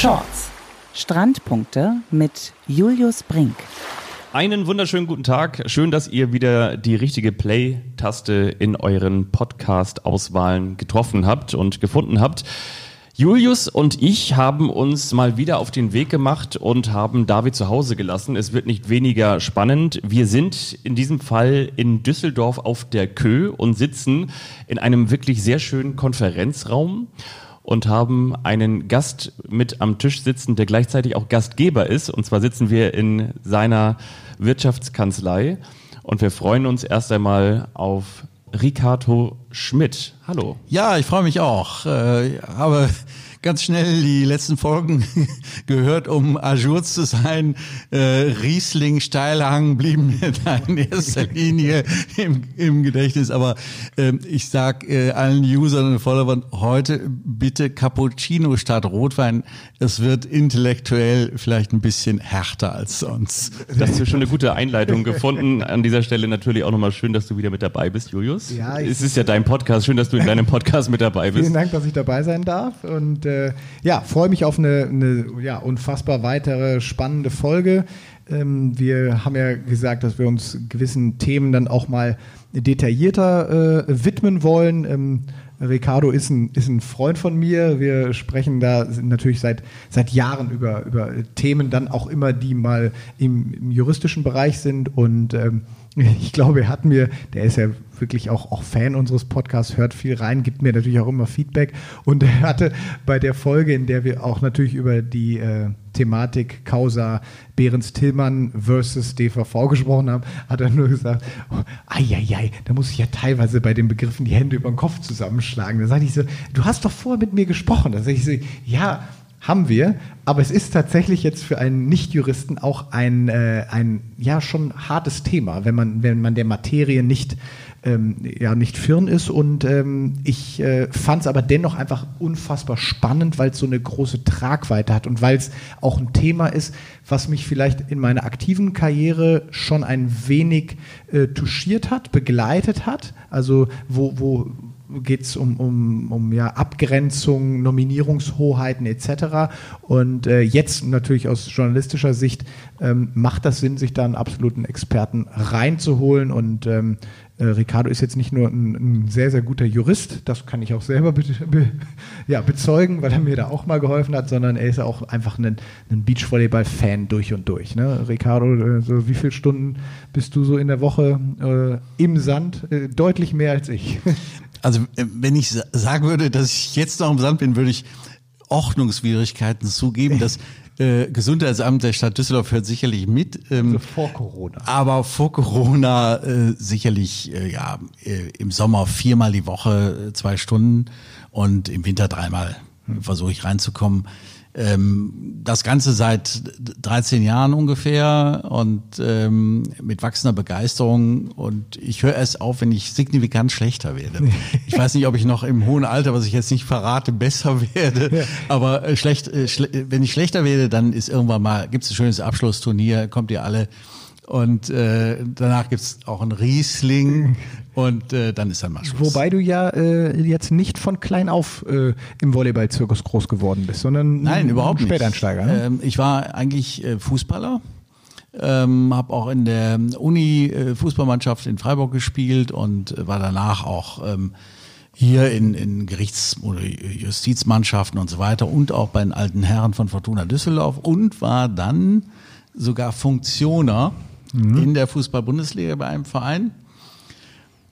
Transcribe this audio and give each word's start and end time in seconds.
Shorts. 0.00 0.50
Strandpunkte 0.94 1.96
mit 2.10 2.54
Julius 2.66 3.22
Brink. 3.22 3.54
Einen 4.32 4.66
wunderschönen 4.66 5.06
guten 5.06 5.24
Tag. 5.24 5.64
Schön, 5.66 5.90
dass 5.90 6.08
ihr 6.08 6.32
wieder 6.32 6.78
die 6.78 6.94
richtige 6.94 7.32
Play-Taste 7.32 8.56
in 8.58 8.76
euren 8.76 9.30
Podcast-Auswahlen 9.30 10.78
getroffen 10.78 11.26
habt 11.26 11.52
und 11.52 11.82
gefunden 11.82 12.18
habt. 12.18 12.44
Julius 13.14 13.68
und 13.68 14.00
ich 14.00 14.36
haben 14.36 14.70
uns 14.70 15.12
mal 15.12 15.36
wieder 15.36 15.58
auf 15.58 15.70
den 15.70 15.92
Weg 15.92 16.08
gemacht 16.08 16.56
und 16.56 16.90
haben 16.90 17.26
David 17.26 17.54
zu 17.54 17.68
Hause 17.68 17.94
gelassen. 17.94 18.36
Es 18.36 18.54
wird 18.54 18.64
nicht 18.64 18.88
weniger 18.88 19.38
spannend. 19.38 20.00
Wir 20.02 20.26
sind 20.26 20.78
in 20.82 20.94
diesem 20.94 21.20
Fall 21.20 21.72
in 21.76 22.02
Düsseldorf 22.02 22.56
auf 22.56 22.88
der 22.88 23.06
Kö 23.06 23.50
und 23.54 23.74
sitzen 23.74 24.30
in 24.66 24.78
einem 24.78 25.10
wirklich 25.10 25.42
sehr 25.42 25.58
schönen 25.58 25.96
Konferenzraum 25.96 27.08
und 27.70 27.86
haben 27.86 28.34
einen 28.42 28.88
Gast 28.88 29.32
mit 29.48 29.80
am 29.80 29.98
Tisch 29.98 30.22
sitzen, 30.22 30.56
der 30.56 30.66
gleichzeitig 30.66 31.14
auch 31.14 31.28
Gastgeber 31.28 31.86
ist. 31.86 32.10
Und 32.10 32.26
zwar 32.26 32.40
sitzen 32.40 32.68
wir 32.68 32.94
in 32.94 33.30
seiner 33.44 33.96
Wirtschaftskanzlei 34.38 35.56
und 36.02 36.20
wir 36.20 36.32
freuen 36.32 36.66
uns 36.66 36.82
erst 36.82 37.12
einmal 37.12 37.68
auf 37.74 38.24
Ricardo 38.52 39.36
Schmidt. 39.52 40.14
Hallo. 40.26 40.56
Ja, 40.66 40.98
ich 40.98 41.06
freue 41.06 41.22
mich 41.22 41.38
auch. 41.38 41.86
Äh, 41.86 42.40
habe 42.40 42.90
ganz 43.42 43.62
schnell 43.62 44.02
die 44.02 44.24
letzten 44.24 44.56
Folgen 44.58 45.02
gehört, 45.66 46.08
um 46.08 46.36
ajour 46.36 46.82
zu 46.82 47.04
sein. 47.04 47.54
Äh, 47.90 47.98
Riesling, 48.42 49.00
Steilhang 49.00 49.78
blieben 49.78 50.18
mir 50.20 50.32
da 50.44 50.56
in 50.66 50.76
erster 50.76 51.24
Linie 51.24 51.84
im, 52.16 52.42
im 52.56 52.82
Gedächtnis. 52.82 53.30
Aber 53.30 53.54
äh, 53.96 54.12
ich 54.28 54.48
sag 54.48 54.86
äh, 54.88 55.12
allen 55.12 55.42
Usern 55.42 55.92
und 55.92 55.98
Followern 56.00 56.44
heute 56.52 57.00
bitte 57.08 57.70
Cappuccino 57.70 58.56
statt 58.56 58.84
Rotwein. 58.84 59.42
Es 59.78 60.00
wird 60.00 60.26
intellektuell 60.26 61.32
vielleicht 61.36 61.72
ein 61.72 61.80
bisschen 61.80 62.18
härter 62.18 62.74
als 62.74 63.00
sonst. 63.00 63.54
Das 63.78 63.98
ist 63.98 64.08
schon 64.08 64.20
eine 64.20 64.30
gute 64.30 64.52
Einleitung 64.52 65.02
gefunden. 65.02 65.62
An 65.62 65.82
dieser 65.82 66.02
Stelle 66.02 66.28
natürlich 66.28 66.64
auch 66.64 66.70
nochmal 66.70 66.92
schön, 66.92 67.14
dass 67.14 67.26
du 67.26 67.38
wieder 67.38 67.48
mit 67.48 67.62
dabei 67.62 67.88
bist, 67.88 68.10
Julius. 68.10 68.54
Ja, 68.54 68.78
es 68.78 69.00
ist 69.00 69.16
ja 69.16 69.24
dein 69.24 69.44
Podcast. 69.44 69.86
Schön, 69.86 69.96
dass 69.96 70.10
du 70.10 70.18
in 70.18 70.26
deinem 70.26 70.44
Podcast 70.44 70.90
mit 70.90 71.00
dabei 71.00 71.30
bist. 71.30 71.44
Vielen 71.44 71.54
Dank, 71.54 71.70
dass 71.72 71.86
ich 71.86 71.94
dabei 71.94 72.22
sein 72.22 72.42
darf. 72.42 72.84
Und 72.84 73.24
äh, 73.30 73.52
ja, 73.82 74.00
freue 74.00 74.28
mich 74.28 74.44
auf 74.44 74.58
eine, 74.58 74.88
eine 74.90 75.26
ja, 75.42 75.58
unfassbar 75.58 76.22
weitere 76.22 76.80
spannende 76.80 77.30
Folge. 77.30 77.84
Ähm, 78.28 78.78
wir 78.78 79.24
haben 79.24 79.36
ja 79.36 79.54
gesagt, 79.54 80.04
dass 80.04 80.18
wir 80.18 80.28
uns 80.28 80.58
gewissen 80.68 81.18
Themen 81.18 81.52
dann 81.52 81.68
auch 81.68 81.88
mal 81.88 82.18
detaillierter 82.52 83.86
äh, 83.88 84.04
widmen 84.04 84.42
wollen. 84.42 84.84
Ähm, 84.84 85.20
Ricardo 85.60 86.10
ist 86.10 86.30
ein, 86.30 86.50
ist 86.54 86.68
ein 86.68 86.80
Freund 86.80 87.18
von 87.18 87.36
mir. 87.36 87.80
Wir 87.80 88.14
sprechen 88.14 88.60
da 88.60 88.86
natürlich 89.02 89.40
seit, 89.40 89.62
seit 89.90 90.10
Jahren 90.10 90.50
über, 90.50 90.86
über 90.86 91.12
Themen, 91.34 91.70
dann 91.70 91.88
auch 91.88 92.06
immer, 92.06 92.32
die 92.32 92.54
mal 92.54 92.92
im, 93.18 93.52
im 93.52 93.70
juristischen 93.70 94.22
Bereich 94.22 94.58
sind. 94.58 94.96
Und 94.96 95.34
ähm, 95.34 95.62
ich 95.96 96.32
glaube, 96.32 96.62
er 96.62 96.68
hat 96.68 96.84
mir, 96.84 97.08
der 97.32 97.44
ist 97.44 97.56
ja 97.56 97.68
wirklich 97.98 98.30
auch, 98.30 98.52
auch 98.52 98.62
Fan 98.62 98.94
unseres 98.94 99.24
Podcasts, 99.24 99.76
hört 99.76 99.92
viel 99.92 100.14
rein, 100.14 100.42
gibt 100.42 100.62
mir 100.62 100.72
natürlich 100.72 101.00
auch 101.00 101.08
immer 101.08 101.26
Feedback. 101.26 101.72
Und 102.04 102.22
er 102.22 102.40
hatte 102.40 102.72
bei 103.06 103.18
der 103.18 103.34
Folge, 103.34 103.74
in 103.74 103.86
der 103.86 104.04
wir 104.04 104.24
auch 104.24 104.40
natürlich 104.40 104.74
über 104.74 105.02
die 105.02 105.38
äh, 105.38 105.70
Thematik 105.92 106.64
Causa 106.64 107.20
Behrens-Tillmann 107.56 108.52
versus 108.52 109.16
DVV 109.16 109.68
gesprochen 109.68 110.10
haben, 110.10 110.24
hat 110.48 110.60
er 110.60 110.70
nur 110.70 110.88
gesagt, 110.88 111.24
oh, 111.50 111.62
ai, 111.86 112.52
da 112.64 112.72
muss 112.72 112.90
ich 112.90 112.98
ja 112.98 113.06
teilweise 113.06 113.60
bei 113.60 113.74
den 113.74 113.88
Begriffen 113.88 114.24
die 114.24 114.34
Hände 114.34 114.56
über 114.56 114.70
den 114.70 114.76
Kopf 114.76 115.00
zusammenschlagen. 115.00 115.80
Da 115.80 115.88
sage 115.88 116.04
ich 116.04 116.14
so, 116.14 116.22
du 116.52 116.64
hast 116.64 116.84
doch 116.84 116.92
vorher 116.92 117.18
mit 117.18 117.32
mir 117.32 117.46
gesprochen. 117.46 117.92
Da 117.92 117.98
sage 117.98 118.12
ich 118.12 118.24
so, 118.24 118.32
ja, 118.64 119.08
haben 119.40 119.68
wir, 119.68 119.94
aber 120.24 120.42
es 120.42 120.50
ist 120.50 120.72
tatsächlich 120.72 121.22
jetzt 121.22 121.42
für 121.42 121.58
einen 121.58 121.88
Nichtjuristen 121.88 122.58
auch 122.58 122.92
ein, 122.92 123.28
äh, 123.28 123.64
ein 123.70 124.02
ja 124.18 124.40
schon 124.40 124.72
hartes 124.88 125.22
Thema, 125.22 125.64
wenn 125.64 125.74
man, 125.74 126.02
wenn 126.02 126.20
man 126.20 126.34
der 126.34 126.44
Materie 126.44 127.02
nicht 127.02 127.36
ähm, 127.82 128.16
ja 128.38 128.54
nicht 128.54 128.76
firn 128.76 129.08
ist. 129.08 129.30
Und 129.30 129.64
ähm, 129.64 130.18
ich 130.24 130.60
äh, 130.60 130.88
fand 130.92 131.22
es 131.22 131.26
aber 131.26 131.42
dennoch 131.42 131.74
einfach 131.74 132.06
unfassbar 132.18 132.76
spannend, 132.76 133.38
weil 133.38 133.50
es 133.50 133.58
so 133.58 133.66
eine 133.66 133.80
große 133.80 134.24
Tragweite 134.24 134.94
hat 134.94 135.06
und 135.06 135.22
weil 135.22 135.36
es 135.36 135.50
auch 135.80 135.98
ein 135.98 136.12
Thema 136.12 136.48
ist, 136.48 136.74
was 137.08 137.28
mich 137.28 137.46
vielleicht 137.46 137.90
in 137.90 137.98
meiner 137.98 138.24
aktiven 138.24 138.72
Karriere 138.72 139.42
schon 139.50 139.84
ein 139.84 140.14
wenig 140.26 140.76
äh, 141.12 141.28
touchiert 141.28 141.90
hat, 141.90 142.12
begleitet 142.12 142.86
hat. 142.86 143.14
Also 143.30 143.68
wo, 143.88 144.18
wo 144.18 144.50
geht 145.02 145.22
es 145.22 145.36
um, 145.36 145.56
um, 145.58 146.12
um 146.12 146.32
ja, 146.32 146.48
Abgrenzung, 146.48 147.62
Nominierungshoheiten 147.62 148.86
etc. 148.86 149.52
Und 149.82 150.26
äh, 150.26 150.40
jetzt 150.40 150.84
natürlich 150.84 151.28
aus 151.28 151.48
journalistischer 151.54 152.14
Sicht 152.14 152.44
ähm, 152.80 153.10
macht 153.14 153.44
das 153.44 153.60
Sinn, 153.60 153.76
sich 153.76 153.92
da 153.92 154.04
einen 154.04 154.14
absoluten 154.14 154.64
Experten 154.64 155.26
reinzuholen. 155.30 156.30
Und 156.30 156.66
ähm, 156.66 156.98
äh, 157.40 157.44
Ricardo 157.44 157.88
ist 157.88 158.02
jetzt 158.02 158.16
nicht 158.16 158.32
nur 158.32 158.48
ein, 158.48 158.74
ein, 158.74 159.08
sehr, 159.08 159.30
sehr 159.30 159.40
guter 159.40 159.64
Jurist, 159.64 160.28
das 160.28 160.44
kann 160.44 160.60
ich 160.60 160.74
auch 160.74 160.82
selber 160.82 161.12
be 161.12 161.22
be 161.50 161.72
ja, 162.26 162.42
bezeugen, 162.42 163.00
weil 163.00 163.12
er 163.12 163.18
mir 163.18 163.34
da 163.34 163.48
auch 163.48 163.64
mal 163.64 163.80
geholfen 163.80 164.14
hat, 164.14 164.28
sondern 164.28 164.56
er 164.56 164.68
ist 164.68 164.78
auch 164.78 165.02
einfach 165.08 165.38
ein, 165.38 165.56
ein 165.90 166.04
Beachvolleyball-Fan 166.04 167.08
durch 167.08 167.32
und 167.32 167.48
durch. 167.48 167.76
Ne? 167.76 168.06
Ricardo, 168.08 168.54
äh, 168.54 168.80
so 168.82 169.08
wie 169.08 169.14
viele 169.14 169.32
Stunden 169.32 169.76
bist 170.12 170.36
du 170.36 170.44
so 170.44 170.58
in 170.58 170.68
der 170.68 170.80
Woche 170.82 171.18
äh, 171.98 172.02
im 172.02 172.18
Sand? 172.18 172.70
Äh, 172.70 172.88
deutlich 172.88 173.32
mehr 173.32 173.52
als 173.52 173.70
ich. 173.70 174.00
Also 174.62 174.80
äh, 174.96 175.04
wenn 175.12 175.36
ich 175.36 175.50
sagen 175.72 176.06
würde, 176.06 176.30
dass 176.30 176.50
ich 176.50 176.76
jetzt 176.76 177.00
noch 177.00 177.10
im 177.10 177.18
Sand 177.18 177.38
bin, 177.40 177.56
würde 177.56 177.70
ich 177.70 177.84
Ordnungswidrigkeiten 178.48 179.68
zugeben. 179.68 180.18
Das 180.18 180.38
äh, 180.78 181.10
Gesundheitsamt 181.10 181.82
der 181.82 181.92
Stadt 181.92 182.16
Düsseldorf 182.16 182.52
hört 182.52 182.66
sicherlich 182.66 183.06
mit. 183.06 183.40
Ähm, 183.50 183.74
also 183.74 183.78
vor 183.78 184.12
Corona. 184.12 184.62
Aber 184.66 185.04
vor 185.04 185.30
Corona 185.30 186.16
äh, 186.16 186.54
sicherlich 186.58 187.32
äh, 187.32 187.50
ja 187.52 187.78
äh, 188.02 188.30
im 188.38 188.50
Sommer 188.50 188.86
viermal 188.86 189.32
die 189.32 189.46
Woche 189.46 190.08
äh, 190.08 190.12
zwei 190.12 190.36
Stunden 190.36 190.86
und 191.30 191.68
im 191.68 191.84
Winter 191.84 192.08
dreimal 192.08 192.56
hm. 192.86 193.02
versuche 193.02 193.30
ich 193.30 193.44
reinzukommen. 193.44 194.06
Ähm, 194.52 195.40
das 195.44 195.62
Ganze 195.62 195.92
seit 195.92 196.42
13 196.82 197.22
Jahren 197.22 197.54
ungefähr 197.54 198.42
und 198.48 198.82
ähm, 198.98 199.62
mit 199.80 200.02
wachsender 200.02 200.32
Begeisterung. 200.32 201.28
Und 201.28 201.76
ich 201.76 202.02
höre 202.02 202.14
erst 202.14 202.40
auf, 202.40 202.60
wenn 202.60 202.72
ich 202.72 202.92
signifikant 202.92 203.52
schlechter 203.52 203.96
werde. 203.96 204.28
Ich 204.66 204.78
weiß 204.78 204.94
nicht, 204.94 205.06
ob 205.06 205.16
ich 205.16 205.24
noch 205.24 205.42
im 205.42 205.66
hohen 205.66 205.84
Alter, 205.84 206.14
was 206.14 206.26
ich 206.26 206.32
jetzt 206.32 206.50
nicht 206.50 206.64
verrate, 206.64 207.12
besser 207.12 207.60
werde. 207.74 208.16
Ja. 208.16 208.24
Aber 208.48 208.86
äh, 208.86 208.96
schlecht, 208.96 209.28
äh, 209.28 209.46
wenn 209.88 210.02
ich 210.02 210.12
schlechter 210.12 210.44
werde, 210.44 210.68
dann 210.68 210.92
ist 210.92 211.08
irgendwann 211.08 211.42
mal, 211.42 211.68
gibt 211.68 211.84
es 211.84 211.90
ein 211.90 211.94
schönes 211.94 212.20
Abschlussturnier, 212.20 213.08
kommt 213.08 213.30
ihr 213.30 213.42
alle 213.42 213.68
und 214.30 214.70
äh, 214.70 215.24
danach 215.34 215.68
gibt's 215.70 215.98
auch 216.06 216.22
ein 216.22 216.30
Riesling 216.30 217.36
und 217.74 218.12
äh, 218.12 218.32
dann 218.32 218.50
ist 218.52 218.62
dann 218.62 218.72
mal 218.72 218.84
Schluss. 218.84 219.12
Wobei 219.12 219.28
du 219.28 219.40
ja 219.40 219.70
äh, 219.70 220.16
jetzt 220.20 220.52
nicht 220.52 220.78
von 220.78 221.00
klein 221.00 221.28
auf 221.28 221.64
äh, 221.68 221.94
im 222.22 222.32
Volleyballzirkus 222.32 223.02
groß 223.02 223.26
geworden 223.26 223.64
bist, 223.66 223.80
sondern 223.80 224.22
Nein, 224.22 224.48
überhaupt 224.48 224.82
Späteinsteiger. 224.82 225.46
Ne? 225.46 225.64
Ähm, 225.64 225.80
ich 225.82 225.98
war 225.98 226.32
eigentlich 226.34 226.84
äh, 226.84 227.00
Fußballer. 227.00 227.60
Ähm, 228.40 228.94
habe 228.94 229.12
auch 229.12 229.26
in 229.26 229.44
der 229.44 229.80
Uni 229.98 230.46
äh, 230.46 230.76
Fußballmannschaft 230.76 231.46
in 231.46 231.58
Freiburg 231.58 231.90
gespielt 231.90 232.52
und 232.52 232.96
äh, 232.96 233.08
war 233.08 233.18
danach 233.18 233.66
auch 233.66 234.06
ähm, 234.06 234.34
hier 234.94 235.32
in, 235.32 235.54
in 235.54 235.86
Gerichts- 235.86 236.36
oder 236.40 236.60
Justizmannschaften 236.62 237.98
und 237.98 238.08
so 238.08 238.18
weiter 238.18 238.46
und 238.46 238.70
auch 238.70 238.90
bei 238.90 239.00
den 239.00 239.12
alten 239.12 239.42
Herren 239.42 239.74
von 239.74 239.88
Fortuna 239.88 240.24
Düsseldorf 240.24 240.78
und 240.78 241.20
war 241.20 241.48
dann 241.48 242.04
sogar 242.54 242.92
Funktioner 242.92 243.92
mhm. 244.32 244.62
in 244.62 244.74
der 244.74 244.86
Fußball-Bundesliga 244.86 245.74
bei 245.76 245.86
einem 245.86 246.04
Verein. 246.04 246.52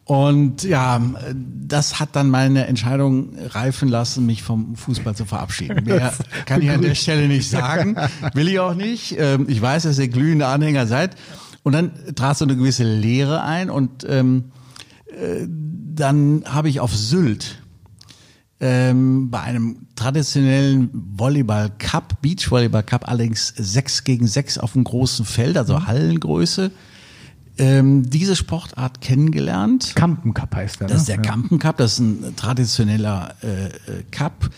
Und 0.04 0.62
ja, 0.62 1.02
das 1.34 2.00
hat 2.00 2.16
dann 2.16 2.30
meine 2.30 2.66
Entscheidung 2.66 3.36
reifen 3.38 3.90
lassen, 3.90 4.24
mich 4.24 4.42
vom 4.42 4.74
Fußball 4.74 5.14
zu 5.14 5.26
verabschieden. 5.26 5.84
Mehr 5.84 6.14
kann 6.46 6.62
ich 6.62 6.70
an 6.70 6.80
der 6.80 6.94
Stelle 6.94 7.28
nicht 7.28 7.50
sagen, 7.50 7.94
will 8.32 8.48
ich 8.48 8.58
auch 8.58 8.74
nicht. 8.74 9.16
Ähm, 9.18 9.44
ich 9.48 9.60
weiß, 9.60 9.82
dass 9.82 9.98
ihr 9.98 10.08
glühende 10.08 10.46
Anhänger 10.46 10.86
seid. 10.86 11.14
Und 11.62 11.72
dann 11.74 11.92
trat 12.14 12.38
so 12.38 12.46
eine 12.46 12.56
gewisse 12.56 12.84
Lehre 12.84 13.42
ein 13.42 13.68
und 13.68 14.06
ähm, 14.08 14.52
äh, 15.08 15.46
dann 15.46 16.44
habe 16.46 16.70
ich 16.70 16.80
auf 16.80 16.96
Sylt 16.96 17.60
ähm, 18.60 19.30
bei 19.30 19.40
einem 19.40 19.86
traditionellen 19.94 20.90
Volleyball 20.92 21.70
Cup, 21.78 22.20
Beach 22.22 22.50
Volleyball 22.50 22.82
Cup, 22.82 23.08
allerdings 23.08 23.52
sechs 23.56 24.04
gegen 24.04 24.26
sechs 24.26 24.58
auf 24.58 24.74
einem 24.74 24.84
großen 24.84 25.24
Feld, 25.24 25.56
also 25.56 25.78
mhm. 25.78 25.86
Hallengröße, 25.86 26.70
ähm, 27.58 28.08
diese 28.08 28.36
Sportart 28.36 29.00
kennengelernt. 29.00 29.94
Kampen 29.94 30.34
Cup 30.34 30.54
heißt 30.54 30.80
der. 30.80 30.88
Ne? 30.88 30.92
Das 30.92 31.02
ist 31.02 31.08
der 31.08 31.16
ja. 31.16 31.22
Kampen 31.22 31.58
Cup, 31.58 31.76
das 31.76 31.94
ist 31.94 31.98
ein 32.00 32.36
traditioneller 32.36 33.34
äh, 33.42 33.66
äh 33.66 33.70
Cup 34.10 34.50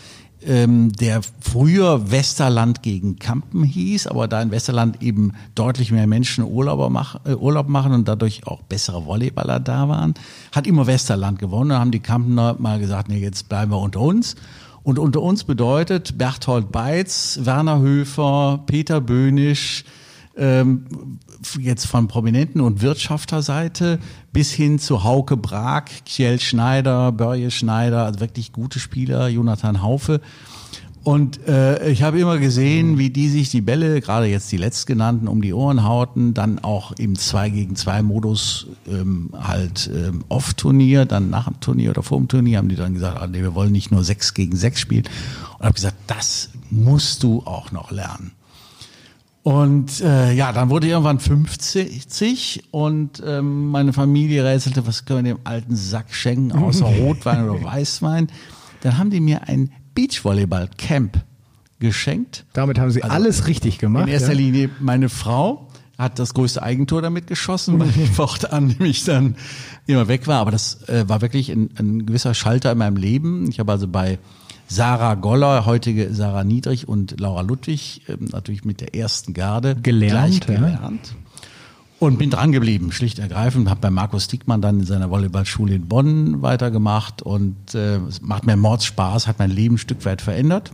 ähm, 0.45 0.91
der 0.93 1.21
früher 1.39 2.11
Westerland 2.11 2.81
gegen 2.81 3.17
Kampen 3.17 3.63
hieß, 3.63 4.07
aber 4.07 4.27
da 4.27 4.41
in 4.41 4.51
Westerland 4.51 5.01
eben 5.01 5.33
deutlich 5.55 5.91
mehr 5.91 6.07
Menschen 6.07 6.43
Urlauber 6.43 6.89
mach, 6.89 7.23
äh, 7.25 7.35
Urlaub 7.35 7.67
machen 7.67 7.93
und 7.93 8.07
dadurch 8.07 8.47
auch 8.47 8.61
bessere 8.63 9.05
Volleyballer 9.05 9.59
da 9.59 9.87
waren, 9.89 10.13
hat 10.51 10.67
immer 10.67 10.87
Westerland 10.87 11.39
gewonnen. 11.39 11.69
Da 11.69 11.79
haben 11.79 11.91
die 11.91 11.99
Kampener 11.99 12.55
mal 12.59 12.79
gesagt, 12.79 13.09
nee, 13.09 13.19
jetzt 13.19 13.49
bleiben 13.49 13.71
wir 13.71 13.79
unter 13.79 14.01
uns. 14.01 14.35
Und 14.83 14.97
unter 14.97 15.21
uns 15.21 15.43
bedeutet 15.43 16.17
Berthold 16.17 16.71
Beitz, 16.71 17.39
Werner 17.43 17.79
Höfer, 17.79 18.63
Peter 18.65 18.99
Böhnisch, 18.99 19.83
ähm, 20.35 21.19
jetzt 21.59 21.85
von 21.85 22.07
Prominenten 22.07 22.61
und 22.61 22.81
Wirtschafterseite 22.81 23.99
bis 24.33 24.51
hin 24.51 24.79
zu 24.79 25.03
Hauke 25.03 25.37
Brag, 25.37 25.89
Kjell 26.05 26.39
Schneider, 26.39 27.11
Börje 27.11 27.51
Schneider, 27.51 28.05
also 28.05 28.19
wirklich 28.19 28.51
gute 28.51 28.79
Spieler, 28.79 29.27
Jonathan 29.27 29.81
Haufe. 29.81 30.21
Und 31.03 31.47
äh, 31.47 31.89
ich 31.89 32.03
habe 32.03 32.19
immer 32.19 32.37
gesehen, 32.37 32.99
wie 32.99 33.09
die 33.09 33.27
sich 33.27 33.49
die 33.49 33.61
Bälle, 33.61 34.01
gerade 34.01 34.27
jetzt 34.27 34.51
die 34.51 34.57
letztgenannten, 34.57 35.27
um 35.27 35.41
die 35.41 35.53
Ohren 35.53 35.83
hauten, 35.83 36.35
dann 36.35 36.59
auch 36.59 36.91
im 36.91 37.17
2 37.17 37.49
gegen 37.49 37.75
2 37.75 38.03
Modus 38.03 38.67
ähm, 38.87 39.31
halt 39.33 39.89
ähm, 39.91 40.23
Off-Turnier, 40.29 41.05
dann 41.05 41.31
nach 41.31 41.45
dem 41.45 41.59
Turnier 41.59 41.89
oder 41.89 42.03
vor 42.03 42.19
dem 42.19 42.27
Turnier 42.27 42.59
haben 42.59 42.69
die 42.69 42.75
dann 42.75 42.93
gesagt, 42.93 43.19
ah, 43.19 43.25
nee, 43.25 43.41
wir 43.41 43.55
wollen 43.55 43.71
nicht 43.71 43.89
nur 43.89 44.03
6 44.03 44.35
gegen 44.35 44.55
6 44.55 44.79
spielen. 44.79 45.05
Und 45.57 45.65
habe 45.65 45.73
gesagt, 45.73 45.97
das 46.05 46.49
musst 46.69 47.23
du 47.23 47.41
auch 47.45 47.71
noch 47.71 47.89
lernen. 47.89 48.31
Und 49.43 50.01
äh, 50.01 50.33
ja, 50.33 50.51
dann 50.51 50.69
wurde 50.69 50.85
ich 50.85 50.91
irgendwann 50.91 51.19
50 51.19 52.65
und 52.69 53.23
ähm, 53.25 53.69
meine 53.69 53.91
Familie 53.91 54.45
rätselte, 54.45 54.85
was 54.85 55.05
können 55.05 55.25
wir 55.25 55.33
dem 55.33 55.41
alten 55.45 55.75
Sack 55.75 56.13
schenken, 56.13 56.51
außer 56.51 56.85
Rotwein 56.99 57.49
oder 57.49 57.63
Weißwein. 57.63 58.27
Dann 58.81 58.97
haben 58.97 59.09
die 59.09 59.19
mir 59.19 59.47
ein 59.47 59.71
Beachvolleyball-Camp 59.95 61.23
geschenkt. 61.79 62.45
Damit 62.53 62.77
haben 62.77 62.91
Sie 62.91 63.01
Also, 63.01 63.15
alles 63.15 63.47
richtig 63.47 63.79
gemacht. 63.79 64.07
In 64.07 64.13
erster 64.13 64.33
ja? 64.33 64.37
Linie 64.37 64.69
meine 64.79 65.09
Frau 65.09 65.67
hat 65.97 66.19
das 66.19 66.33
größte 66.33 66.61
Eigentor 66.61 67.01
damit 67.01 67.27
geschossen, 67.27 67.79
weil 67.79 67.89
ich 67.89 68.09
fortan 68.13 68.67
nämlich 68.67 69.03
dann 69.03 69.35
immer 69.87 70.07
weg 70.07 70.27
war. 70.27 70.39
Aber 70.39 70.51
das 70.51 70.87
äh, 70.87 71.09
war 71.09 71.21
wirklich 71.21 71.49
ein, 71.49 71.69
ein 71.77 72.05
gewisser 72.05 72.33
Schalter 72.35 72.71
in 72.71 72.77
meinem 72.77 72.97
Leben. 72.97 73.49
Ich 73.49 73.59
habe 73.59 73.71
also 73.71 73.87
bei 73.87 74.19
Sarah 74.71 75.15
Goller, 75.15 75.65
heutige 75.65 76.13
Sarah 76.13 76.45
Niedrig 76.45 76.87
und 76.87 77.19
Laura 77.19 77.41
Ludwig, 77.41 78.03
ähm, 78.07 78.29
natürlich 78.31 78.63
mit 78.63 78.79
der 78.79 78.95
ersten 78.95 79.33
Garde 79.33 79.75
Gelernt, 79.75 80.47
gelernt. 80.47 81.13
Und 81.99 82.17
bin 82.17 82.29
dran 82.29 82.53
geblieben, 82.53 82.93
schlicht 82.93 83.19
ergreifend. 83.19 83.69
Habe 83.69 83.81
bei 83.81 83.89
Markus 83.89 84.29
Diekmann 84.29 84.61
dann 84.61 84.79
in 84.79 84.85
seiner 84.85 85.09
Volleyballschule 85.09 85.75
in 85.75 85.89
Bonn 85.89 86.41
weitergemacht 86.41 87.21
und 87.21 87.75
äh, 87.75 87.97
es 87.97 88.21
macht 88.21 88.45
mir 88.45 88.55
Mordspaß, 88.55 89.27
hat 89.27 89.39
mein 89.39 89.51
Leben 89.51 89.75
ein 89.75 89.77
Stück 89.77 90.05
weit 90.05 90.21
verändert. 90.21 90.71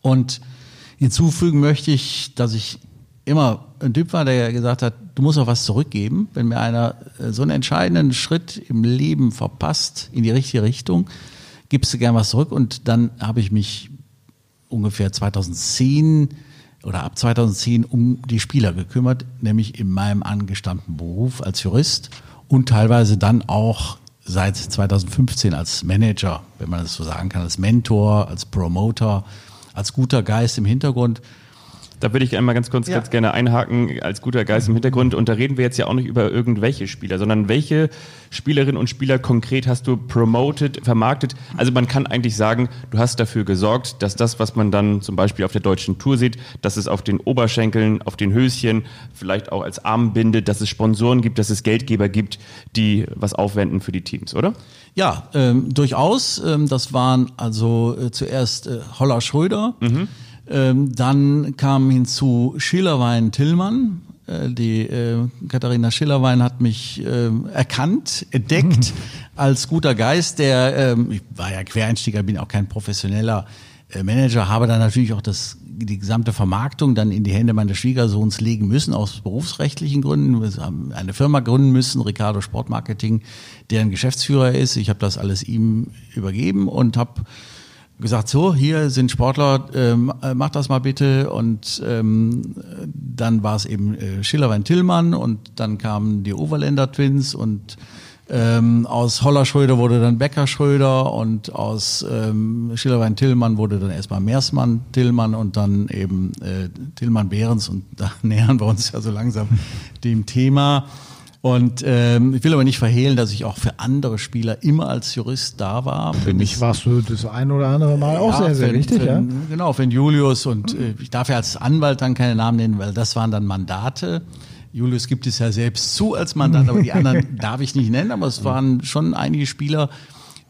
Und 0.00 0.40
hinzufügen 0.96 1.58
möchte 1.58 1.90
ich, 1.90 2.36
dass 2.36 2.54
ich 2.54 2.78
immer 3.24 3.66
ein 3.80 3.94
Typ 3.94 4.12
war, 4.12 4.24
der 4.24 4.52
gesagt 4.52 4.80
hat, 4.82 4.94
du 5.16 5.22
musst 5.22 5.38
auch 5.38 5.48
was 5.48 5.64
zurückgeben. 5.64 6.28
Wenn 6.34 6.46
mir 6.46 6.60
einer 6.60 6.94
äh, 7.18 7.32
so 7.32 7.42
einen 7.42 7.50
entscheidenden 7.50 8.12
Schritt 8.12 8.62
im 8.68 8.84
Leben 8.84 9.32
verpasst 9.32 10.08
in 10.12 10.22
die 10.22 10.30
richtige 10.30 10.62
Richtung, 10.62 11.08
gibst 11.72 11.92
du 11.94 11.98
gern 11.98 12.14
was 12.14 12.28
zurück. 12.28 12.52
Und 12.52 12.86
dann 12.86 13.10
habe 13.18 13.40
ich 13.40 13.50
mich 13.50 13.90
ungefähr 14.68 15.10
2010 15.10 16.28
oder 16.84 17.02
ab 17.02 17.18
2010 17.18 17.86
um 17.86 18.20
die 18.28 18.40
Spieler 18.40 18.74
gekümmert, 18.74 19.24
nämlich 19.40 19.80
in 19.80 19.90
meinem 19.90 20.22
angestammten 20.22 20.98
Beruf 20.98 21.42
als 21.42 21.62
Jurist 21.62 22.10
und 22.46 22.68
teilweise 22.68 23.16
dann 23.16 23.42
auch 23.48 23.96
seit 24.22 24.56
2015 24.56 25.54
als 25.54 25.82
Manager, 25.82 26.42
wenn 26.58 26.68
man 26.68 26.82
das 26.82 26.94
so 26.94 27.04
sagen 27.04 27.30
kann, 27.30 27.40
als 27.40 27.56
Mentor, 27.56 28.28
als 28.28 28.44
Promoter, 28.44 29.24
als 29.72 29.94
guter 29.94 30.22
Geist 30.22 30.58
im 30.58 30.66
Hintergrund. 30.66 31.22
Da 32.02 32.12
würde 32.12 32.24
ich 32.24 32.36
einmal 32.36 32.54
ganz 32.54 32.68
kurz 32.70 32.88
Ja. 32.88 32.96
ganz 32.96 33.10
gerne 33.10 33.32
einhaken 33.32 34.02
als 34.02 34.20
guter 34.20 34.44
Geist 34.44 34.66
im 34.68 34.74
Hintergrund. 34.74 35.14
Und 35.14 35.28
da 35.28 35.34
reden 35.34 35.56
wir 35.56 35.64
jetzt 35.64 35.76
ja 35.78 35.86
auch 35.86 35.94
nicht 35.94 36.06
über 36.06 36.30
irgendwelche 36.30 36.88
Spieler, 36.88 37.18
sondern 37.18 37.48
welche 37.48 37.90
Spielerinnen 38.30 38.76
und 38.76 38.88
Spieler 38.88 39.18
konkret 39.18 39.66
hast 39.66 39.86
du 39.86 39.96
promoted, 39.96 40.80
vermarktet? 40.84 41.34
Also 41.56 41.70
man 41.70 41.86
kann 41.86 42.06
eigentlich 42.06 42.36
sagen, 42.36 42.68
du 42.90 42.98
hast 42.98 43.20
dafür 43.20 43.44
gesorgt, 43.44 44.02
dass 44.02 44.16
das, 44.16 44.40
was 44.40 44.56
man 44.56 44.70
dann 44.70 45.00
zum 45.02 45.14
Beispiel 45.16 45.44
auf 45.44 45.52
der 45.52 45.60
deutschen 45.60 45.98
Tour 45.98 46.16
sieht, 46.18 46.38
dass 46.60 46.76
es 46.76 46.88
auf 46.88 47.02
den 47.02 47.20
Oberschenkeln, 47.20 48.02
auf 48.02 48.16
den 48.16 48.32
Höschen, 48.32 48.84
vielleicht 49.12 49.52
auch 49.52 49.62
als 49.62 49.84
Armbinde, 49.84 50.42
dass 50.42 50.60
es 50.60 50.68
Sponsoren 50.68 51.20
gibt, 51.20 51.38
dass 51.38 51.50
es 51.50 51.62
Geldgeber 51.62 52.08
gibt, 52.08 52.38
die 52.74 53.06
was 53.14 53.32
aufwenden 53.34 53.80
für 53.80 53.92
die 53.92 54.02
Teams, 54.02 54.34
oder? 54.34 54.54
Ja, 54.94 55.28
ähm, 55.34 55.72
durchaus. 55.72 56.42
Ähm, 56.44 56.68
das 56.68 56.92
waren 56.92 57.32
also 57.36 57.96
äh, 57.98 58.10
zuerst 58.10 58.66
äh, 58.66 58.80
Holler 58.98 59.20
Schröder, 59.20 59.74
ähm, 60.48 60.94
dann 60.94 61.56
kam 61.56 61.90
hinzu 61.90 62.54
Schillerwein 62.58 63.32
Tillmann. 63.32 64.02
Äh, 64.26 64.50
die 64.50 64.82
äh, 64.82 65.28
Katharina 65.48 65.90
Schillerwein 65.90 66.42
hat 66.42 66.60
mich 66.60 67.04
äh, 67.04 67.30
erkannt, 67.52 68.26
entdeckt 68.30 68.92
als 69.36 69.68
guter 69.68 69.94
Geist, 69.94 70.38
der, 70.38 70.76
ähm, 70.76 71.10
ich 71.12 71.22
war 71.34 71.52
ja 71.52 71.64
Quereinsteiger, 71.64 72.22
bin 72.22 72.38
auch 72.38 72.48
kein 72.48 72.68
professioneller 72.68 73.46
äh, 73.90 74.02
Manager, 74.02 74.48
habe 74.48 74.66
dann 74.66 74.80
natürlich 74.80 75.12
auch 75.12 75.22
das, 75.22 75.58
die 75.64 75.98
gesamte 75.98 76.32
Vermarktung 76.32 76.94
dann 76.94 77.12
in 77.12 77.24
die 77.24 77.32
Hände 77.32 77.52
meines 77.52 77.78
Schwiegersohns 77.78 78.40
legen 78.40 78.68
müssen, 78.68 78.94
aus 78.94 79.20
berufsrechtlichen 79.20 80.02
Gründen. 80.02 80.40
Wir 80.40 80.62
haben 80.62 80.92
eine 80.92 81.12
Firma 81.12 81.40
gründen 81.40 81.70
müssen, 81.70 82.00
Ricardo 82.02 82.40
Sportmarketing, 82.40 83.22
deren 83.70 83.90
Geschäftsführer 83.90 84.52
ist. 84.52 84.76
Ich 84.76 84.88
habe 84.88 85.00
das 85.00 85.18
alles 85.18 85.42
ihm 85.42 85.88
übergeben 86.14 86.68
und 86.68 86.96
habe 86.96 87.22
gesagt, 88.02 88.28
so, 88.28 88.54
hier 88.54 88.90
sind 88.90 89.10
Sportler, 89.10 89.68
ähm, 89.74 90.12
äh, 90.22 90.34
mach 90.34 90.50
das 90.50 90.68
mal 90.68 90.80
bitte. 90.80 91.30
Und 91.30 91.82
ähm, 91.86 92.54
dann 92.94 93.42
war 93.42 93.56
es 93.56 93.64
eben 93.64 93.94
äh, 93.94 94.22
Schillerwein 94.22 94.64
Tillmann 94.64 95.14
und 95.14 95.52
dann 95.56 95.78
kamen 95.78 96.24
die 96.24 96.34
Overländer 96.34 96.92
Twins 96.92 97.34
und 97.34 97.78
ähm, 98.28 98.86
aus 98.86 99.22
Holler 99.22 99.44
Schröder 99.44 99.78
wurde 99.78 100.00
dann 100.00 100.16
Becker 100.16 100.46
Schröder 100.46 101.12
und 101.12 101.54
aus 101.54 102.04
ähm, 102.08 102.72
Schillerwein 102.76 103.16
Tillmann 103.16 103.58
wurde 103.58 103.78
dann 103.78 103.90
erstmal 103.90 104.20
Meersmann 104.20 104.80
Tillmann 104.92 105.34
und 105.34 105.56
dann 105.56 105.88
eben 105.88 106.32
äh, 106.40 106.68
Tillmann 106.94 107.28
Behrens 107.28 107.68
und 107.68 107.84
da 107.96 108.12
nähern 108.22 108.58
wir 108.60 108.66
uns 108.66 108.92
ja 108.92 109.00
so 109.00 109.10
langsam 109.10 109.48
dem 110.04 110.24
Thema. 110.24 110.86
Und 111.42 111.82
ähm, 111.84 112.34
ich 112.34 112.44
will 112.44 112.54
aber 112.54 112.62
nicht 112.62 112.78
verhehlen, 112.78 113.16
dass 113.16 113.32
ich 113.32 113.44
auch 113.44 113.58
für 113.58 113.80
andere 113.80 114.16
Spieler 114.20 114.62
immer 114.62 114.88
als 114.88 115.16
Jurist 115.16 115.60
da 115.60 115.84
war. 115.84 116.14
Für 116.14 116.32
mich 116.32 116.60
warst 116.60 116.86
du 116.86 117.00
das 117.00 117.26
ein 117.26 117.50
oder 117.50 117.66
andere 117.66 117.98
Mal 117.98 118.16
auch 118.16 118.38
sehr, 118.38 118.54
sehr 118.54 118.68
für, 118.68 118.74
wichtig, 118.74 119.00
für, 119.02 119.06
ja. 119.08 119.22
Genau, 119.50 119.72
den 119.72 119.90
Julius 119.90 120.46
und 120.46 120.72
äh, 120.78 120.94
ich 121.00 121.10
darf 121.10 121.28
ja 121.28 121.36
als 121.36 121.56
Anwalt 121.56 122.00
dann 122.00 122.14
keine 122.14 122.36
Namen 122.36 122.58
nennen, 122.58 122.78
weil 122.78 122.94
das 122.94 123.16
waren 123.16 123.32
dann 123.32 123.44
Mandate. 123.44 124.22
Julius 124.72 125.08
gibt 125.08 125.26
es 125.26 125.40
ja 125.40 125.50
selbst 125.50 125.96
zu 125.96 126.14
als 126.14 126.36
Mandat, 126.36 126.68
aber 126.68 126.80
die 126.80 126.92
anderen 126.92 127.36
darf 127.36 127.60
ich 127.60 127.74
nicht 127.74 127.90
nennen, 127.90 128.12
aber 128.12 128.28
es 128.28 128.44
waren 128.44 128.84
schon 128.84 129.12
einige 129.12 129.46
Spieler. 129.46 129.90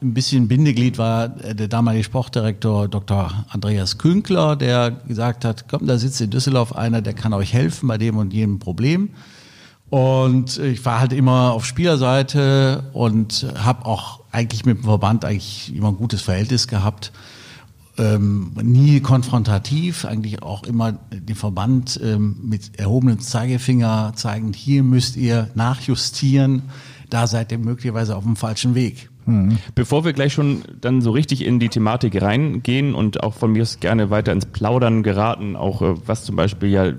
Ein 0.02 0.12
bisschen 0.12 0.46
Bindeglied 0.46 0.98
war 0.98 1.42
äh, 1.42 1.54
der 1.54 1.68
damalige 1.68 2.04
Sportdirektor 2.04 2.88
Dr. 2.88 3.46
Andreas 3.48 3.96
Künkler, 3.96 4.56
der 4.56 4.90
gesagt 4.90 5.46
hat, 5.46 5.68
komm, 5.70 5.86
da 5.86 5.96
sitzt 5.96 6.20
in 6.20 6.28
Düsseldorf 6.28 6.76
einer, 6.76 7.00
der 7.00 7.14
kann 7.14 7.32
euch 7.32 7.54
helfen 7.54 7.88
bei 7.88 7.96
dem 7.96 8.18
und 8.18 8.34
jenem 8.34 8.58
Problem. 8.58 9.08
Und 9.92 10.56
ich 10.56 10.82
war 10.86 11.00
halt 11.00 11.12
immer 11.12 11.52
auf 11.52 11.66
Spielerseite 11.66 12.84
und 12.94 13.46
habe 13.58 13.84
auch 13.84 14.20
eigentlich 14.32 14.64
mit 14.64 14.78
dem 14.78 14.84
Verband 14.84 15.26
eigentlich 15.26 15.76
immer 15.76 15.88
ein 15.88 15.98
gutes 15.98 16.22
Verhältnis 16.22 16.66
gehabt. 16.66 17.12
Ähm, 17.98 18.52
nie 18.62 19.00
konfrontativ, 19.00 20.06
eigentlich 20.06 20.42
auch 20.42 20.62
immer 20.62 20.92
den 20.92 21.36
Verband 21.36 22.00
ähm, 22.02 22.36
mit 22.42 22.78
erhobenem 22.78 23.20
Zeigefinger 23.20 24.14
zeigend, 24.16 24.56
hier 24.56 24.82
müsst 24.82 25.16
ihr 25.16 25.50
nachjustieren, 25.54 26.62
da 27.10 27.26
seid 27.26 27.52
ihr 27.52 27.58
möglicherweise 27.58 28.16
auf 28.16 28.24
dem 28.24 28.36
falschen 28.36 28.74
Weg. 28.74 29.10
Bevor 29.74 30.04
wir 30.04 30.12
gleich 30.12 30.32
schon 30.32 30.62
dann 30.80 31.00
so 31.00 31.10
richtig 31.10 31.44
in 31.44 31.58
die 31.58 31.68
Thematik 31.68 32.20
reingehen 32.20 32.94
und 32.94 33.22
auch 33.22 33.34
von 33.34 33.52
mir 33.52 33.62
aus 33.62 33.80
gerne 33.80 34.10
weiter 34.10 34.32
ins 34.32 34.46
Plaudern 34.46 35.02
geraten, 35.02 35.56
auch 35.56 35.82
äh, 35.82 35.94
was 36.06 36.24
zum 36.24 36.36
Beispiel 36.36 36.70
ja 36.70 36.92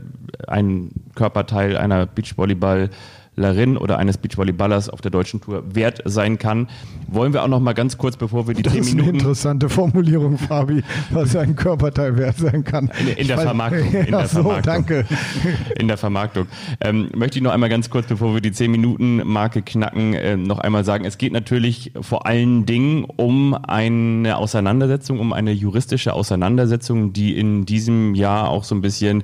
ein 0.47 0.91
Körperteil 1.15 1.77
einer 1.77 2.05
Beachvolleyballerin 3.35 3.77
oder 3.77 3.97
eines 3.97 4.17
Beachvolleyballers 4.17 4.89
auf 4.89 5.01
der 5.01 5.11
deutschen 5.11 5.41
Tour 5.41 5.63
wert 5.73 6.01
sein 6.05 6.37
kann, 6.37 6.67
wollen 7.07 7.33
wir 7.33 7.43
auch 7.43 7.47
noch 7.47 7.59
mal 7.59 7.73
ganz 7.73 7.97
kurz, 7.97 8.17
bevor 8.17 8.47
wir 8.47 8.53
die 8.55 8.63
Das 8.63 8.73
zehn 8.73 8.81
ist 8.83 8.91
eine 8.91 9.01
Minuten 9.01 9.19
interessante 9.19 9.69
Formulierung, 9.69 10.37
Fabi, 10.37 10.83
was 11.11 11.35
ein 11.35 11.55
Körperteil 11.55 12.17
wert 12.17 12.37
sein 12.37 12.63
kann. 12.63 12.91
In, 12.99 13.07
in 13.07 13.27
der 13.27 13.37
weiß- 13.39 13.43
Vermarktung. 13.43 13.93
In 13.93 14.05
der 14.11 14.27
so, 14.27 14.41
Vermarktung. 14.41 14.73
danke. 14.73 15.05
In 15.79 15.87
der 15.87 15.97
Vermarktung. 15.97 16.47
Ähm, 16.81 17.09
möchte 17.15 17.37
ich 17.37 17.43
noch 17.43 17.51
einmal 17.51 17.69
ganz 17.69 17.89
kurz, 17.89 18.07
bevor 18.07 18.33
wir 18.33 18.41
die 18.41 18.51
10-Minuten-Marke 18.51 19.61
knacken, 19.61 20.13
äh, 20.13 20.37
noch 20.37 20.59
einmal 20.59 20.83
sagen, 20.83 21.05
es 21.05 21.17
geht 21.17 21.33
natürlich 21.33 21.91
vor 22.01 22.25
allen 22.27 22.65
Dingen 22.65 23.05
um 23.05 23.53
eine 23.53 24.37
Auseinandersetzung, 24.37 25.19
um 25.19 25.33
eine 25.33 25.51
juristische 25.51 26.13
Auseinandersetzung, 26.13 27.13
die 27.13 27.37
in 27.37 27.65
diesem 27.65 28.15
Jahr 28.15 28.49
auch 28.49 28.63
so 28.63 28.75
ein 28.75 28.81
bisschen 28.81 29.23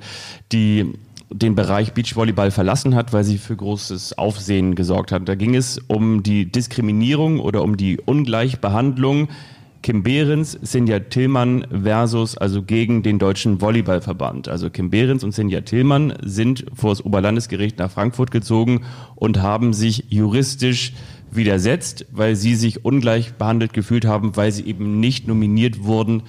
die 0.51 0.93
den 1.31 1.55
Bereich 1.55 1.93
Beachvolleyball 1.93 2.51
verlassen 2.51 2.95
hat, 2.95 3.13
weil 3.13 3.23
sie 3.23 3.37
für 3.37 3.55
großes 3.55 4.17
Aufsehen 4.17 4.75
gesorgt 4.75 5.11
hat. 5.11 5.27
Da 5.29 5.35
ging 5.35 5.55
es 5.55 5.79
um 5.87 6.23
die 6.23 6.51
Diskriminierung 6.51 7.39
oder 7.39 7.63
um 7.63 7.77
die 7.77 7.99
Ungleichbehandlung 7.99 9.29
Kim 9.81 10.03
Behrens, 10.03 10.57
Sinja 10.61 10.99
Tillmann 10.99 11.65
versus, 11.83 12.37
also 12.37 12.63
gegen 12.63 13.01
den 13.01 13.17
Deutschen 13.17 13.61
Volleyballverband. 13.61 14.49
Also 14.49 14.69
Kim 14.69 14.89
Behrens 14.89 15.23
und 15.23 15.33
Sinja 15.33 15.61
Tillmann 15.61 16.13
sind 16.21 16.65
vor 16.73 16.89
das 16.89 17.05
Oberlandesgericht 17.05 17.79
nach 17.79 17.89
Frankfurt 17.89 18.31
gezogen 18.31 18.81
und 19.15 19.41
haben 19.41 19.71
sich 19.71 20.05
juristisch 20.09 20.93
widersetzt, 21.31 22.07
weil 22.11 22.35
sie 22.35 22.55
sich 22.55 22.83
ungleich 22.83 23.33
behandelt 23.35 23.71
gefühlt 23.71 24.03
haben, 24.03 24.35
weil 24.35 24.51
sie 24.51 24.65
eben 24.65 24.99
nicht 24.99 25.27
nominiert 25.27 25.83
wurden, 25.83 26.23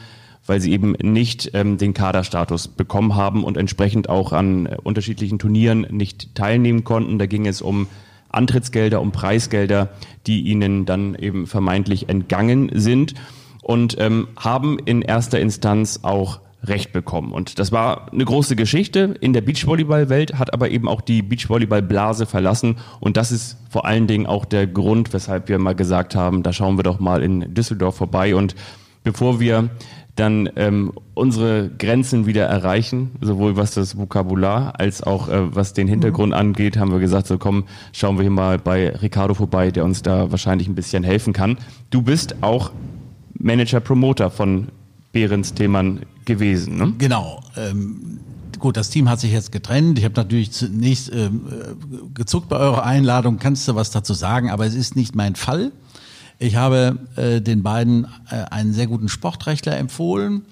weil 0.46 0.60
sie 0.60 0.72
eben 0.72 0.92
nicht 1.02 1.50
ähm, 1.54 1.78
den 1.78 1.94
Kaderstatus 1.94 2.68
bekommen 2.68 3.14
haben 3.14 3.44
und 3.44 3.56
entsprechend 3.56 4.08
auch 4.08 4.32
an 4.32 4.66
äh, 4.66 4.76
unterschiedlichen 4.82 5.38
Turnieren 5.38 5.86
nicht 5.90 6.34
teilnehmen 6.34 6.84
konnten. 6.84 7.18
Da 7.18 7.26
ging 7.26 7.46
es 7.46 7.62
um 7.62 7.86
Antrittsgelder, 8.30 9.00
um 9.00 9.12
Preisgelder, 9.12 9.90
die 10.26 10.42
ihnen 10.42 10.86
dann 10.86 11.14
eben 11.14 11.46
vermeintlich 11.46 12.08
entgangen 12.08 12.70
sind 12.74 13.14
und 13.62 13.96
ähm, 13.98 14.28
haben 14.36 14.78
in 14.78 15.02
erster 15.02 15.40
Instanz 15.40 16.00
auch 16.02 16.40
Recht 16.62 16.92
bekommen. 16.92 17.32
Und 17.32 17.58
das 17.58 17.72
war 17.72 18.12
eine 18.12 18.24
große 18.24 18.54
Geschichte 18.54 19.14
in 19.20 19.32
der 19.32 19.40
Beachvolleyball-Welt, 19.40 20.38
hat 20.38 20.52
aber 20.52 20.70
eben 20.70 20.88
auch 20.88 21.00
die 21.00 21.22
Beachvolleyball-Blase 21.22 22.26
verlassen. 22.26 22.76
Und 23.00 23.16
das 23.16 23.32
ist 23.32 23.56
vor 23.70 23.86
allen 23.86 24.06
Dingen 24.06 24.26
auch 24.26 24.44
der 24.44 24.66
Grund, 24.66 25.14
weshalb 25.14 25.48
wir 25.48 25.58
mal 25.58 25.74
gesagt 25.74 26.14
haben, 26.14 26.42
da 26.42 26.52
schauen 26.52 26.76
wir 26.76 26.82
doch 26.82 27.00
mal 27.00 27.22
in 27.22 27.54
Düsseldorf 27.54 27.96
vorbei. 27.96 28.34
Und 28.34 28.54
bevor 29.04 29.40
wir 29.40 29.70
dann 30.16 30.50
ähm, 30.56 30.92
unsere 31.14 31.70
Grenzen 31.78 32.26
wieder 32.26 32.44
erreichen, 32.46 33.12
sowohl 33.20 33.56
was 33.56 33.72
das 33.72 33.96
Vokabular 33.96 34.78
als 34.78 35.02
auch 35.02 35.28
äh, 35.28 35.54
was 35.54 35.72
den 35.72 35.88
Hintergrund 35.88 36.32
mhm. 36.32 36.38
angeht, 36.38 36.76
haben 36.76 36.92
wir 36.92 36.98
gesagt, 36.98 37.26
so 37.26 37.38
komm, 37.38 37.64
schauen 37.92 38.16
wir 38.16 38.22
hier 38.22 38.30
mal 38.30 38.58
bei 38.58 38.90
Ricardo 38.90 39.34
vorbei, 39.34 39.70
der 39.70 39.84
uns 39.84 40.02
da 40.02 40.30
wahrscheinlich 40.30 40.68
ein 40.68 40.74
bisschen 40.74 41.04
helfen 41.04 41.32
kann. 41.32 41.58
Du 41.90 42.02
bist 42.02 42.42
auch 42.42 42.72
Manager-Promoter 43.38 44.30
von 44.30 44.68
Behrens 45.12 45.54
Themann 45.54 46.00
gewesen. 46.24 46.76
Ne? 46.76 46.92
Genau. 46.98 47.42
Ähm, 47.56 48.20
gut, 48.58 48.76
das 48.76 48.90
Team 48.90 49.08
hat 49.08 49.20
sich 49.20 49.32
jetzt 49.32 49.50
getrennt. 49.52 49.98
Ich 49.98 50.04
habe 50.04 50.14
natürlich 50.14 50.52
zunächst 50.52 51.12
ähm, 51.12 51.42
äh, 51.48 52.08
gezuckt 52.14 52.48
bei 52.48 52.56
eurer 52.56 52.84
Einladung. 52.84 53.38
Kannst 53.38 53.66
du 53.66 53.74
was 53.74 53.90
dazu 53.90 54.14
sagen? 54.14 54.50
Aber 54.50 54.66
es 54.66 54.74
ist 54.74 54.96
nicht 54.96 55.16
mein 55.16 55.34
Fall. 55.34 55.72
Ich 56.42 56.56
habe 56.56 56.98
äh, 57.16 57.42
den 57.42 57.62
beiden 57.62 58.06
äh, 58.30 58.46
einen 58.50 58.72
sehr 58.72 58.86
guten 58.86 59.10
Sportrechtler 59.10 59.76
empfohlen, 59.76 60.46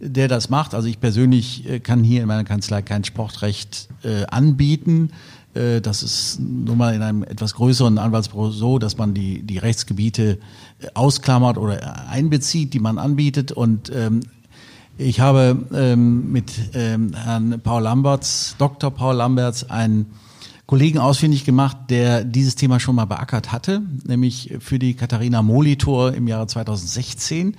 der 0.00 0.26
das 0.26 0.48
macht. 0.48 0.74
Also 0.74 0.88
ich 0.88 1.00
persönlich 1.00 1.68
äh, 1.68 1.80
kann 1.80 2.02
hier 2.02 2.22
in 2.22 2.28
meiner 2.28 2.44
Kanzlei 2.44 2.80
kein 2.80 3.04
Sportrecht 3.04 3.90
äh, 4.04 4.24
anbieten. 4.24 5.10
Äh, 5.52 5.82
das 5.82 6.02
ist 6.02 6.40
nun 6.40 6.78
mal 6.78 6.94
in 6.94 7.02
einem 7.02 7.24
etwas 7.24 7.52
größeren 7.56 7.98
Anwaltsbüro 7.98 8.52
so, 8.52 8.78
dass 8.78 8.96
man 8.96 9.12
die, 9.12 9.42
die 9.42 9.58
Rechtsgebiete 9.58 10.38
äh, 10.80 10.86
ausklammert 10.94 11.58
oder 11.58 12.08
einbezieht, 12.08 12.72
die 12.72 12.80
man 12.80 12.96
anbietet. 12.96 13.52
Und 13.52 13.92
ähm, 13.94 14.20
ich 14.96 15.20
habe 15.20 15.58
ähm, 15.74 16.32
mit 16.32 16.52
ähm, 16.72 17.12
Herrn 17.12 17.60
Paul 17.62 17.82
Lamberts, 17.82 18.54
Dr. 18.56 18.90
Paul 18.90 19.16
Lamberts, 19.16 19.68
einen 19.68 20.06
Kollegen 20.66 20.98
ausfindig 20.98 21.44
gemacht, 21.44 21.76
der 21.90 22.24
dieses 22.24 22.54
Thema 22.54 22.80
schon 22.80 22.96
mal 22.96 23.04
beackert 23.04 23.52
hatte, 23.52 23.82
nämlich 24.06 24.54
für 24.60 24.78
die 24.78 24.94
Katharina 24.94 25.42
Molitor 25.42 26.14
im 26.14 26.26
Jahre 26.26 26.46
2016. 26.46 27.56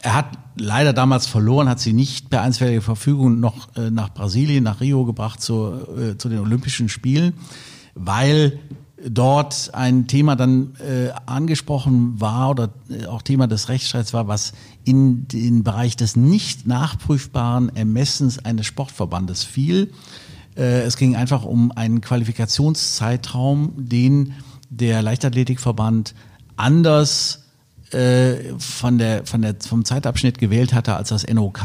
Er 0.00 0.14
hat 0.14 0.38
leider 0.56 0.92
damals 0.92 1.26
verloren, 1.26 1.68
hat 1.68 1.80
sie 1.80 1.92
nicht 1.92 2.30
per 2.30 2.42
einstweiliger 2.42 2.82
Verfügung 2.82 3.40
noch 3.40 3.74
äh, 3.76 3.90
nach 3.90 4.14
Brasilien, 4.14 4.62
nach 4.62 4.80
Rio 4.80 5.04
gebracht 5.04 5.42
zu, 5.42 5.72
äh, 5.98 6.16
zu 6.16 6.28
den 6.28 6.38
Olympischen 6.38 6.88
Spielen, 6.88 7.32
weil 7.94 8.60
dort 9.04 9.74
ein 9.74 10.06
Thema 10.06 10.36
dann 10.36 10.76
äh, 10.76 11.10
angesprochen 11.26 12.20
war 12.20 12.50
oder 12.50 12.70
äh, 12.88 13.06
auch 13.06 13.22
Thema 13.22 13.46
des 13.46 13.68
Rechtsstreits 13.68 14.12
war, 14.12 14.28
was 14.28 14.52
in 14.84 15.26
den 15.28 15.64
Bereich 15.64 15.96
des 15.96 16.16
nicht 16.16 16.66
nachprüfbaren 16.66 17.74
Ermessens 17.74 18.44
eines 18.44 18.66
Sportverbandes 18.66 19.44
fiel. 19.44 19.92
Äh, 20.58 20.82
es 20.82 20.96
ging 20.96 21.16
einfach 21.16 21.44
um 21.44 21.72
einen 21.72 22.00
Qualifikationszeitraum, 22.00 23.72
den 23.76 24.34
der 24.68 25.00
Leichtathletikverband 25.02 26.14
anders 26.56 27.44
äh, 27.92 28.52
von 28.58 28.98
der, 28.98 29.24
von 29.24 29.42
der, 29.42 29.56
vom 29.60 29.84
Zeitabschnitt 29.84 30.38
gewählt 30.38 30.74
hatte 30.74 30.96
als 30.96 31.10
das 31.10 31.26
NOK. 31.26 31.60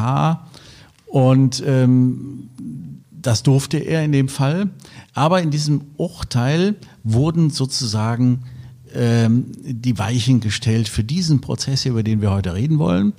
Und 1.08 1.64
ähm, 1.66 2.50
das 3.12 3.44
durfte 3.44 3.78
er 3.78 4.04
in 4.04 4.12
dem 4.12 4.30
Fall. 4.30 4.70
Aber 5.14 5.42
in 5.42 5.52
diesem 5.52 5.82
Urteil 5.98 6.76
wurden 7.04 7.50
sozusagen 7.50 8.44
ähm, 8.94 9.52
die 9.64 9.98
Weichen 9.98 10.40
gestellt 10.40 10.88
für 10.88 11.04
diesen 11.04 11.42
Prozess, 11.42 11.86
über 11.86 12.04
den 12.04 12.22
wir 12.22 12.32
heute 12.32 12.54
reden 12.54 12.80
wollen. 12.80 13.14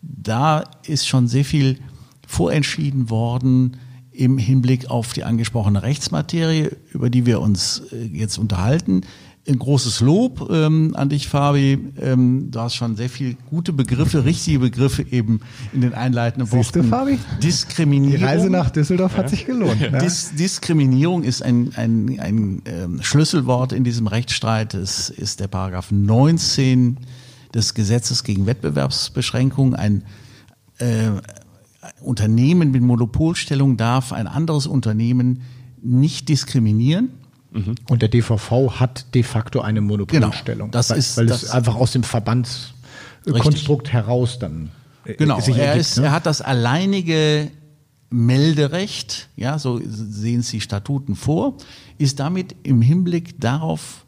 Da 0.00 0.64
ist 0.84 1.06
schon 1.06 1.28
sehr 1.28 1.44
viel 1.44 1.78
vorentschieden 2.26 3.10
worden, 3.10 3.76
im 4.18 4.36
Hinblick 4.36 4.90
auf 4.90 5.12
die 5.12 5.22
angesprochene 5.22 5.82
Rechtsmaterie, 5.82 6.70
über 6.92 7.08
die 7.08 7.24
wir 7.24 7.40
uns 7.40 7.82
äh, 7.92 8.04
jetzt 8.04 8.36
unterhalten. 8.36 9.02
Ein 9.46 9.60
großes 9.60 10.00
Lob 10.00 10.50
ähm, 10.50 10.92
an 10.94 11.08
dich, 11.08 11.28
Fabi. 11.28 11.78
Ähm, 12.00 12.50
du 12.50 12.60
hast 12.60 12.74
schon 12.74 12.96
sehr 12.96 13.08
viele 13.08 13.36
gute 13.48 13.72
Begriffe, 13.72 14.24
richtige 14.24 14.58
Begriffe 14.58 15.06
eben 15.10 15.40
in 15.72 15.82
den 15.82 15.94
einleitenden 15.94 16.46
Siehst 16.50 16.74
Worten. 16.74 16.90
Du, 16.90 16.96
Fabi? 16.96 17.18
Diskriminierung. 17.42 18.18
Die 18.18 18.24
Reise 18.24 18.50
nach 18.50 18.70
Düsseldorf 18.70 19.16
hat 19.16 19.30
sich 19.30 19.46
gelohnt. 19.46 19.80
Ja. 19.80 19.96
Dis 20.00 20.34
Diskriminierung 20.34 21.22
ist 21.22 21.40
ein, 21.40 21.70
ein, 21.76 22.18
ein 22.18 22.62
ähm, 22.66 23.02
Schlüsselwort 23.02 23.72
in 23.72 23.84
diesem 23.84 24.08
Rechtsstreit. 24.08 24.74
Es 24.74 25.10
ist 25.10 25.38
der 25.38 25.46
Paragraph 25.46 25.92
19 25.92 26.98
des 27.54 27.72
Gesetzes 27.72 28.24
gegen 28.24 28.46
Wettbewerbsbeschränkung, 28.46 29.76
ein 29.76 30.02
äh, 30.78 31.10
Unternehmen 32.00 32.70
mit 32.70 32.82
Monopolstellung 32.82 33.76
darf 33.76 34.12
ein 34.12 34.26
anderes 34.26 34.66
Unternehmen 34.66 35.42
nicht 35.82 36.28
diskriminieren. 36.28 37.10
Mhm. 37.50 37.74
Und 37.88 38.02
der 38.02 38.08
DVV 38.08 38.78
hat 38.78 39.14
de 39.14 39.22
facto 39.22 39.60
eine 39.60 39.80
Monopolstellung. 39.80 40.70
Genau, 40.70 40.70
das 40.70 40.90
weil, 40.90 40.98
ist, 40.98 41.16
weil 41.16 41.26
das 41.26 41.44
es 41.44 41.50
einfach 41.50 41.76
aus 41.76 41.92
dem 41.92 42.02
Verbandskonstrukt 42.02 43.92
heraus 43.92 44.38
dann 44.38 44.70
äh, 45.04 45.14
genau. 45.14 45.40
sich 45.40 45.56
er, 45.56 45.74
ist, 45.74 45.98
ne? 45.98 46.06
er 46.06 46.12
hat 46.12 46.26
das 46.26 46.42
alleinige 46.42 47.50
Melderecht, 48.10 49.28
ja, 49.36 49.58
so 49.58 49.80
sehen 49.84 50.40
es 50.40 50.50
die 50.50 50.60
Statuten 50.60 51.14
vor, 51.14 51.54
ist 51.98 52.20
damit 52.20 52.54
im 52.62 52.80
Hinblick 52.80 53.40
darauf 53.40 54.06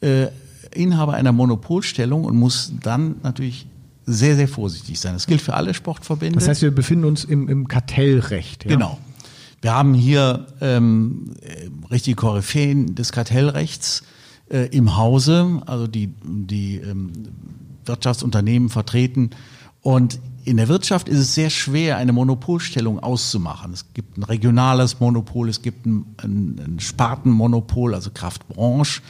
äh, 0.00 0.28
Inhaber 0.74 1.14
einer 1.14 1.32
Monopolstellung 1.32 2.24
und 2.24 2.36
muss 2.36 2.72
dann 2.82 3.16
natürlich 3.22 3.66
sehr, 4.06 4.36
sehr 4.36 4.48
vorsichtig 4.48 5.00
sein. 5.00 5.14
Das 5.14 5.26
gilt 5.26 5.40
für 5.40 5.54
alle 5.54 5.74
Sportverbände. 5.74 6.38
Das 6.38 6.48
heißt, 6.48 6.62
wir 6.62 6.74
befinden 6.74 7.04
uns 7.04 7.24
im, 7.24 7.48
im 7.48 7.68
Kartellrecht. 7.68 8.64
Ja? 8.64 8.70
Genau. 8.70 8.98
Wir 9.62 9.74
haben 9.74 9.94
hier 9.94 10.46
ähm, 10.60 11.34
richtige 11.90 12.16
Koryphäen 12.16 12.94
des 12.94 13.12
Kartellrechts 13.12 14.02
äh, 14.50 14.66
im 14.76 14.96
Hause, 14.96 15.62
also 15.64 15.86
die, 15.86 16.12
die 16.22 16.76
ähm, 16.76 17.12
Wirtschaftsunternehmen 17.86 18.68
vertreten. 18.68 19.30
Und 19.80 20.20
in 20.44 20.58
der 20.58 20.68
Wirtschaft 20.68 21.08
ist 21.08 21.18
es 21.18 21.34
sehr 21.34 21.48
schwer, 21.48 21.96
eine 21.96 22.12
Monopolstellung 22.12 22.98
auszumachen. 22.98 23.72
Es 23.72 23.94
gibt 23.94 24.18
ein 24.18 24.22
regionales 24.22 25.00
Monopol, 25.00 25.48
es 25.48 25.62
gibt 25.62 25.86
ein, 25.86 26.14
ein, 26.18 26.60
ein 26.62 26.80
Spartenmonopol, 26.80 27.94
also 27.94 28.10
Kraftbranche. 28.12 29.00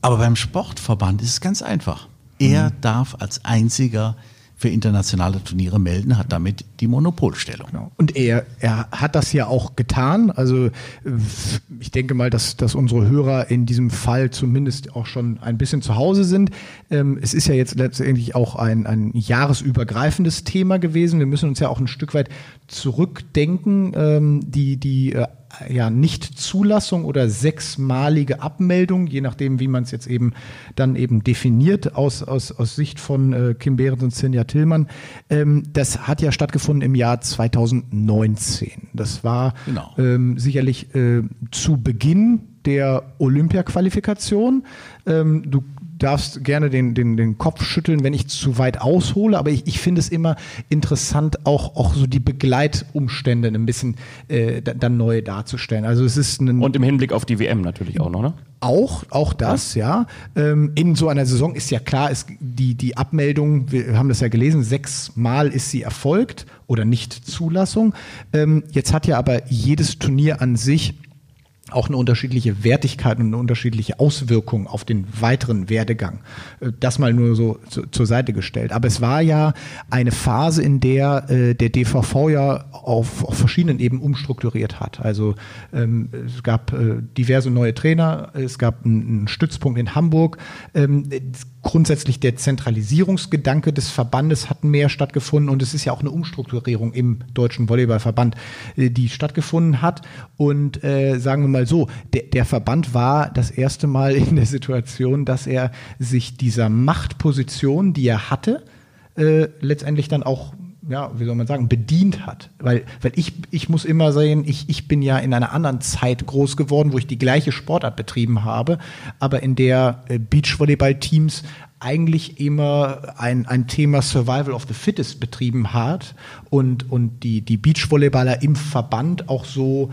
Aber 0.00 0.18
beim 0.18 0.36
Sportverband 0.36 1.22
ist 1.22 1.30
es 1.30 1.40
ganz 1.40 1.62
einfach. 1.62 2.08
Er 2.38 2.70
mhm. 2.70 2.80
darf 2.80 3.16
als 3.18 3.44
einziger 3.44 4.16
für 4.56 4.68
internationale 4.68 5.42
Turniere 5.42 5.80
melden, 5.80 6.16
hat 6.16 6.32
damit 6.32 6.64
die 6.80 6.86
Monopolstellung. 6.86 7.66
Genau. 7.70 7.92
Und 7.96 8.16
er, 8.16 8.46
er 8.60 8.88
hat 8.92 9.14
das 9.14 9.32
ja 9.32 9.46
auch 9.46 9.74
getan. 9.74 10.30
Also 10.30 10.70
ich 11.80 11.90
denke 11.90 12.14
mal, 12.14 12.30
dass, 12.30 12.56
dass 12.56 12.74
unsere 12.74 13.08
Hörer 13.08 13.50
in 13.50 13.66
diesem 13.66 13.90
Fall 13.90 14.30
zumindest 14.30 14.94
auch 14.94 15.06
schon 15.06 15.38
ein 15.40 15.58
bisschen 15.58 15.82
zu 15.82 15.96
Hause 15.96 16.24
sind. 16.24 16.50
Ähm, 16.90 17.18
es 17.20 17.34
ist 17.34 17.48
ja 17.48 17.54
jetzt 17.54 17.74
letztendlich 17.74 18.34
auch 18.34 18.54
ein, 18.54 18.86
ein 18.86 19.10
jahresübergreifendes 19.12 20.44
Thema 20.44 20.78
gewesen. 20.78 21.18
Wir 21.18 21.26
müssen 21.26 21.48
uns 21.48 21.58
ja 21.58 21.68
auch 21.68 21.80
ein 21.80 21.88
Stück 21.88 22.14
weit 22.14 22.28
zurückdenken. 22.68 23.92
Ähm, 23.94 24.50
die 24.50 24.76
die 24.76 25.12
äh, 25.12 25.26
ja, 25.68 25.90
Nichtzulassung 25.90 27.04
oder 27.04 27.28
sechsmalige 27.28 28.42
Abmeldung, 28.42 29.06
je 29.06 29.20
nachdem, 29.20 29.60
wie 29.60 29.68
man 29.68 29.84
es 29.84 29.90
jetzt 29.90 30.06
eben 30.06 30.32
dann 30.76 30.96
eben 30.96 31.24
definiert 31.24 31.94
aus, 31.96 32.22
aus, 32.22 32.52
aus 32.52 32.76
Sicht 32.76 33.00
von 33.00 33.32
äh, 33.32 33.54
Kim 33.54 33.76
Behrens 33.76 34.02
und 34.02 34.14
Sinja 34.14 34.44
Tillmann. 34.44 34.88
Ähm, 35.30 35.64
das 35.72 36.06
hat 36.06 36.22
ja 36.22 36.32
stattgefunden 36.32 36.82
im 36.82 36.94
Jahr 36.94 37.20
2019. 37.20 38.88
Das 38.92 39.24
war 39.24 39.54
genau. 39.66 39.94
ähm, 39.98 40.38
sicherlich 40.38 40.94
äh, 40.94 41.22
zu 41.50 41.76
Beginn 41.76 42.40
der 42.64 43.14
Olympia-Qualifikation. 43.18 44.64
Ähm, 45.06 45.50
du 45.50 45.62
darfst 46.04 46.44
gerne 46.44 46.68
den, 46.68 46.94
den, 46.94 47.16
den 47.16 47.38
Kopf 47.38 47.64
schütteln, 47.64 48.04
wenn 48.04 48.12
ich 48.12 48.28
zu 48.28 48.58
weit 48.58 48.80
aushole, 48.80 49.38
aber 49.38 49.50
ich, 49.50 49.66
ich 49.66 49.80
finde 49.80 50.00
es 50.00 50.10
immer 50.10 50.36
interessant, 50.68 51.46
auch, 51.46 51.76
auch 51.76 51.94
so 51.94 52.06
die 52.06 52.20
Begleitumstände 52.20 53.48
ein 53.48 53.64
bisschen 53.64 53.96
äh, 54.28 54.60
dann 54.60 54.96
neu 54.96 55.22
darzustellen. 55.22 55.84
Also 55.84 56.04
es 56.04 56.16
ist 56.16 56.40
ein 56.40 56.62
Und 56.62 56.76
im 56.76 56.82
Hinblick 56.82 57.12
auf 57.12 57.24
die 57.24 57.38
WM 57.38 57.62
natürlich 57.62 58.00
auch 58.00 58.10
noch, 58.10 58.22
ne? 58.22 58.34
Auch, 58.60 59.04
auch 59.10 59.34
das, 59.34 59.74
ja. 59.74 60.06
ja. 60.36 60.42
Ähm, 60.42 60.72
in 60.74 60.94
so 60.94 61.08
einer 61.08 61.26
Saison 61.26 61.54
ist 61.54 61.70
ja 61.70 61.80
klar, 61.80 62.10
ist 62.10 62.28
die, 62.40 62.74
die 62.74 62.96
Abmeldung, 62.96 63.70
wir 63.70 63.98
haben 63.98 64.08
das 64.08 64.20
ja 64.20 64.28
gelesen, 64.28 64.62
sechsmal 64.62 65.48
ist 65.48 65.70
sie 65.70 65.82
erfolgt 65.82 66.46
oder 66.66 66.84
nicht 66.84 67.12
Zulassung. 67.12 67.94
Ähm, 68.32 68.64
jetzt 68.72 68.92
hat 68.92 69.06
ja 69.06 69.18
aber 69.18 69.46
jedes 69.50 69.98
Turnier 69.98 70.40
an 70.40 70.56
sich 70.56 70.94
auch 71.70 71.88
eine 71.88 71.96
unterschiedliche 71.96 72.62
Wertigkeit 72.62 73.18
und 73.18 73.26
eine 73.26 73.36
unterschiedliche 73.38 73.98
Auswirkung 73.98 74.66
auf 74.66 74.84
den 74.84 75.06
weiteren 75.18 75.70
Werdegang. 75.70 76.20
Äh, 76.60 76.72
das 76.78 76.98
mal 76.98 77.12
nur 77.12 77.34
so 77.34 77.58
zu, 77.68 77.86
zur 77.86 78.06
Seite 78.06 78.32
gestellt. 78.32 78.72
Aber 78.72 78.86
es 78.86 79.00
war 79.00 79.22
ja 79.22 79.54
eine 79.90 80.12
Phase, 80.12 80.62
in 80.62 80.80
der 80.80 81.30
äh, 81.30 81.54
der 81.54 81.70
DVV 81.70 82.28
ja 82.28 82.64
auf, 82.72 83.24
auf 83.24 83.36
verschiedenen 83.36 83.80
Ebenen 83.80 84.02
umstrukturiert 84.02 84.80
hat. 84.80 85.00
Also 85.00 85.34
ähm, 85.72 86.10
es 86.26 86.42
gab 86.42 86.72
äh, 86.72 86.96
diverse 87.16 87.50
neue 87.50 87.74
Trainer, 87.74 88.30
es 88.34 88.58
gab 88.58 88.84
einen, 88.84 89.08
einen 89.08 89.28
Stützpunkt 89.28 89.78
in 89.78 89.94
Hamburg. 89.94 90.36
Ähm, 90.74 91.08
grundsätzlich 91.64 92.20
der 92.20 92.36
Zentralisierungsgedanke 92.36 93.72
des 93.72 93.90
Verbandes 93.90 94.48
hat 94.48 94.62
mehr 94.62 94.88
stattgefunden 94.88 95.50
und 95.50 95.62
es 95.62 95.74
ist 95.74 95.84
ja 95.84 95.92
auch 95.92 96.00
eine 96.00 96.10
Umstrukturierung 96.10 96.92
im 96.92 97.20
Deutschen 97.32 97.68
Volleyballverband, 97.68 98.36
äh, 98.76 98.90
die 98.90 99.08
stattgefunden 99.08 99.82
hat. 99.82 100.02
Und 100.36 100.84
äh, 100.84 101.18
sagen 101.18 101.42
wir 101.42 101.48
mal 101.48 101.66
so, 101.66 101.88
der, 102.12 102.22
der 102.22 102.44
Verband 102.44 102.94
war 102.94 103.30
das 103.30 103.50
erste 103.50 103.88
Mal 103.88 104.14
in 104.14 104.36
der 104.36 104.46
Situation, 104.46 105.24
dass 105.24 105.48
er 105.48 105.72
sich 105.98 106.36
dieser 106.36 106.68
Machtposition, 106.68 107.92
die 107.92 108.06
er 108.06 108.30
hatte, 108.30 108.62
äh, 109.16 109.48
letztendlich 109.60 110.08
dann 110.08 110.22
auch 110.22 110.54
ja, 110.88 111.10
wie 111.18 111.24
soll 111.24 111.34
man 111.34 111.46
sagen, 111.46 111.68
bedient 111.68 112.26
hat. 112.26 112.50
Weil, 112.58 112.84
weil 113.00 113.12
ich, 113.16 113.32
ich 113.50 113.68
muss 113.68 113.84
immer 113.84 114.12
sehen, 114.12 114.44
ich, 114.46 114.68
ich 114.68 114.88
bin 114.88 115.02
ja 115.02 115.18
in 115.18 115.32
einer 115.32 115.52
anderen 115.52 115.80
Zeit 115.80 116.26
groß 116.26 116.56
geworden, 116.56 116.92
wo 116.92 116.98
ich 116.98 117.06
die 117.06 117.18
gleiche 117.18 117.52
Sportart 117.52 117.96
betrieben 117.96 118.44
habe, 118.44 118.78
aber 119.18 119.42
in 119.42 119.54
der 119.54 120.04
äh, 120.08 120.18
Beachvolleyball-Teams 120.18 121.42
eigentlich 121.80 122.40
immer 122.40 123.14
ein, 123.18 123.46
ein 123.46 123.66
Thema 123.66 124.00
Survival 124.00 124.52
of 124.52 124.64
the 124.66 124.74
Fittest 124.74 125.20
betrieben 125.20 125.74
hat 125.74 126.14
und, 126.48 126.90
und 126.90 127.22
die, 127.22 127.42
die 127.42 127.58
Beachvolleyballer 127.58 128.42
im 128.42 128.56
Verband 128.56 129.28
auch 129.28 129.44
so 129.44 129.90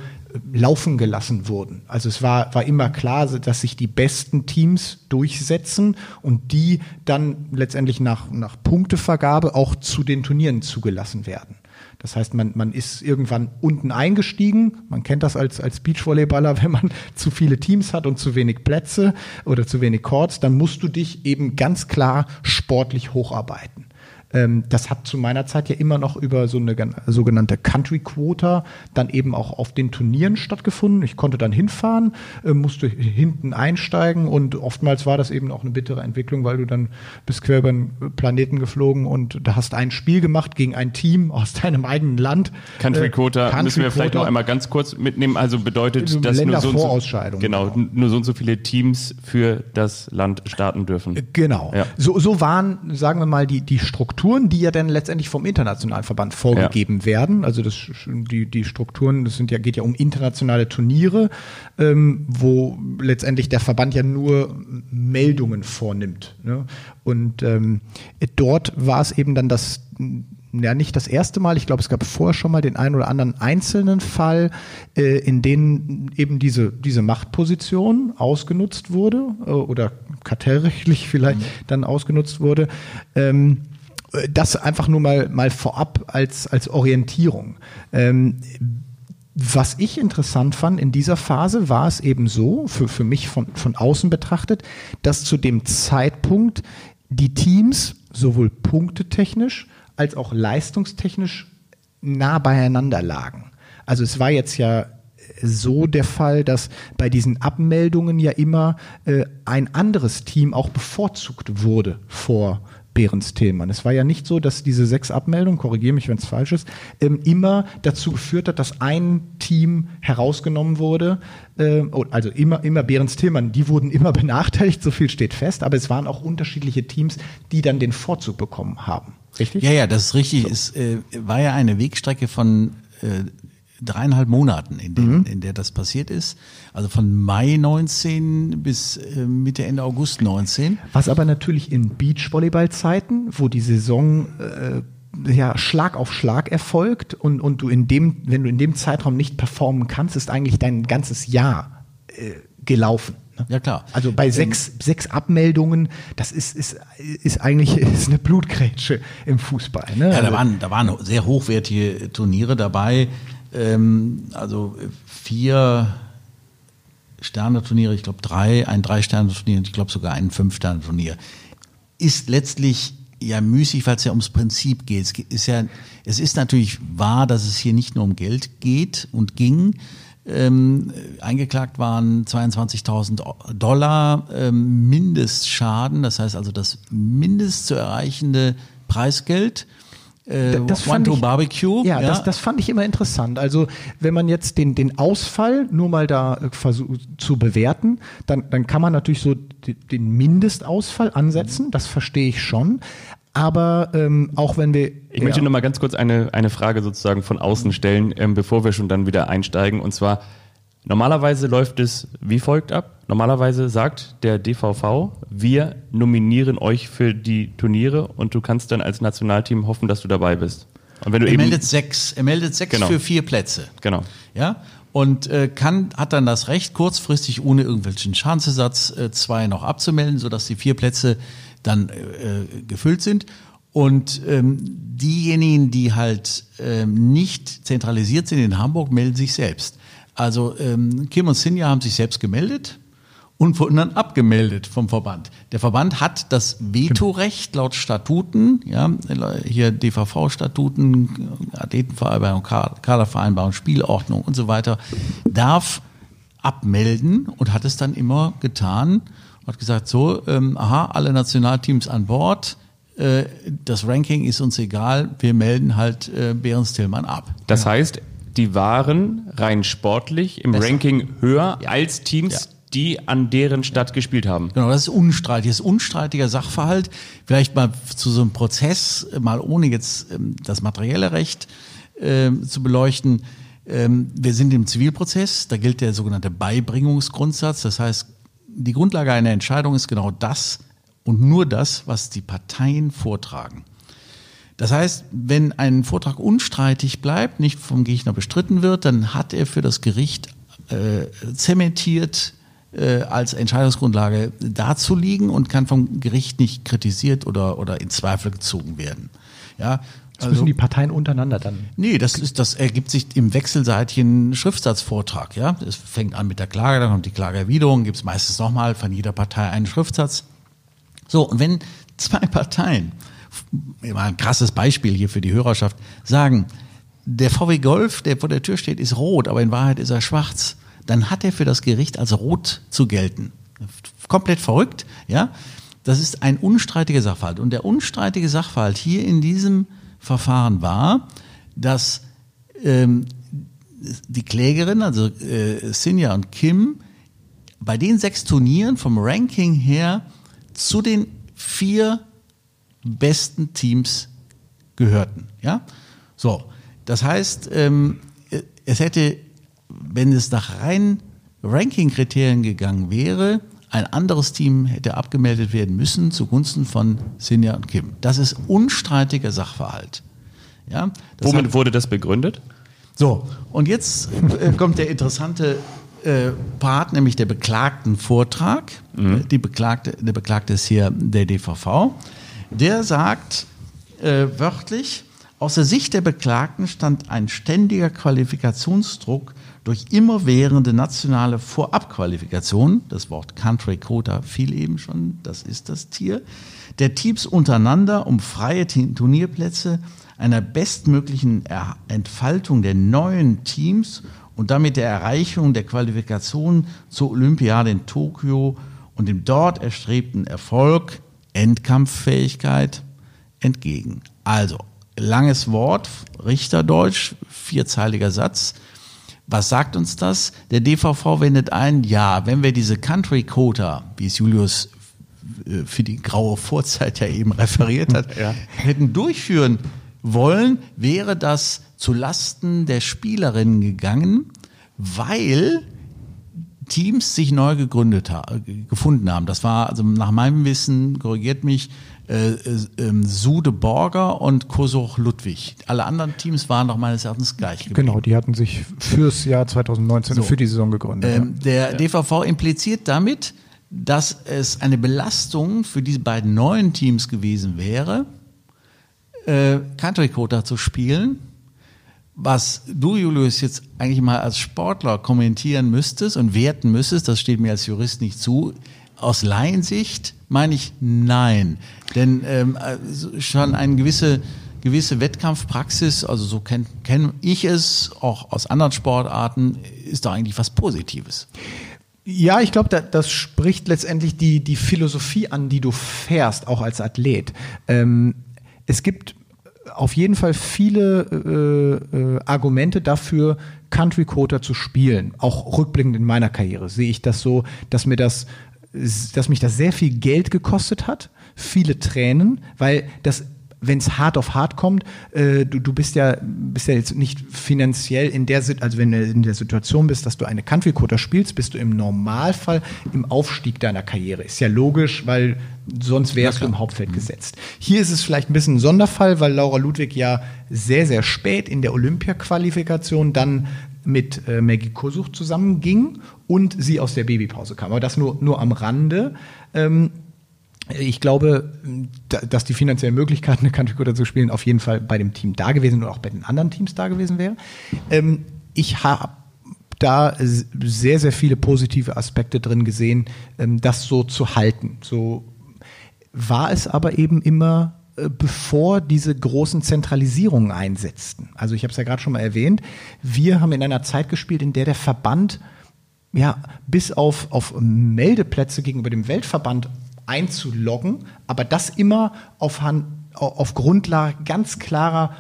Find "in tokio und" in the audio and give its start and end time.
407.72-409.08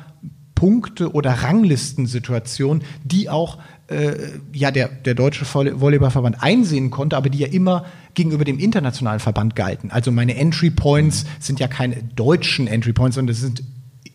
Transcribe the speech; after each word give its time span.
Punkte 0.54 1.13
oder 1.13 1.32
Ranglistensituationen, 1.32 2.84
die 3.04 3.30
auch 3.30 3.58
äh, 3.88 4.13
ja 4.54 4.69
der, 4.69 4.89
der 4.89 5.15
deutsche 5.15 5.45
Volleyballverband 5.45 6.43
einsehen 6.43 6.91
konnte, 6.91 7.15
aber 7.15 7.30
die 7.30 7.39
ja 7.39 7.47
immer 7.47 7.86
gegenüber 8.13 8.43
dem 8.43 8.60
internationalen 8.60 9.21
Verband 9.21 9.56
galten. 9.56 9.91
Also 9.91 10.12
meine 10.12 10.36
Entry 10.36 10.69
Points 10.69 11.25
sind 11.39 11.60
ja 11.62 11.67
keine 11.67 12.04
deutschen 12.04 12.67
Entry 12.67 12.91
Points, 12.93 13.15
sondern 13.15 13.34
das 13.34 13.41
sind 13.41 13.63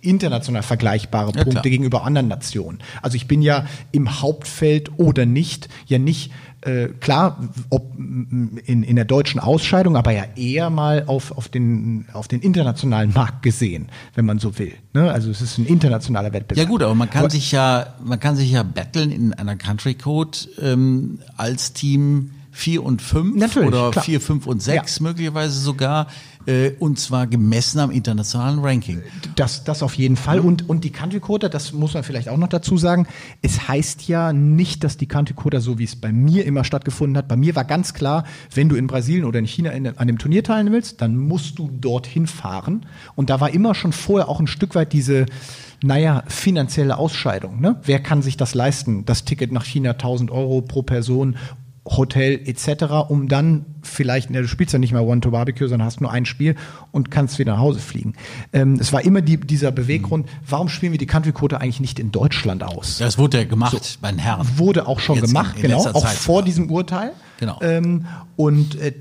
international 0.02 0.62
vergleichbare 0.62 1.32
Punkte 1.32 1.50
klar. 1.50 1.62
gegenüber 1.62 2.04
anderen 2.04 2.28
Nationen. 2.28 2.78
Also 3.02 3.16
ich 3.16 3.26
bin 3.26 3.42
ja 3.42 3.66
im 3.92 4.20
Hauptfeld 4.20 4.98
oder 4.98 5.26
nicht, 5.26 5.68
ja 5.86 5.98
nicht 5.98 6.30
äh, 6.66 6.88
klar, 7.00 7.38
ob 7.70 7.96
in, 7.96 8.82
in 8.82 8.96
der 8.96 9.04
deutschen 9.04 9.40
Ausscheidung, 9.40 9.96
aber 9.96 10.10
ja 10.10 10.24
eher 10.34 10.68
mal 10.68 11.04
auf, 11.06 11.36
auf, 11.36 11.48
den, 11.48 12.06
auf 12.12 12.28
den 12.28 12.40
internationalen 12.40 13.12
Markt 13.12 13.42
gesehen, 13.42 13.88
wenn 14.14 14.26
man 14.26 14.38
so 14.38 14.58
will. 14.58 14.72
Ne? 14.92 15.10
Also 15.10 15.30
es 15.30 15.40
ist 15.40 15.58
ein 15.58 15.66
internationaler 15.66 16.32
Wettbewerb. 16.32 16.64
Ja 16.64 16.68
gut, 16.68 16.82
aber 16.82 16.94
man 16.94 17.08
kann 17.08 17.20
aber, 17.20 17.30
sich 17.30 17.52
ja, 17.52 17.94
man 18.04 18.18
kann 18.18 18.36
sich 18.36 18.50
ja 18.50 18.62
battlen 18.62 19.12
in 19.12 19.32
einer 19.32 19.56
Country 19.56 19.94
Code 19.94 20.36
ähm, 20.60 21.20
als 21.36 21.72
Team 21.72 22.32
4 22.50 22.82
und 22.82 23.02
5 23.02 23.56
oder 23.58 23.92
4, 23.92 24.20
5 24.20 24.46
und 24.46 24.62
6 24.62 24.98
ja. 24.98 25.02
möglicherweise 25.02 25.60
sogar. 25.60 26.08
Äh, 26.46 26.72
und 26.78 26.98
zwar 26.98 27.26
gemessen 27.26 27.80
am 27.80 27.90
internationalen 27.90 28.60
Ranking. 28.60 29.02
Das, 29.34 29.64
das 29.64 29.82
auf 29.82 29.94
jeden 29.94 30.16
Fall. 30.16 30.40
Und, 30.40 30.68
und 30.68 30.84
die 30.84 30.90
Country 30.90 31.20
Quota, 31.20 31.48
das 31.48 31.72
muss 31.72 31.94
man 31.94 32.02
vielleicht 32.02 32.28
auch 32.28 32.36
noch 32.36 32.48
dazu 32.48 32.76
sagen, 32.78 33.06
es 33.42 33.68
heißt 33.68 34.06
ja 34.08 34.32
nicht, 34.32 34.84
dass 34.84 34.96
die 34.96 35.06
Country 35.06 35.34
Quota, 35.34 35.60
so 35.60 35.78
wie 35.78 35.84
es 35.84 35.96
bei 35.96 36.12
mir 36.12 36.44
immer 36.46 36.64
stattgefunden 36.64 37.16
hat, 37.16 37.28
bei 37.28 37.36
mir 37.36 37.56
war 37.56 37.64
ganz 37.64 37.94
klar, 37.94 38.24
wenn 38.54 38.68
du 38.68 38.76
in 38.76 38.86
Brasilien 38.86 39.24
oder 39.24 39.38
in 39.38 39.46
China 39.46 39.70
in, 39.70 39.86
an 39.86 40.06
dem 40.06 40.18
Turnier 40.18 40.44
teilnehmen 40.44 40.74
willst, 40.74 41.00
dann 41.00 41.16
musst 41.16 41.58
du 41.58 41.68
dorthin 41.68 42.26
fahren. 42.26 42.86
Und 43.14 43.30
da 43.30 43.40
war 43.40 43.50
immer 43.50 43.74
schon 43.74 43.92
vorher 43.92 44.28
auch 44.28 44.40
ein 44.40 44.46
Stück 44.46 44.74
weit 44.74 44.92
diese, 44.92 45.26
naja, 45.82 46.22
finanzielle 46.28 46.96
Ausscheidung. 46.96 47.60
Ne? 47.60 47.80
Wer 47.82 48.00
kann 48.00 48.22
sich 48.22 48.36
das 48.36 48.54
leisten? 48.54 49.04
Das 49.04 49.24
Ticket 49.24 49.52
nach 49.52 49.64
China 49.64 49.90
1000 49.90 50.30
Euro 50.30 50.62
pro 50.62 50.82
Person 50.82 51.36
Hotel 51.86 52.40
etc., 52.44 53.08
um 53.08 53.28
dann 53.28 53.64
vielleicht, 53.82 54.30
ne, 54.30 54.42
du 54.42 54.48
spielst 54.48 54.72
ja 54.72 54.78
nicht 54.78 54.92
mal 54.92 55.00
One 55.00 55.20
to 55.20 55.30
Barbecue, 55.30 55.68
sondern 55.68 55.86
hast 55.86 56.00
nur 56.00 56.10
ein 56.10 56.26
Spiel 56.26 56.56
und 56.90 57.10
kannst 57.10 57.38
wieder 57.38 57.52
nach 57.52 57.60
Hause 57.60 57.78
fliegen. 57.78 58.14
Ähm, 58.52 58.78
es 58.80 58.92
war 58.92 59.04
immer 59.04 59.22
die, 59.22 59.38
dieser 59.38 59.70
Beweggrund, 59.70 60.28
warum 60.46 60.68
spielen 60.68 60.92
wir 60.92 60.98
die 60.98 61.06
Country 61.06 61.32
Quote 61.32 61.60
eigentlich 61.60 61.80
nicht 61.80 61.98
in 61.98 62.10
Deutschland 62.10 62.64
aus? 62.64 62.98
Ja, 62.98 63.06
es 63.06 63.18
wurde 63.18 63.38
ja 63.38 63.44
gemacht 63.44 63.84
so, 63.84 63.98
bei 64.00 64.10
den 64.10 64.18
Herren. 64.18 64.46
Wurde 64.56 64.88
auch 64.88 64.98
schon 64.98 65.16
Jetzt 65.16 65.28
gemacht, 65.28 65.56
in, 65.56 65.64
in 65.64 65.70
genau, 65.70 65.86
auch 65.86 66.02
Zeit 66.02 66.16
vor 66.16 66.36
sogar. 66.36 66.44
diesem 66.44 66.70
Urteil. 66.70 67.12
Genau. 67.38 67.60
Ähm, 67.62 68.06
und 68.34 68.74
äh, 68.80 68.92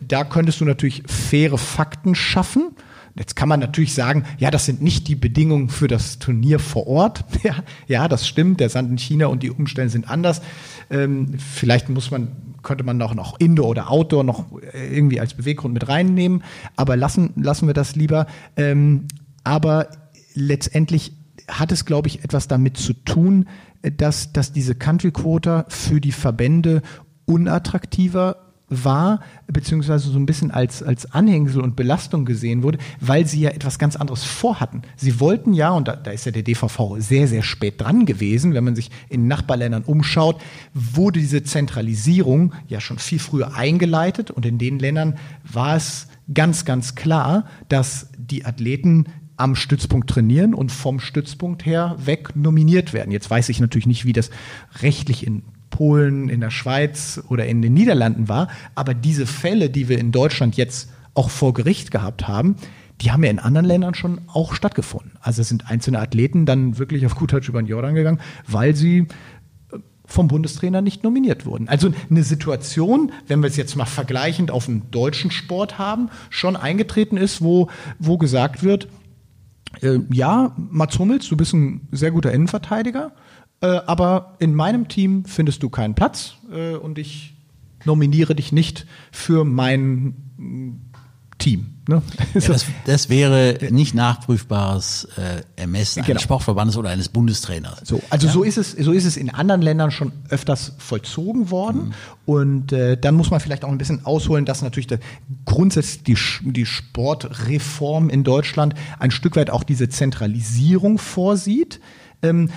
da 0.00 0.24
könntest 0.24 0.60
du 0.60 0.64
natürlich 0.64 1.02
faire 1.06 1.58
Fakten 1.58 2.14
schaffen. 2.14 2.70
Jetzt 3.16 3.34
kann 3.34 3.48
man 3.48 3.60
natürlich 3.60 3.94
sagen, 3.94 4.24
ja, 4.38 4.50
das 4.50 4.66
sind 4.66 4.82
nicht 4.82 5.08
die 5.08 5.16
Bedingungen 5.16 5.68
für 5.68 5.88
das 5.88 6.18
Turnier 6.18 6.58
vor 6.58 6.86
Ort. 6.86 7.24
Ja, 7.42 7.54
ja 7.86 8.08
das 8.08 8.26
stimmt. 8.26 8.60
Der 8.60 8.68
Sand 8.68 8.90
in 8.90 8.98
China 8.98 9.26
und 9.26 9.42
die 9.42 9.50
Umstände 9.50 9.90
sind 9.90 10.08
anders. 10.08 10.42
Ähm, 10.90 11.38
vielleicht 11.38 11.88
muss 11.88 12.10
man, 12.10 12.28
könnte 12.62 12.84
man 12.84 12.96
noch, 12.96 13.14
noch 13.14 13.38
Indoor 13.38 13.68
oder 13.68 13.90
Outdoor 13.90 14.24
noch 14.24 14.46
irgendwie 14.72 15.20
als 15.20 15.34
Beweggrund 15.34 15.74
mit 15.74 15.88
reinnehmen, 15.88 16.42
aber 16.76 16.96
lassen, 16.96 17.32
lassen 17.36 17.66
wir 17.66 17.74
das 17.74 17.96
lieber. 17.96 18.26
Ähm, 18.56 19.06
aber 19.44 19.88
letztendlich 20.34 21.12
hat 21.48 21.72
es, 21.72 21.84
glaube 21.84 22.08
ich, 22.08 22.24
etwas 22.24 22.48
damit 22.48 22.76
zu 22.76 22.92
tun, 22.92 23.48
dass, 23.82 24.32
dass 24.32 24.52
diese 24.52 24.74
Country 24.74 25.10
Quota 25.10 25.64
für 25.68 26.00
die 26.00 26.12
Verbände 26.12 26.82
unattraktiver 27.24 28.49
war, 28.70 29.20
beziehungsweise 29.48 30.10
so 30.10 30.18
ein 30.18 30.26
bisschen 30.26 30.50
als, 30.50 30.82
als 30.82 31.12
Anhängsel 31.12 31.60
und 31.60 31.76
Belastung 31.76 32.24
gesehen 32.24 32.62
wurde, 32.62 32.78
weil 33.00 33.26
sie 33.26 33.40
ja 33.40 33.50
etwas 33.50 33.78
ganz 33.78 33.96
anderes 33.96 34.24
vorhatten. 34.24 34.82
Sie 34.96 35.20
wollten 35.20 35.52
ja, 35.52 35.70
und 35.70 35.88
da, 35.88 35.96
da 35.96 36.12
ist 36.12 36.24
ja 36.24 36.32
der 36.32 36.44
DVV 36.44 36.96
sehr, 36.98 37.28
sehr 37.28 37.42
spät 37.42 37.80
dran 37.80 38.06
gewesen, 38.06 38.54
wenn 38.54 38.64
man 38.64 38.76
sich 38.76 38.90
in 39.08 39.26
Nachbarländern 39.28 39.82
umschaut, 39.82 40.40
wurde 40.72 41.18
diese 41.20 41.42
Zentralisierung 41.42 42.54
ja 42.68 42.80
schon 42.80 42.98
viel 42.98 43.18
früher 43.18 43.54
eingeleitet 43.54 44.30
und 44.30 44.46
in 44.46 44.58
den 44.58 44.78
Ländern 44.78 45.18
war 45.44 45.76
es 45.76 46.06
ganz, 46.32 46.64
ganz 46.64 46.94
klar, 46.94 47.46
dass 47.68 48.08
die 48.16 48.46
Athleten 48.46 49.06
am 49.36 49.56
Stützpunkt 49.56 50.10
trainieren 50.10 50.54
und 50.54 50.70
vom 50.70 51.00
Stützpunkt 51.00 51.64
her 51.64 51.96
weg 51.98 52.36
nominiert 52.36 52.92
werden. 52.92 53.10
Jetzt 53.10 53.30
weiß 53.30 53.48
ich 53.48 53.58
natürlich 53.58 53.86
nicht, 53.86 54.04
wie 54.04 54.12
das 54.12 54.30
rechtlich 54.82 55.26
in 55.26 55.42
Polen, 55.80 56.28
in 56.28 56.42
der 56.42 56.50
Schweiz 56.50 57.22
oder 57.30 57.46
in 57.46 57.62
den 57.62 57.72
Niederlanden 57.72 58.28
war. 58.28 58.48
Aber 58.74 58.92
diese 58.92 59.24
Fälle, 59.24 59.70
die 59.70 59.88
wir 59.88 59.98
in 59.98 60.12
Deutschland 60.12 60.58
jetzt 60.58 60.90
auch 61.14 61.30
vor 61.30 61.54
Gericht 61.54 61.90
gehabt 61.90 62.28
haben, 62.28 62.56
die 63.00 63.12
haben 63.12 63.24
ja 63.24 63.30
in 63.30 63.38
anderen 63.38 63.64
Ländern 63.64 63.94
schon 63.94 64.20
auch 64.26 64.52
stattgefunden. 64.52 65.12
Also 65.22 65.42
sind 65.42 65.70
einzelne 65.70 65.98
Athleten 65.98 66.44
dann 66.44 66.76
wirklich 66.76 67.06
auf 67.06 67.14
gut 67.14 67.32
Deutsch 67.32 67.48
über 67.48 67.62
den 67.62 67.66
Jordan 67.66 67.94
gegangen, 67.94 68.20
weil 68.46 68.76
sie 68.76 69.06
äh, 69.72 69.78
vom 70.04 70.28
Bundestrainer 70.28 70.82
nicht 70.82 71.02
nominiert 71.02 71.46
wurden. 71.46 71.66
Also 71.66 71.90
eine 72.10 72.24
Situation, 72.24 73.10
wenn 73.26 73.40
wir 73.40 73.48
es 73.48 73.56
jetzt 73.56 73.74
mal 73.74 73.86
vergleichend 73.86 74.50
auf 74.50 74.66
den 74.66 74.90
deutschen 74.90 75.30
Sport 75.30 75.78
haben, 75.78 76.10
schon 76.28 76.56
eingetreten 76.56 77.16
ist, 77.16 77.40
wo, 77.40 77.70
wo 77.98 78.18
gesagt 78.18 78.62
wird, 78.62 78.86
äh, 79.80 80.00
ja, 80.12 80.54
Mats 80.58 80.98
Hummels, 80.98 81.26
du 81.28 81.38
bist 81.38 81.54
ein 81.54 81.88
sehr 81.90 82.10
guter 82.10 82.32
Innenverteidiger, 82.32 83.12
äh, 83.60 83.66
aber 83.66 84.36
in 84.38 84.54
meinem 84.54 84.88
Team 84.88 85.24
findest 85.24 85.62
du 85.62 85.68
keinen 85.68 85.94
Platz 85.94 86.34
äh, 86.52 86.74
und 86.74 86.98
ich 86.98 87.34
nominiere 87.84 88.34
dich 88.34 88.52
nicht 88.52 88.86
für 89.10 89.44
mein 89.44 90.14
mm, 90.36 90.80
Team. 91.38 91.74
Ne? 91.88 92.02
Ja, 92.34 92.40
das, 92.40 92.66
das, 92.86 93.08
wäre 93.08 93.58
nicht 93.70 93.94
nachprüfbares 93.94 95.08
äh, 95.16 95.42
Ermessen 95.56 96.02
genau. 96.02 96.12
eines 96.12 96.22
Sportverbandes 96.22 96.76
oder 96.76 96.90
eines 96.90 97.08
Bundestrainers. 97.08 97.80
So, 97.84 98.00
also 98.10 98.28
ja? 98.28 98.32
so 98.32 98.42
ist 98.44 98.58
es, 98.58 98.72
so 98.72 98.92
ist 98.92 99.04
es 99.04 99.16
in 99.16 99.30
anderen 99.30 99.60
Ländern 99.60 99.90
schon 99.90 100.12
öfters 100.28 100.74
vollzogen 100.78 101.50
worden. 101.50 101.86
Mhm. 101.86 101.94
Und 102.26 102.72
äh, 102.72 102.96
dann 102.96 103.14
muss 103.14 103.30
man 103.30 103.40
vielleicht 103.40 103.64
auch 103.64 103.70
ein 103.70 103.78
bisschen 103.78 104.06
ausholen, 104.06 104.44
dass 104.44 104.62
natürlich 104.62 104.86
der, 104.86 105.00
grundsätzlich 105.46 106.04
die, 106.04 106.52
die 106.52 106.66
Sportreform 106.66 108.08
in 108.08 108.22
Deutschland 108.22 108.74
ein 108.98 109.10
Stück 109.10 109.36
weit 109.36 109.50
auch 109.50 109.64
diese 109.64 109.88
Zentralisierung 109.88 110.98
vorsieht 110.98 111.80
ähm, 112.22 112.50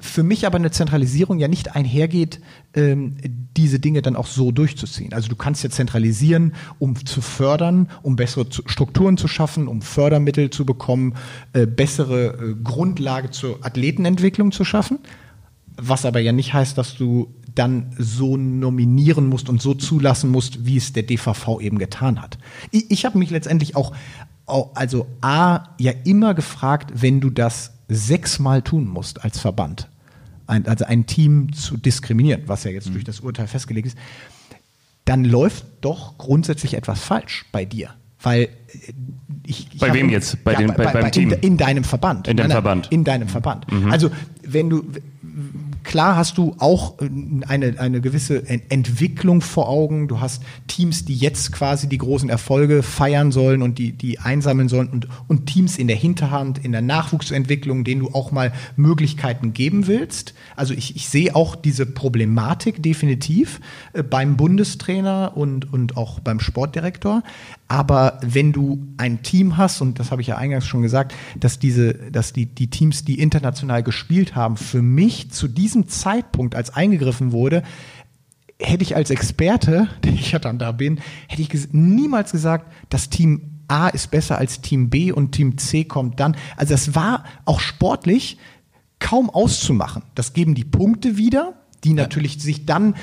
für 0.00 0.22
mich 0.22 0.46
aber 0.46 0.56
eine 0.56 0.70
Zentralisierung 0.70 1.38
ja 1.38 1.48
nicht 1.48 1.74
einhergeht, 1.76 2.40
ähm, 2.74 3.16
diese 3.56 3.78
Dinge 3.78 4.02
dann 4.02 4.16
auch 4.16 4.26
so 4.26 4.50
durchzuziehen. 4.50 5.12
Also 5.12 5.28
du 5.28 5.36
kannst 5.36 5.62
ja 5.62 5.70
zentralisieren, 5.70 6.54
um 6.78 7.04
zu 7.04 7.20
fördern, 7.20 7.88
um 8.02 8.16
bessere 8.16 8.46
Strukturen 8.50 9.16
zu 9.16 9.28
schaffen, 9.28 9.68
um 9.68 9.82
Fördermittel 9.82 10.50
zu 10.50 10.64
bekommen, 10.64 11.14
äh, 11.52 11.66
bessere 11.66 12.38
äh, 12.38 12.54
Grundlage 12.62 13.30
zur 13.30 13.64
Athletenentwicklung 13.64 14.52
zu 14.52 14.64
schaffen. 14.64 14.98
Was 15.76 16.04
aber 16.04 16.20
ja 16.20 16.32
nicht 16.32 16.52
heißt, 16.54 16.76
dass 16.78 16.96
du 16.96 17.34
dann 17.54 17.94
so 17.98 18.36
nominieren 18.36 19.26
musst 19.26 19.48
und 19.48 19.60
so 19.60 19.74
zulassen 19.74 20.30
musst, 20.30 20.64
wie 20.64 20.76
es 20.76 20.92
der 20.92 21.02
DVV 21.02 21.60
eben 21.60 21.78
getan 21.78 22.22
hat. 22.22 22.38
Ich, 22.70 22.90
ich 22.90 23.04
habe 23.04 23.18
mich 23.18 23.30
letztendlich 23.30 23.76
auch, 23.76 23.92
also 24.46 25.06
A, 25.20 25.74
ja 25.78 25.92
immer 26.04 26.34
gefragt, 26.34 26.92
wenn 26.94 27.20
du 27.20 27.30
das 27.30 27.79
sechsmal 27.90 28.62
tun 28.62 28.86
musst 28.88 29.24
als 29.24 29.38
Verband, 29.38 29.88
ein, 30.46 30.66
also 30.66 30.84
ein 30.84 31.06
Team 31.06 31.52
zu 31.52 31.76
diskriminieren, 31.76 32.42
was 32.46 32.64
ja 32.64 32.70
jetzt 32.70 32.88
mhm. 32.88 32.94
durch 32.94 33.04
das 33.04 33.20
Urteil 33.20 33.46
festgelegt 33.46 33.88
ist, 33.88 33.98
dann 35.04 35.24
läuft 35.24 35.64
doch 35.80 36.16
grundsätzlich 36.18 36.74
etwas 36.74 37.00
falsch 37.00 37.46
bei 37.52 37.64
dir. 37.64 37.90
Weil 38.22 38.42
äh, 38.42 38.48
ich, 39.46 39.68
ich 39.72 39.80
bei 39.80 39.92
wem 39.92 40.08
jetzt? 40.08 40.42
Bei, 40.44 40.52
ja, 40.52 40.58
den, 40.58 40.68
bei, 40.68 40.84
bei 40.84 40.92
beim 40.92 41.06
in, 41.06 41.12
Team? 41.12 41.32
In, 41.40 41.56
deinem 41.56 41.84
Verband. 41.84 42.28
In 42.28 42.36
deinem 42.36 42.50
Verband. 42.50 42.92
In 42.92 43.04
deinem 43.04 43.28
Verband. 43.28 43.70
Mhm. 43.72 43.90
Also 43.90 44.10
wenn 44.42 44.70
du, 44.70 44.84
Klar 45.82 46.16
hast 46.16 46.38
du 46.38 46.54
auch 46.58 47.00
äh, 47.00 47.08
eine, 47.46 47.78
eine 47.78 48.00
gewisse 48.00 48.48
Entwicklung 48.48 49.40
vor 49.40 49.68
Augen. 49.68 50.08
Du 50.08 50.20
hast 50.20 50.42
Teams, 50.66 51.04
die 51.04 51.14
jetzt 51.14 51.52
quasi 51.52 51.88
die 51.88 51.98
großen 51.98 52.28
Erfolge 52.28 52.82
feiern 52.82 53.32
sollen 53.32 53.62
und 53.62 53.78
die, 53.78 53.92
die 53.92 54.18
einsammeln 54.18 54.68
sollen 54.68 54.88
und, 54.88 55.08
und 55.28 55.46
Teams 55.46 55.78
in 55.78 55.86
der 55.86 55.96
Hinterhand, 55.96 56.58
in 56.64 56.72
der 56.72 56.82
Nachwuchsentwicklung, 56.82 57.84
denen 57.84 58.00
du 58.02 58.08
auch 58.14 58.30
mal 58.30 58.52
Möglichkeiten 58.76 59.52
geben 59.52 59.86
willst. 59.86 60.34
Also 60.56 60.74
ich, 60.74 60.96
ich 60.96 61.08
sehe 61.08 61.34
auch 61.34 61.56
diese 61.56 61.86
Problematik 61.86 62.82
definitiv 62.82 63.60
äh, 63.92 64.02
beim 64.02 64.36
Bundestrainer 64.36 65.36
und, 65.36 65.72
und 65.72 65.96
auch 65.96 66.20
beim 66.20 66.40
Sportdirektor. 66.40 67.22
Aber 67.70 68.18
wenn 68.22 68.52
du 68.52 68.84
ein 68.96 69.22
Team 69.22 69.56
hast, 69.56 69.80
und 69.80 70.00
das 70.00 70.10
habe 70.10 70.20
ich 70.22 70.26
ja 70.26 70.36
eingangs 70.36 70.66
schon 70.66 70.82
gesagt, 70.82 71.14
dass 71.38 71.60
diese, 71.60 71.94
dass 71.94 72.32
die, 72.32 72.46
die 72.46 72.68
Teams, 72.68 73.04
die 73.04 73.20
international 73.20 73.84
gespielt 73.84 74.34
haben, 74.34 74.56
für 74.56 74.82
mich 74.82 75.30
zu 75.30 75.46
diesem 75.46 75.86
Zeitpunkt, 75.86 76.56
als 76.56 76.74
eingegriffen 76.74 77.30
wurde, 77.30 77.62
hätte 78.58 78.82
ich 78.82 78.96
als 78.96 79.10
Experte, 79.10 79.86
der 80.04 80.12
ich 80.14 80.32
ja 80.32 80.40
dann 80.40 80.58
da 80.58 80.72
bin, 80.72 80.98
hätte 81.28 81.42
ich 81.42 81.68
niemals 81.70 82.32
gesagt, 82.32 82.72
das 82.88 83.08
Team 83.08 83.60
A 83.68 83.86
ist 83.86 84.10
besser 84.10 84.36
als 84.36 84.62
Team 84.62 84.90
B 84.90 85.12
und 85.12 85.30
Team 85.30 85.56
C 85.56 85.84
kommt 85.84 86.18
dann. 86.18 86.36
Also 86.56 86.74
das 86.74 86.96
war 86.96 87.22
auch 87.44 87.60
sportlich 87.60 88.36
kaum 88.98 89.30
auszumachen. 89.30 90.02
Das 90.16 90.32
geben 90.32 90.56
die 90.56 90.64
Punkte 90.64 91.16
wieder, 91.16 91.54
die 91.84 91.92
natürlich 91.92 92.42
sich 92.42 92.66
dann 92.66 92.96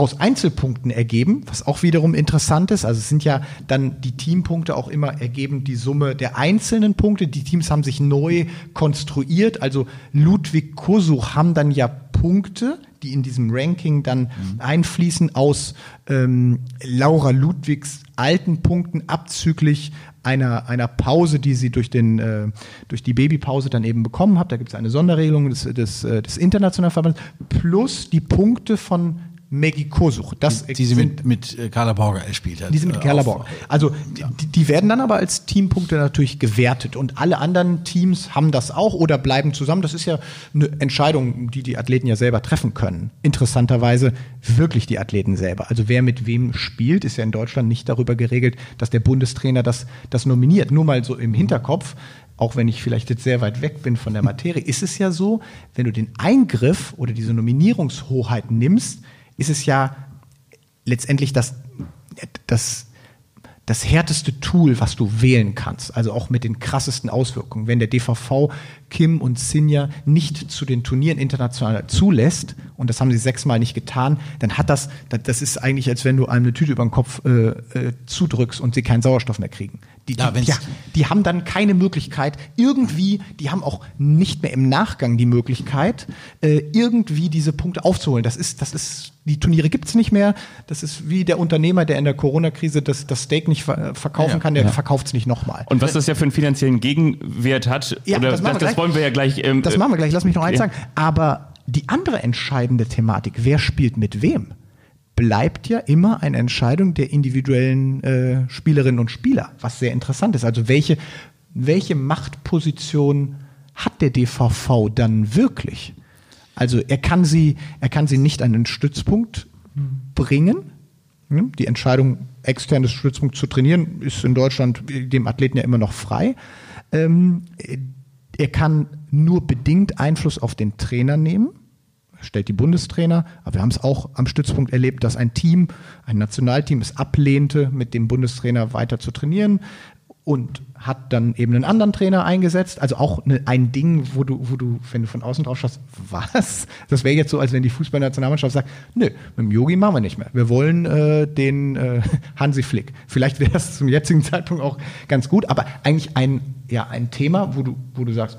aus 0.00 0.18
Einzelpunkten 0.18 0.90
ergeben, 0.90 1.42
was 1.44 1.66
auch 1.66 1.82
wiederum 1.82 2.14
interessant 2.14 2.70
ist. 2.70 2.86
Also 2.86 3.00
es 3.00 3.10
sind 3.10 3.22
ja 3.22 3.42
dann 3.66 4.00
die 4.00 4.16
Teampunkte 4.16 4.74
auch 4.74 4.88
immer 4.88 5.20
ergeben 5.20 5.62
die 5.62 5.76
Summe 5.76 6.16
der 6.16 6.38
einzelnen 6.38 6.94
Punkte. 6.94 7.28
Die 7.28 7.44
Teams 7.44 7.70
haben 7.70 7.82
sich 7.82 8.00
neu 8.00 8.46
konstruiert. 8.72 9.60
Also 9.60 9.86
Ludwig 10.14 10.74
Kosuch 10.74 11.34
haben 11.34 11.52
dann 11.52 11.70
ja 11.70 11.86
Punkte, 11.86 12.78
die 13.02 13.12
in 13.12 13.22
diesem 13.22 13.50
Ranking 13.50 14.02
dann 14.02 14.20
mhm. 14.20 14.30
einfließen 14.60 15.34
aus 15.34 15.74
ähm, 16.08 16.60
Laura 16.82 17.30
Ludwigs 17.30 18.02
alten 18.16 18.62
Punkten 18.62 19.04
abzüglich 19.06 19.92
einer, 20.22 20.68
einer 20.68 20.88
Pause, 20.88 21.38
die 21.38 21.54
sie 21.54 21.70
durch, 21.70 21.90
den, 21.90 22.18
äh, 22.18 22.48
durch 22.88 23.02
die 23.02 23.14
Babypause 23.14 23.68
dann 23.68 23.84
eben 23.84 24.02
bekommen 24.02 24.38
hat. 24.38 24.50
Da 24.50 24.56
gibt 24.56 24.70
es 24.70 24.74
eine 24.74 24.90
Sonderregelung 24.90 25.50
des, 25.50 25.64
des, 25.64 26.04
äh, 26.04 26.22
des 26.22 26.38
Internationalen 26.38 26.90
Verbandes, 26.90 27.20
plus 27.48 28.10
die 28.10 28.20
Punkte 28.20 28.76
von 28.76 29.20
Maggie 29.52 29.88
Kosuch. 29.88 30.34
Das 30.38 30.64
die, 30.64 30.74
die 30.74 30.86
sie 30.86 30.94
mit, 30.94 31.24
mit 31.24 31.58
äh, 31.58 31.70
Carla 31.70 31.92
Borger 31.92 32.20
gespielt 32.20 32.62
hat. 32.62 32.72
Die 32.72 32.78
sie 32.78 32.86
mit 32.86 32.96
äh, 32.96 33.00
Carla 33.00 33.24
Borger. 33.24 33.46
Also 33.68 33.90
die, 34.40 34.46
die, 34.46 34.68
werden 34.68 34.88
dann 34.88 35.00
aber 35.00 35.16
als 35.16 35.44
Teampunkte 35.44 35.96
natürlich 35.96 36.38
gewertet 36.38 36.94
und 36.94 37.18
alle 37.18 37.38
anderen 37.38 37.82
Teams 37.82 38.36
haben 38.36 38.52
das 38.52 38.70
auch 38.70 38.94
oder 38.94 39.18
bleiben 39.18 39.52
zusammen. 39.52 39.82
Das 39.82 39.92
ist 39.92 40.04
ja 40.04 40.20
eine 40.54 40.70
Entscheidung, 40.78 41.50
die 41.50 41.64
die 41.64 41.76
Athleten 41.76 42.06
ja 42.06 42.14
selber 42.14 42.42
treffen 42.42 42.74
können. 42.74 43.10
Interessanterweise 43.22 44.12
wirklich 44.40 44.86
die 44.86 45.00
Athleten 45.00 45.36
selber. 45.36 45.68
Also 45.68 45.88
wer 45.88 46.02
mit 46.02 46.26
wem 46.26 46.54
spielt, 46.54 47.04
ist 47.04 47.16
ja 47.16 47.24
in 47.24 47.32
Deutschland 47.32 47.68
nicht 47.68 47.88
darüber 47.88 48.14
geregelt, 48.14 48.56
dass 48.78 48.90
der 48.90 49.00
Bundestrainer 49.00 49.64
das, 49.64 49.86
das 50.10 50.26
nominiert. 50.26 50.70
Nur 50.70 50.84
mal 50.84 51.02
so 51.02 51.16
im 51.16 51.34
Hinterkopf 51.34 51.96
auch 52.36 52.56
wenn 52.56 52.68
ich 52.68 52.82
vielleicht 52.82 53.10
jetzt 53.10 53.22
sehr 53.22 53.42
weit 53.42 53.60
weg 53.60 53.82
bin 53.82 53.98
von 53.98 54.14
der 54.14 54.22
Materie, 54.22 54.62
ist 54.62 54.82
es 54.82 54.96
ja 54.96 55.10
so, 55.10 55.40
wenn 55.74 55.84
du 55.84 55.92
den 55.92 56.08
Eingriff 56.16 56.94
oder 56.96 57.12
diese 57.12 57.34
Nominierungshoheit 57.34 58.50
nimmst, 58.50 59.00
ist 59.40 59.48
es 59.48 59.64
ja 59.64 59.96
letztendlich 60.84 61.32
das, 61.32 61.54
das, 62.46 62.88
das 63.64 63.86
härteste 63.86 64.38
Tool, 64.40 64.80
was 64.80 64.96
du 64.96 65.10
wählen 65.22 65.54
kannst. 65.54 65.96
Also 65.96 66.12
auch 66.12 66.28
mit 66.28 66.44
den 66.44 66.58
krassesten 66.58 67.08
Auswirkungen. 67.08 67.66
Wenn 67.66 67.78
der 67.78 67.88
DVV 67.88 68.52
Kim 68.90 69.22
und 69.22 69.38
Sinja 69.38 69.88
nicht 70.04 70.50
zu 70.50 70.66
den 70.66 70.84
Turnieren 70.84 71.18
international 71.18 71.86
zulässt, 71.86 72.54
und 72.76 72.90
das 72.90 73.00
haben 73.00 73.10
sie 73.10 73.16
sechsmal 73.16 73.58
nicht 73.58 73.72
getan, 73.72 74.20
dann 74.40 74.58
hat 74.58 74.68
das, 74.68 74.90
das 75.08 75.40
ist 75.40 75.56
eigentlich, 75.56 75.88
als 75.88 76.04
wenn 76.04 76.18
du 76.18 76.26
einem 76.26 76.44
eine 76.44 76.52
Tüte 76.52 76.72
über 76.72 76.84
den 76.84 76.90
Kopf 76.90 77.22
äh, 77.24 77.48
äh, 77.48 77.92
zudrückst 78.04 78.60
und 78.60 78.74
sie 78.74 78.82
keinen 78.82 79.00
Sauerstoff 79.00 79.38
mehr 79.38 79.48
kriegen. 79.48 79.78
Die, 80.14 80.22
ja, 80.22 80.30
die, 80.30 80.40
ja, 80.42 80.56
die 80.94 81.06
haben 81.06 81.22
dann 81.22 81.44
keine 81.44 81.74
Möglichkeit, 81.74 82.36
irgendwie, 82.56 83.20
die 83.38 83.50
haben 83.50 83.62
auch 83.62 83.80
nicht 83.98 84.42
mehr 84.42 84.52
im 84.52 84.68
Nachgang 84.68 85.16
die 85.16 85.26
Möglichkeit, 85.26 86.06
äh, 86.40 86.62
irgendwie 86.72 87.28
diese 87.28 87.52
Punkte 87.52 87.84
aufzuholen. 87.84 88.22
Das 88.22 88.36
ist, 88.36 88.62
das 88.62 88.74
ist, 88.74 89.12
die 89.24 89.38
Turniere 89.38 89.68
gibt's 89.68 89.94
nicht 89.94 90.12
mehr. 90.12 90.34
Das 90.66 90.82
ist 90.82 91.08
wie 91.08 91.24
der 91.24 91.38
Unternehmer, 91.38 91.84
der 91.84 91.98
in 91.98 92.04
der 92.04 92.14
Corona-Krise 92.14 92.82
das, 92.82 93.06
das 93.06 93.24
Steak 93.24 93.48
nicht 93.48 93.62
verkaufen 93.62 94.34
ja, 94.34 94.38
kann, 94.38 94.54
der 94.54 94.64
ja. 94.64 94.70
verkauft's 94.70 95.12
nicht 95.12 95.26
nochmal. 95.26 95.64
Und 95.68 95.82
was 95.82 95.92
das 95.92 96.06
ja 96.06 96.14
für 96.14 96.22
einen 96.22 96.32
finanziellen 96.32 96.80
Gegenwert 96.80 97.68
hat, 97.68 98.00
oder 98.06 98.30
das, 98.30 98.42
das, 98.42 98.58
das 98.58 98.76
wollen 98.76 98.94
wir 98.94 99.02
ja 99.02 99.10
gleich. 99.10 99.38
Ähm, 99.44 99.62
das 99.62 99.76
machen 99.76 99.92
wir 99.92 99.98
gleich, 99.98 100.12
lass 100.12 100.24
mich 100.24 100.34
noch 100.34 100.44
eins 100.44 100.58
sagen. 100.58 100.72
Aber 100.94 101.52
die 101.66 101.88
andere 101.88 102.22
entscheidende 102.22 102.86
Thematik, 102.86 103.34
wer 103.38 103.58
spielt 103.58 103.96
mit 103.96 104.22
wem, 104.22 104.52
bleibt 105.20 105.68
ja 105.68 105.80
immer 105.80 106.22
eine 106.22 106.38
Entscheidung 106.38 106.94
der 106.94 107.12
individuellen 107.12 108.02
äh, 108.02 108.48
Spielerinnen 108.48 108.98
und 108.98 109.10
Spieler, 109.10 109.52
was 109.60 109.78
sehr 109.78 109.92
interessant 109.92 110.34
ist. 110.34 110.46
Also 110.46 110.66
welche, 110.66 110.96
welche 111.52 111.94
Machtposition 111.94 113.34
hat 113.74 114.00
der 114.00 114.08
DVV 114.08 114.88
dann 114.94 115.34
wirklich? 115.34 115.92
Also 116.54 116.80
er 116.80 116.96
kann 116.96 117.26
sie, 117.26 117.56
er 117.80 117.90
kann 117.90 118.06
sie 118.06 118.16
nicht 118.16 118.40
an 118.40 118.54
den 118.54 118.64
Stützpunkt 118.64 119.46
bringen. 120.14 120.72
Hm? 121.28 121.52
Die 121.58 121.66
Entscheidung, 121.66 122.26
externes 122.42 122.90
Stützpunkt 122.90 123.36
zu 123.36 123.46
trainieren, 123.46 124.00
ist 124.00 124.24
in 124.24 124.34
Deutschland 124.34 124.84
dem 124.88 125.26
Athleten 125.26 125.58
ja 125.58 125.64
immer 125.64 125.76
noch 125.76 125.92
frei. 125.92 126.34
Ähm, 126.92 127.42
er 128.38 128.48
kann 128.48 128.86
nur 129.10 129.46
bedingt 129.46 130.00
Einfluss 130.00 130.38
auf 130.38 130.54
den 130.54 130.78
Trainer 130.78 131.18
nehmen, 131.18 131.50
stellt 132.20 132.48
die 132.48 132.52
Bundestrainer, 132.52 133.24
aber 133.44 133.54
wir 133.54 133.62
haben 133.62 133.70
es 133.70 133.82
auch 133.82 134.10
am 134.14 134.26
Stützpunkt 134.26 134.72
erlebt, 134.72 135.04
dass 135.04 135.16
ein 135.16 135.34
Team, 135.34 135.68
ein 136.06 136.18
Nationalteam 136.18 136.80
es 136.80 136.96
ablehnte, 136.96 137.70
mit 137.72 137.94
dem 137.94 138.08
Bundestrainer 138.08 138.72
weiter 138.72 138.98
zu 138.98 139.10
trainieren 139.10 139.60
und 140.24 140.62
hat 140.76 141.12
dann 141.12 141.34
eben 141.34 141.54
einen 141.54 141.64
anderen 141.64 141.92
Trainer 141.92 142.24
eingesetzt. 142.24 142.80
Also 142.80 142.96
auch 142.96 143.24
eine, 143.24 143.42
ein 143.46 143.72
Ding, 143.72 144.08
wo 144.14 144.22
du, 144.22 144.38
wo 144.40 144.56
du, 144.56 144.78
wenn 144.92 145.02
du 145.02 145.08
von 145.08 145.22
außen 145.22 145.44
drauf 145.44 145.58
schaust, 145.58 145.80
was? 146.10 146.66
Das 146.88 147.04
wäre 147.04 147.14
jetzt 147.14 147.30
so, 147.30 147.40
als 147.40 147.52
wenn 147.52 147.62
die 147.62 147.70
Fußballnationalmannschaft 147.70 148.52
sagt, 148.52 148.68
nö, 148.94 149.06
mit 149.06 149.38
dem 149.38 149.50
Yogi 149.50 149.76
machen 149.76 149.96
wir 149.96 150.00
nicht 150.00 150.18
mehr. 150.18 150.28
Wir 150.32 150.48
wollen 150.48 150.86
äh, 150.86 151.26
den 151.26 151.76
äh, 151.76 152.02
Hansi 152.36 152.62
Flick. 152.62 152.92
Vielleicht 153.06 153.40
wäre 153.40 153.50
das 153.50 153.78
zum 153.78 153.88
jetzigen 153.88 154.22
Zeitpunkt 154.22 154.62
auch 154.62 154.78
ganz 155.08 155.28
gut, 155.28 155.48
aber 155.48 155.66
eigentlich 155.82 156.16
ein 156.16 156.40
ja 156.70 156.86
ein 156.88 157.10
Thema, 157.10 157.56
wo 157.56 157.62
du, 157.62 157.76
wo 157.94 158.04
du 158.04 158.12
sagst, 158.12 158.38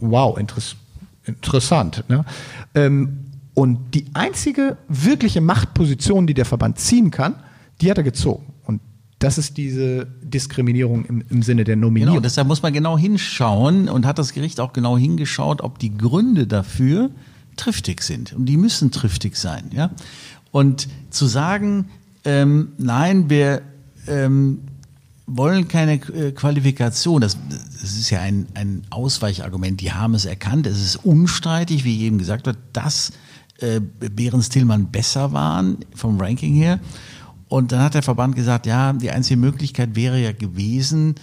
wow, 0.00 0.36
interess 0.36 0.76
interessant. 1.24 2.04
Ne? 2.08 2.24
Ähm, 2.74 3.24
und 3.54 3.94
die 3.94 4.06
einzige 4.14 4.78
wirkliche 4.88 5.40
Machtposition, 5.40 6.26
die 6.26 6.34
der 6.34 6.44
Verband 6.44 6.78
ziehen 6.78 7.10
kann, 7.10 7.34
die 7.80 7.90
hat 7.90 7.98
er 7.98 8.04
gezogen. 8.04 8.54
Und 8.64 8.80
das 9.18 9.38
ist 9.38 9.56
diese 9.56 10.06
Diskriminierung 10.22 11.04
im, 11.04 11.24
im 11.28 11.42
Sinne 11.42 11.64
der 11.64 11.76
Nominierung. 11.76 12.14
Genau, 12.14 12.22
deshalb 12.22 12.48
muss 12.48 12.62
man 12.62 12.72
genau 12.72 12.96
hinschauen 12.96 13.88
und 13.88 14.06
hat 14.06 14.18
das 14.18 14.32
Gericht 14.32 14.58
auch 14.60 14.72
genau 14.72 14.96
hingeschaut, 14.96 15.60
ob 15.60 15.78
die 15.78 15.96
Gründe 15.96 16.46
dafür 16.46 17.10
triftig 17.56 18.02
sind. 18.02 18.32
Und 18.32 18.46
die 18.46 18.56
müssen 18.56 18.90
triftig 18.90 19.36
sein. 19.36 19.70
Ja? 19.72 19.90
Und 20.50 20.88
zu 21.10 21.26
sagen, 21.26 21.88
ähm, 22.24 22.72
nein, 22.78 23.28
wir 23.28 23.62
ähm, 24.06 24.60
wollen 25.26 25.68
keine 25.68 25.94
äh, 25.94 26.32
Qualifikation. 26.32 27.20
Das, 27.20 27.36
das 27.80 27.96
ist 27.96 28.10
ja 28.10 28.20
ein, 28.20 28.46
ein 28.54 28.82
Ausweichargument. 28.90 29.80
Die 29.80 29.92
haben 29.92 30.14
es 30.14 30.24
erkannt. 30.24 30.66
Es 30.66 30.82
ist 30.82 30.96
unstreitig, 30.96 31.84
wie 31.84 32.02
eben 32.02 32.18
gesagt 32.18 32.46
wird, 32.46 32.58
dass 32.72 33.12
äh, 33.60 33.80
Behrens 33.80 34.48
Tillmann 34.48 34.90
besser 34.90 35.32
waren 35.32 35.78
vom 35.94 36.20
Ranking 36.20 36.54
her. 36.54 36.80
Und 37.48 37.72
dann 37.72 37.80
hat 37.80 37.94
der 37.94 38.02
Verband 38.02 38.34
gesagt, 38.34 38.66
ja, 38.66 38.92
die 38.92 39.10
einzige 39.10 39.38
Möglichkeit 39.38 39.94
wäre 39.94 40.18
ja 40.20 40.32
gewesen, 40.32 41.16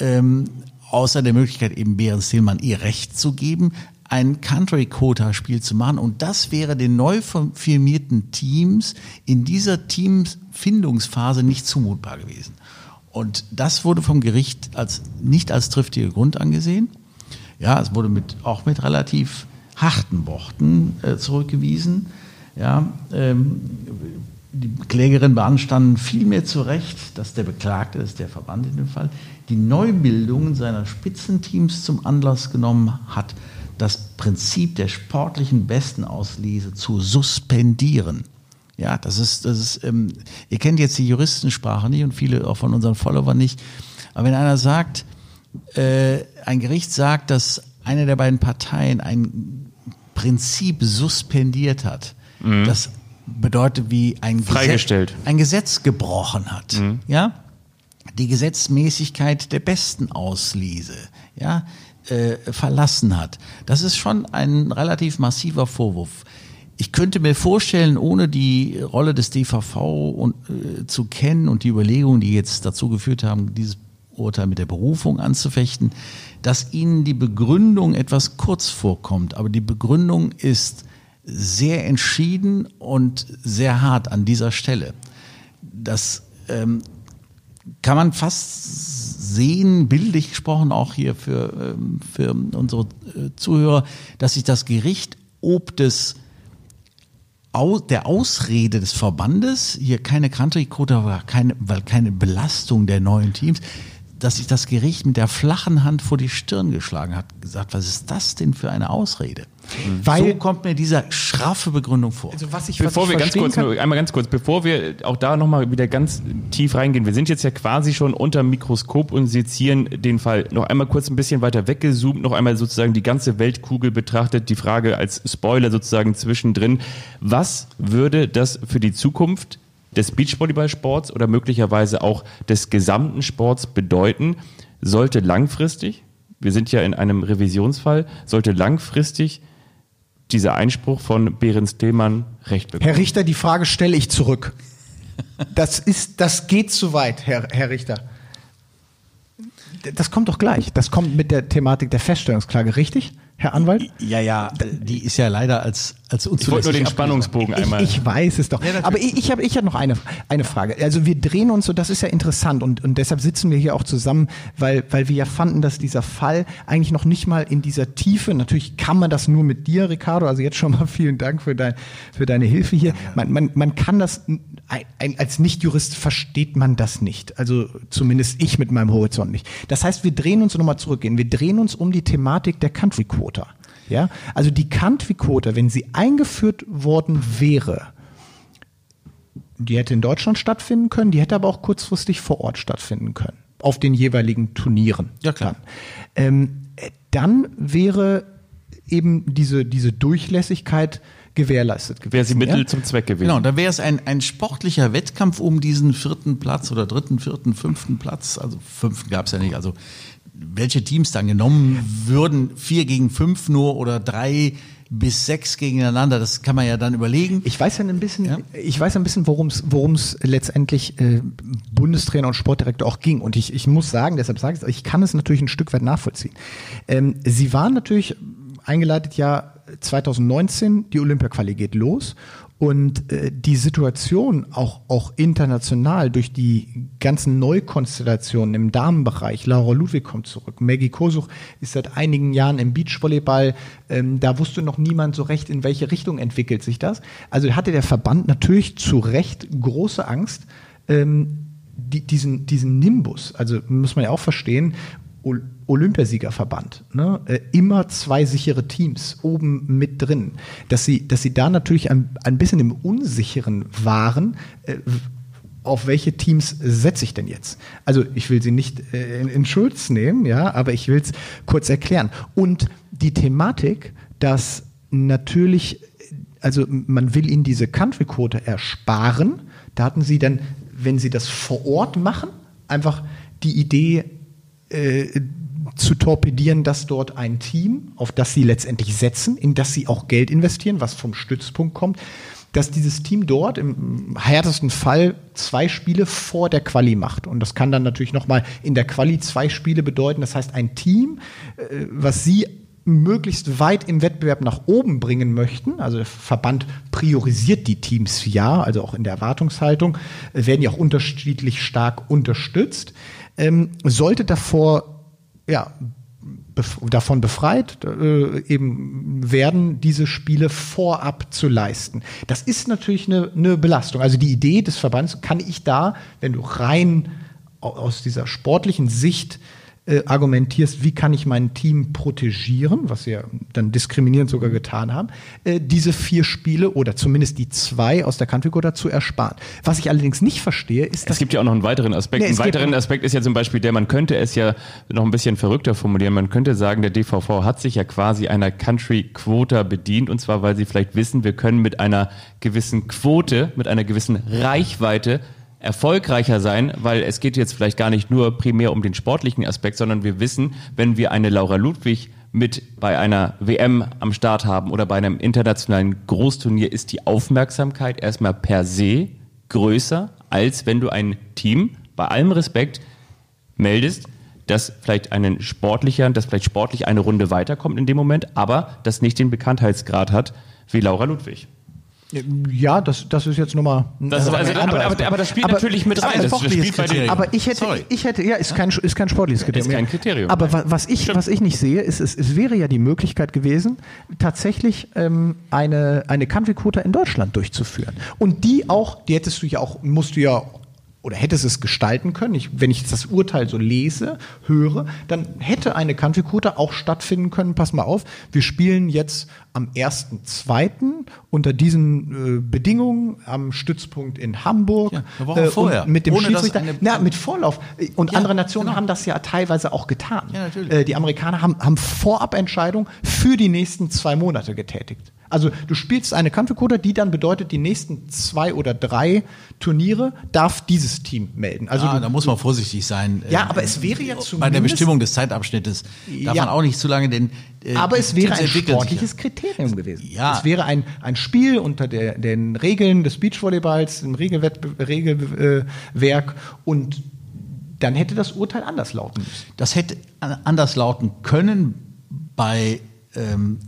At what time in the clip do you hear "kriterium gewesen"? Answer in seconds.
439.16-440.06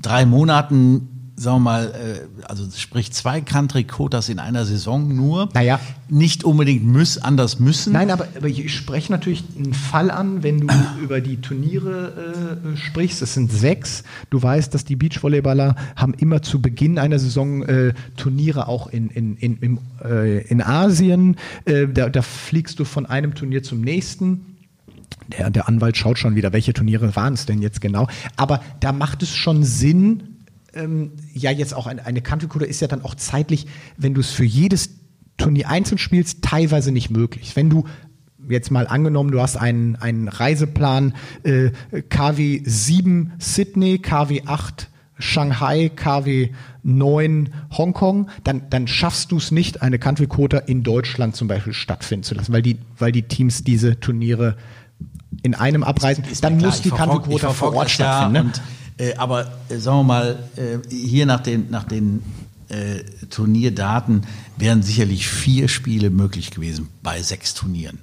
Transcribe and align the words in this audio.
drei 0.00 0.26
Monaten, 0.26 1.08
sagen 1.36 1.56
wir 1.56 1.60
mal, 1.60 1.84
äh, 1.86 2.44
also 2.44 2.64
sprich 2.74 3.12
zwei 3.12 3.40
Country-Quotas 3.42 4.30
in 4.30 4.38
einer 4.38 4.64
Saison 4.64 5.14
nur. 5.14 5.50
Naja. 5.52 5.78
Nicht 6.08 6.44
unbedingt 6.44 6.84
müß, 6.84 7.18
anders 7.18 7.60
müssen. 7.60 7.92
Nein, 7.92 8.10
aber, 8.10 8.26
aber 8.36 8.48
ich 8.48 8.74
spreche 8.74 9.12
natürlich 9.12 9.44
einen 9.56 9.74
Fall 9.74 10.10
an, 10.10 10.42
wenn 10.42 10.60
du 10.60 10.74
über 11.02 11.20
die 11.20 11.40
Turniere 11.40 12.62
äh, 12.74 12.76
sprichst. 12.76 13.20
Es 13.20 13.34
sind 13.34 13.52
sechs. 13.52 14.02
Du 14.30 14.42
weißt, 14.42 14.72
dass 14.72 14.84
die 14.84 14.96
Beachvolleyballer 14.96 15.76
haben 15.94 16.14
immer 16.14 16.40
zu 16.40 16.62
Beginn 16.62 16.98
einer 16.98 17.18
Saison 17.18 17.62
äh, 17.64 17.92
Turniere 18.16 18.68
auch 18.68 18.86
in, 18.86 19.10
in, 19.10 19.36
in, 19.36 19.58
im, 19.58 19.78
äh, 20.02 20.42
in 20.46 20.62
Asien. 20.62 21.36
Äh, 21.66 21.88
da, 21.88 22.08
da 22.08 22.22
fliegst 22.22 22.78
du 22.78 22.84
von 22.84 23.04
einem 23.04 23.34
Turnier 23.34 23.62
zum 23.62 23.82
nächsten. 23.82 24.55
Der, 25.28 25.50
der 25.50 25.68
Anwalt 25.68 25.96
schaut 25.96 26.18
schon 26.18 26.34
wieder, 26.36 26.52
welche 26.52 26.72
Turniere 26.72 27.16
waren 27.16 27.34
es 27.34 27.46
denn 27.46 27.62
jetzt 27.62 27.80
genau. 27.80 28.08
Aber 28.36 28.60
da 28.80 28.92
macht 28.92 29.22
es 29.22 29.34
schon 29.34 29.64
Sinn, 29.64 30.36
ähm, 30.74 31.12
ja 31.32 31.50
jetzt 31.50 31.74
auch 31.74 31.86
eine, 31.86 32.04
eine 32.06 32.20
Country 32.20 32.48
Code 32.48 32.66
ist 32.66 32.80
ja 32.80 32.88
dann 32.88 33.02
auch 33.02 33.14
zeitlich, 33.14 33.66
wenn 33.96 34.14
du 34.14 34.20
es 34.20 34.30
für 34.30 34.44
jedes 34.44 34.90
Turnier 35.36 35.68
einzeln 35.68 35.98
spielst, 35.98 36.42
teilweise 36.42 36.92
nicht 36.92 37.10
möglich. 37.10 37.56
Wenn 37.56 37.70
du 37.70 37.84
jetzt 38.48 38.70
mal 38.70 38.86
angenommen, 38.86 39.30
du 39.32 39.40
hast 39.40 39.56
einen, 39.56 39.96
einen 39.96 40.28
Reiseplan 40.28 41.14
äh, 41.42 41.70
KW 42.08 42.62
7 42.64 43.32
Sydney, 43.38 43.98
KW 43.98 44.42
8 44.46 44.88
Shanghai, 45.18 45.90
KW 45.94 46.50
9 46.82 47.48
Hongkong, 47.76 48.28
dann, 48.44 48.62
dann 48.70 48.86
schaffst 48.86 49.32
du 49.32 49.38
es 49.38 49.50
nicht, 49.50 49.82
eine 49.82 49.98
Country 49.98 50.26
Quota 50.26 50.58
in 50.58 50.82
Deutschland 50.82 51.34
zum 51.34 51.48
Beispiel 51.48 51.72
stattfinden 51.72 52.22
zu 52.22 52.34
lassen, 52.34 52.52
weil 52.52 52.62
die, 52.62 52.78
weil 52.98 53.12
die 53.12 53.22
Teams 53.22 53.64
diese 53.64 53.98
Turniere 53.98 54.56
in 55.42 55.54
einem 55.54 55.82
abreisen. 55.82 56.24
Ist 56.24 56.44
Dann 56.44 56.58
muss 56.58 56.82
die 56.82 56.90
Quota 56.90 57.50
vor 57.52 57.74
Ort 57.74 57.86
das 57.86 57.98
ja 57.98 58.18
stattfinden. 58.18 58.32
Ne? 58.32 58.40
Und, 58.40 58.62
äh, 58.98 59.14
aber 59.16 59.52
äh, 59.68 59.78
sagen 59.78 59.98
wir 59.98 60.04
mal, 60.04 60.38
äh, 60.56 60.78
hier 60.94 61.26
nach 61.26 61.40
den, 61.40 61.70
nach 61.70 61.84
den 61.84 62.22
äh, 62.68 63.04
Turnierdaten 63.30 64.22
wären 64.56 64.82
sicherlich 64.82 65.28
vier 65.28 65.68
Spiele 65.68 66.10
möglich 66.10 66.50
gewesen 66.50 66.88
bei 67.02 67.22
sechs 67.22 67.54
Turnieren. 67.54 67.98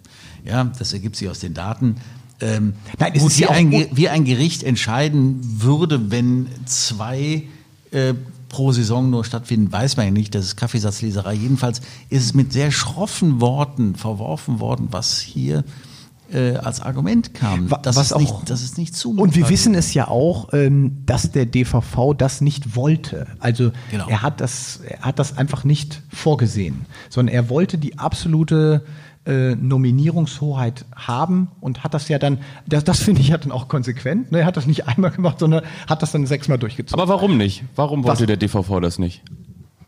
Ja, 0.45 0.63
das 0.63 0.93
ergibt 0.93 1.15
sich 1.15 1.29
aus 1.29 1.39
den 1.39 1.53
Daten. 1.53 1.97
Ähm, 2.39 2.73
Nein, 2.99 3.13
gut, 3.13 3.37
wie, 3.37 3.47
ein, 3.47 3.71
wie 3.71 4.09
ein 4.09 4.25
Gericht 4.25 4.63
entscheiden 4.63 5.39
würde, 5.41 6.11
wenn 6.11 6.47
zwei 6.65 7.43
äh, 7.91 8.13
pro 8.49 8.71
Saison 8.71 9.09
nur 9.09 9.25
stattfinden, 9.25 9.71
weiß 9.71 9.97
man 9.97 10.07
ja 10.07 10.11
nicht. 10.11 10.35
Das 10.35 10.45
ist 10.45 10.55
Kaffeesatzleserei. 10.57 11.33
Jedenfalls 11.33 11.81
ist 12.09 12.25
es 12.25 12.33
mit 12.33 12.53
sehr 12.53 12.71
schroffen 12.71 13.41
Worten 13.41 13.95
verworfen 13.95 14.59
worden, 14.59 14.89
was 14.91 15.19
hier 15.19 15.63
äh, 16.33 16.55
als 16.57 16.81
Argument 16.81 17.33
kam. 17.33 17.69
Das 17.83 17.95
was 17.95 18.07
ist 18.07 18.13
auch- 18.13 18.19
nicht, 18.19 18.33
das 18.49 18.61
ist 18.63 18.77
nicht 18.77 18.95
zumutbar. 18.95 19.23
Und 19.23 19.35
wir 19.35 19.49
wissen 19.49 19.75
es 19.75 19.93
ja 19.93 20.07
auch, 20.07 20.53
ähm, 20.53 21.03
dass 21.05 21.31
der 21.31 21.45
DVV 21.45 22.13
das 22.17 22.41
nicht 22.41 22.75
wollte. 22.75 23.27
Also 23.39 23.71
Genau. 23.91 24.07
er 24.07 24.21
hat 24.21 24.41
das, 24.41 24.81
er 24.87 24.99
hat 25.01 25.19
das 25.19 25.37
einfach 25.37 25.63
nicht 25.63 26.01
vorgesehen, 26.11 26.85
sondern 27.09 27.33
er 27.35 27.49
wollte 27.49 27.77
die 27.77 27.99
absolute 27.99 28.83
äh, 29.25 29.55
Nominierungshoheit 29.55 30.85
haben 30.95 31.47
und 31.61 31.83
hat 31.83 31.93
das 31.93 32.09
ja 32.09 32.19
dann, 32.19 32.39
das, 32.67 32.83
das 32.83 32.99
finde 33.01 33.21
ich 33.21 33.29
ja 33.29 33.37
dann 33.37 33.51
auch 33.51 33.67
konsequent. 33.67 34.31
Ne? 34.31 34.39
Er 34.39 34.45
hat 34.45 34.57
das 34.57 34.67
nicht 34.67 34.87
einmal 34.87 35.11
gemacht, 35.11 35.39
sondern 35.39 35.63
hat 35.87 36.01
das 36.01 36.11
dann 36.11 36.25
sechsmal 36.25 36.57
durchgezogen. 36.57 37.01
Aber 37.01 37.11
warum 37.13 37.37
nicht? 37.37 37.63
Warum 37.75 38.03
wollte 38.03 38.21
Was? 38.21 38.27
der 38.27 38.37
DVV 38.37 38.79
das 38.81 38.99
nicht? 38.99 39.21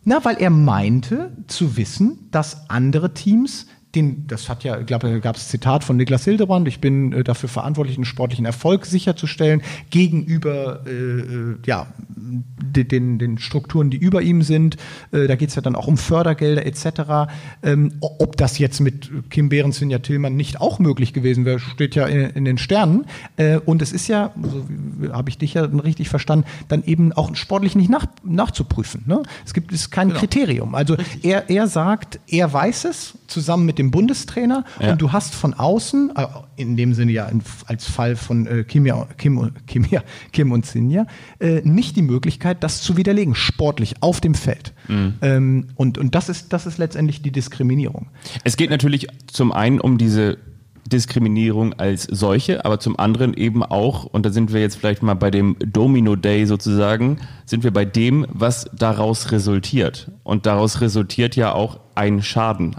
Na, 0.05 0.23
weil 0.23 0.37
er 0.37 0.51
meinte 0.51 1.31
zu 1.47 1.77
wissen, 1.77 2.29
dass 2.31 2.69
andere 2.69 3.13
Teams 3.13 3.65
den, 3.95 4.27
das 4.27 4.49
hat 4.49 4.63
ja, 4.63 4.79
ich 4.79 4.85
glaube, 4.85 5.09
da 5.09 5.19
gab 5.19 5.35
es 5.35 5.47
Zitat 5.47 5.83
von 5.83 5.97
Niklas 5.97 6.23
Hildebrand, 6.25 6.67
ich 6.67 6.79
bin 6.79 7.13
äh, 7.13 7.23
dafür 7.23 7.49
verantwortlich, 7.49 7.97
einen 7.97 8.05
sportlichen 8.05 8.45
Erfolg 8.45 8.85
sicherzustellen 8.85 9.61
gegenüber 9.89 10.81
äh, 10.85 10.91
äh, 10.91 11.55
ja, 11.65 11.87
de, 12.15 12.83
den, 12.83 13.19
den 13.19 13.37
Strukturen, 13.37 13.89
die 13.89 13.97
über 13.97 14.21
ihm 14.21 14.41
sind. 14.41 14.77
Äh, 15.11 15.27
da 15.27 15.35
geht 15.35 15.49
es 15.49 15.55
ja 15.55 15.61
dann 15.61 15.75
auch 15.75 15.87
um 15.87 15.97
Fördergelder 15.97 16.65
etc. 16.65 17.31
Ähm, 17.63 17.93
ob 17.99 18.37
das 18.37 18.57
jetzt 18.57 18.79
mit 18.79 19.09
Kim 19.29 19.49
Behrens, 19.49 19.77
Sinja 19.77 19.99
Tillmann 19.99 20.35
nicht 20.35 20.61
auch 20.61 20.79
möglich 20.79 21.13
gewesen 21.13 21.45
wäre, 21.45 21.59
steht 21.59 21.95
ja 21.95 22.05
in, 22.05 22.29
in 22.31 22.45
den 22.45 22.57
Sternen. 22.57 23.05
Äh, 23.37 23.57
und 23.57 23.81
es 23.81 23.91
ist 23.91 24.07
ja, 24.07 24.31
so 24.41 24.65
habe 25.11 25.29
ich 25.29 25.37
dich 25.37 25.53
ja 25.53 25.63
richtig 25.63 26.09
verstanden, 26.09 26.45
dann 26.67 26.83
eben 26.83 27.13
auch 27.13 27.35
sportlich 27.35 27.75
nicht 27.75 27.89
nach, 27.89 28.05
nachzuprüfen. 28.23 29.03
Ne? 29.05 29.23
Es 29.45 29.53
gibt 29.53 29.71
es 29.71 29.89
kein 29.89 30.13
Kriterium. 30.13 30.75
Also 30.75 30.97
er, 31.21 31.49
er 31.49 31.67
sagt, 31.67 32.19
er 32.27 32.51
weiß 32.51 32.85
es, 32.85 33.17
zusammen 33.27 33.65
mit 33.65 33.79
dem 33.79 33.84
Bundestrainer 33.91 34.63
Ja. 34.79 34.91
und 34.91 35.01
du 35.01 35.11
hast 35.11 35.35
von 35.35 35.53
außen, 35.53 36.13
äh, 36.15 36.25
in 36.55 36.77
dem 36.77 36.93
Sinne 36.93 37.11
ja 37.11 37.29
als 37.67 37.85
Fall 37.85 38.15
von 38.15 38.47
äh, 38.47 38.63
Kim, 38.63 38.85
Kim, 39.17 39.51
Kim, 39.67 39.85
Kim 40.31 40.51
und 40.51 40.65
Sinja, 40.65 41.05
äh, 41.39 41.61
nicht 41.63 41.95
die 41.95 42.01
Möglichkeit, 42.01 42.63
das 42.63 42.81
zu 42.81 42.97
widerlegen, 42.97 43.35
sportlich 43.35 43.95
auf 44.01 44.21
dem 44.21 44.33
Feld. 44.35 44.73
Ähm, 45.21 45.67
und 45.75 45.97
und 45.97 46.15
das, 46.15 46.29
ist, 46.29 46.53
das 46.53 46.65
ist 46.65 46.77
letztendlich 46.77 47.21
die 47.21 47.31
Diskriminierung. 47.31 48.07
Es 48.43 48.57
geht 48.57 48.69
natürlich 48.69 49.07
zum 49.27 49.51
einen 49.51 49.79
um 49.79 49.97
diese 49.97 50.37
Diskriminierung 50.87 51.73
als 51.73 52.03
solche, 52.03 52.63
aber 52.63 52.79
zum 52.79 52.99
anderen 52.99 53.33
eben 53.33 53.63
auch, 53.63 54.03
und 54.05 54.23
da 54.25 54.29
sind 54.29 54.53
wir 54.53 54.61
jetzt 54.61 54.75
vielleicht 54.77 55.01
mal 55.01 55.15
bei 55.15 55.31
dem 55.31 55.55
Domino 55.59 56.15
Day 56.15 56.45
sozusagen, 56.45 57.17
sind 57.45 57.63
wir 57.63 57.71
bei 57.71 57.85
dem, 57.85 58.25
was 58.29 58.69
daraus 58.71 59.31
resultiert. 59.31 60.11
Und 60.23 60.45
daraus 60.45 60.81
resultiert 60.81 61.35
ja 61.35 61.53
auch 61.53 61.79
ein 61.95 62.21
Schaden. 62.21 62.75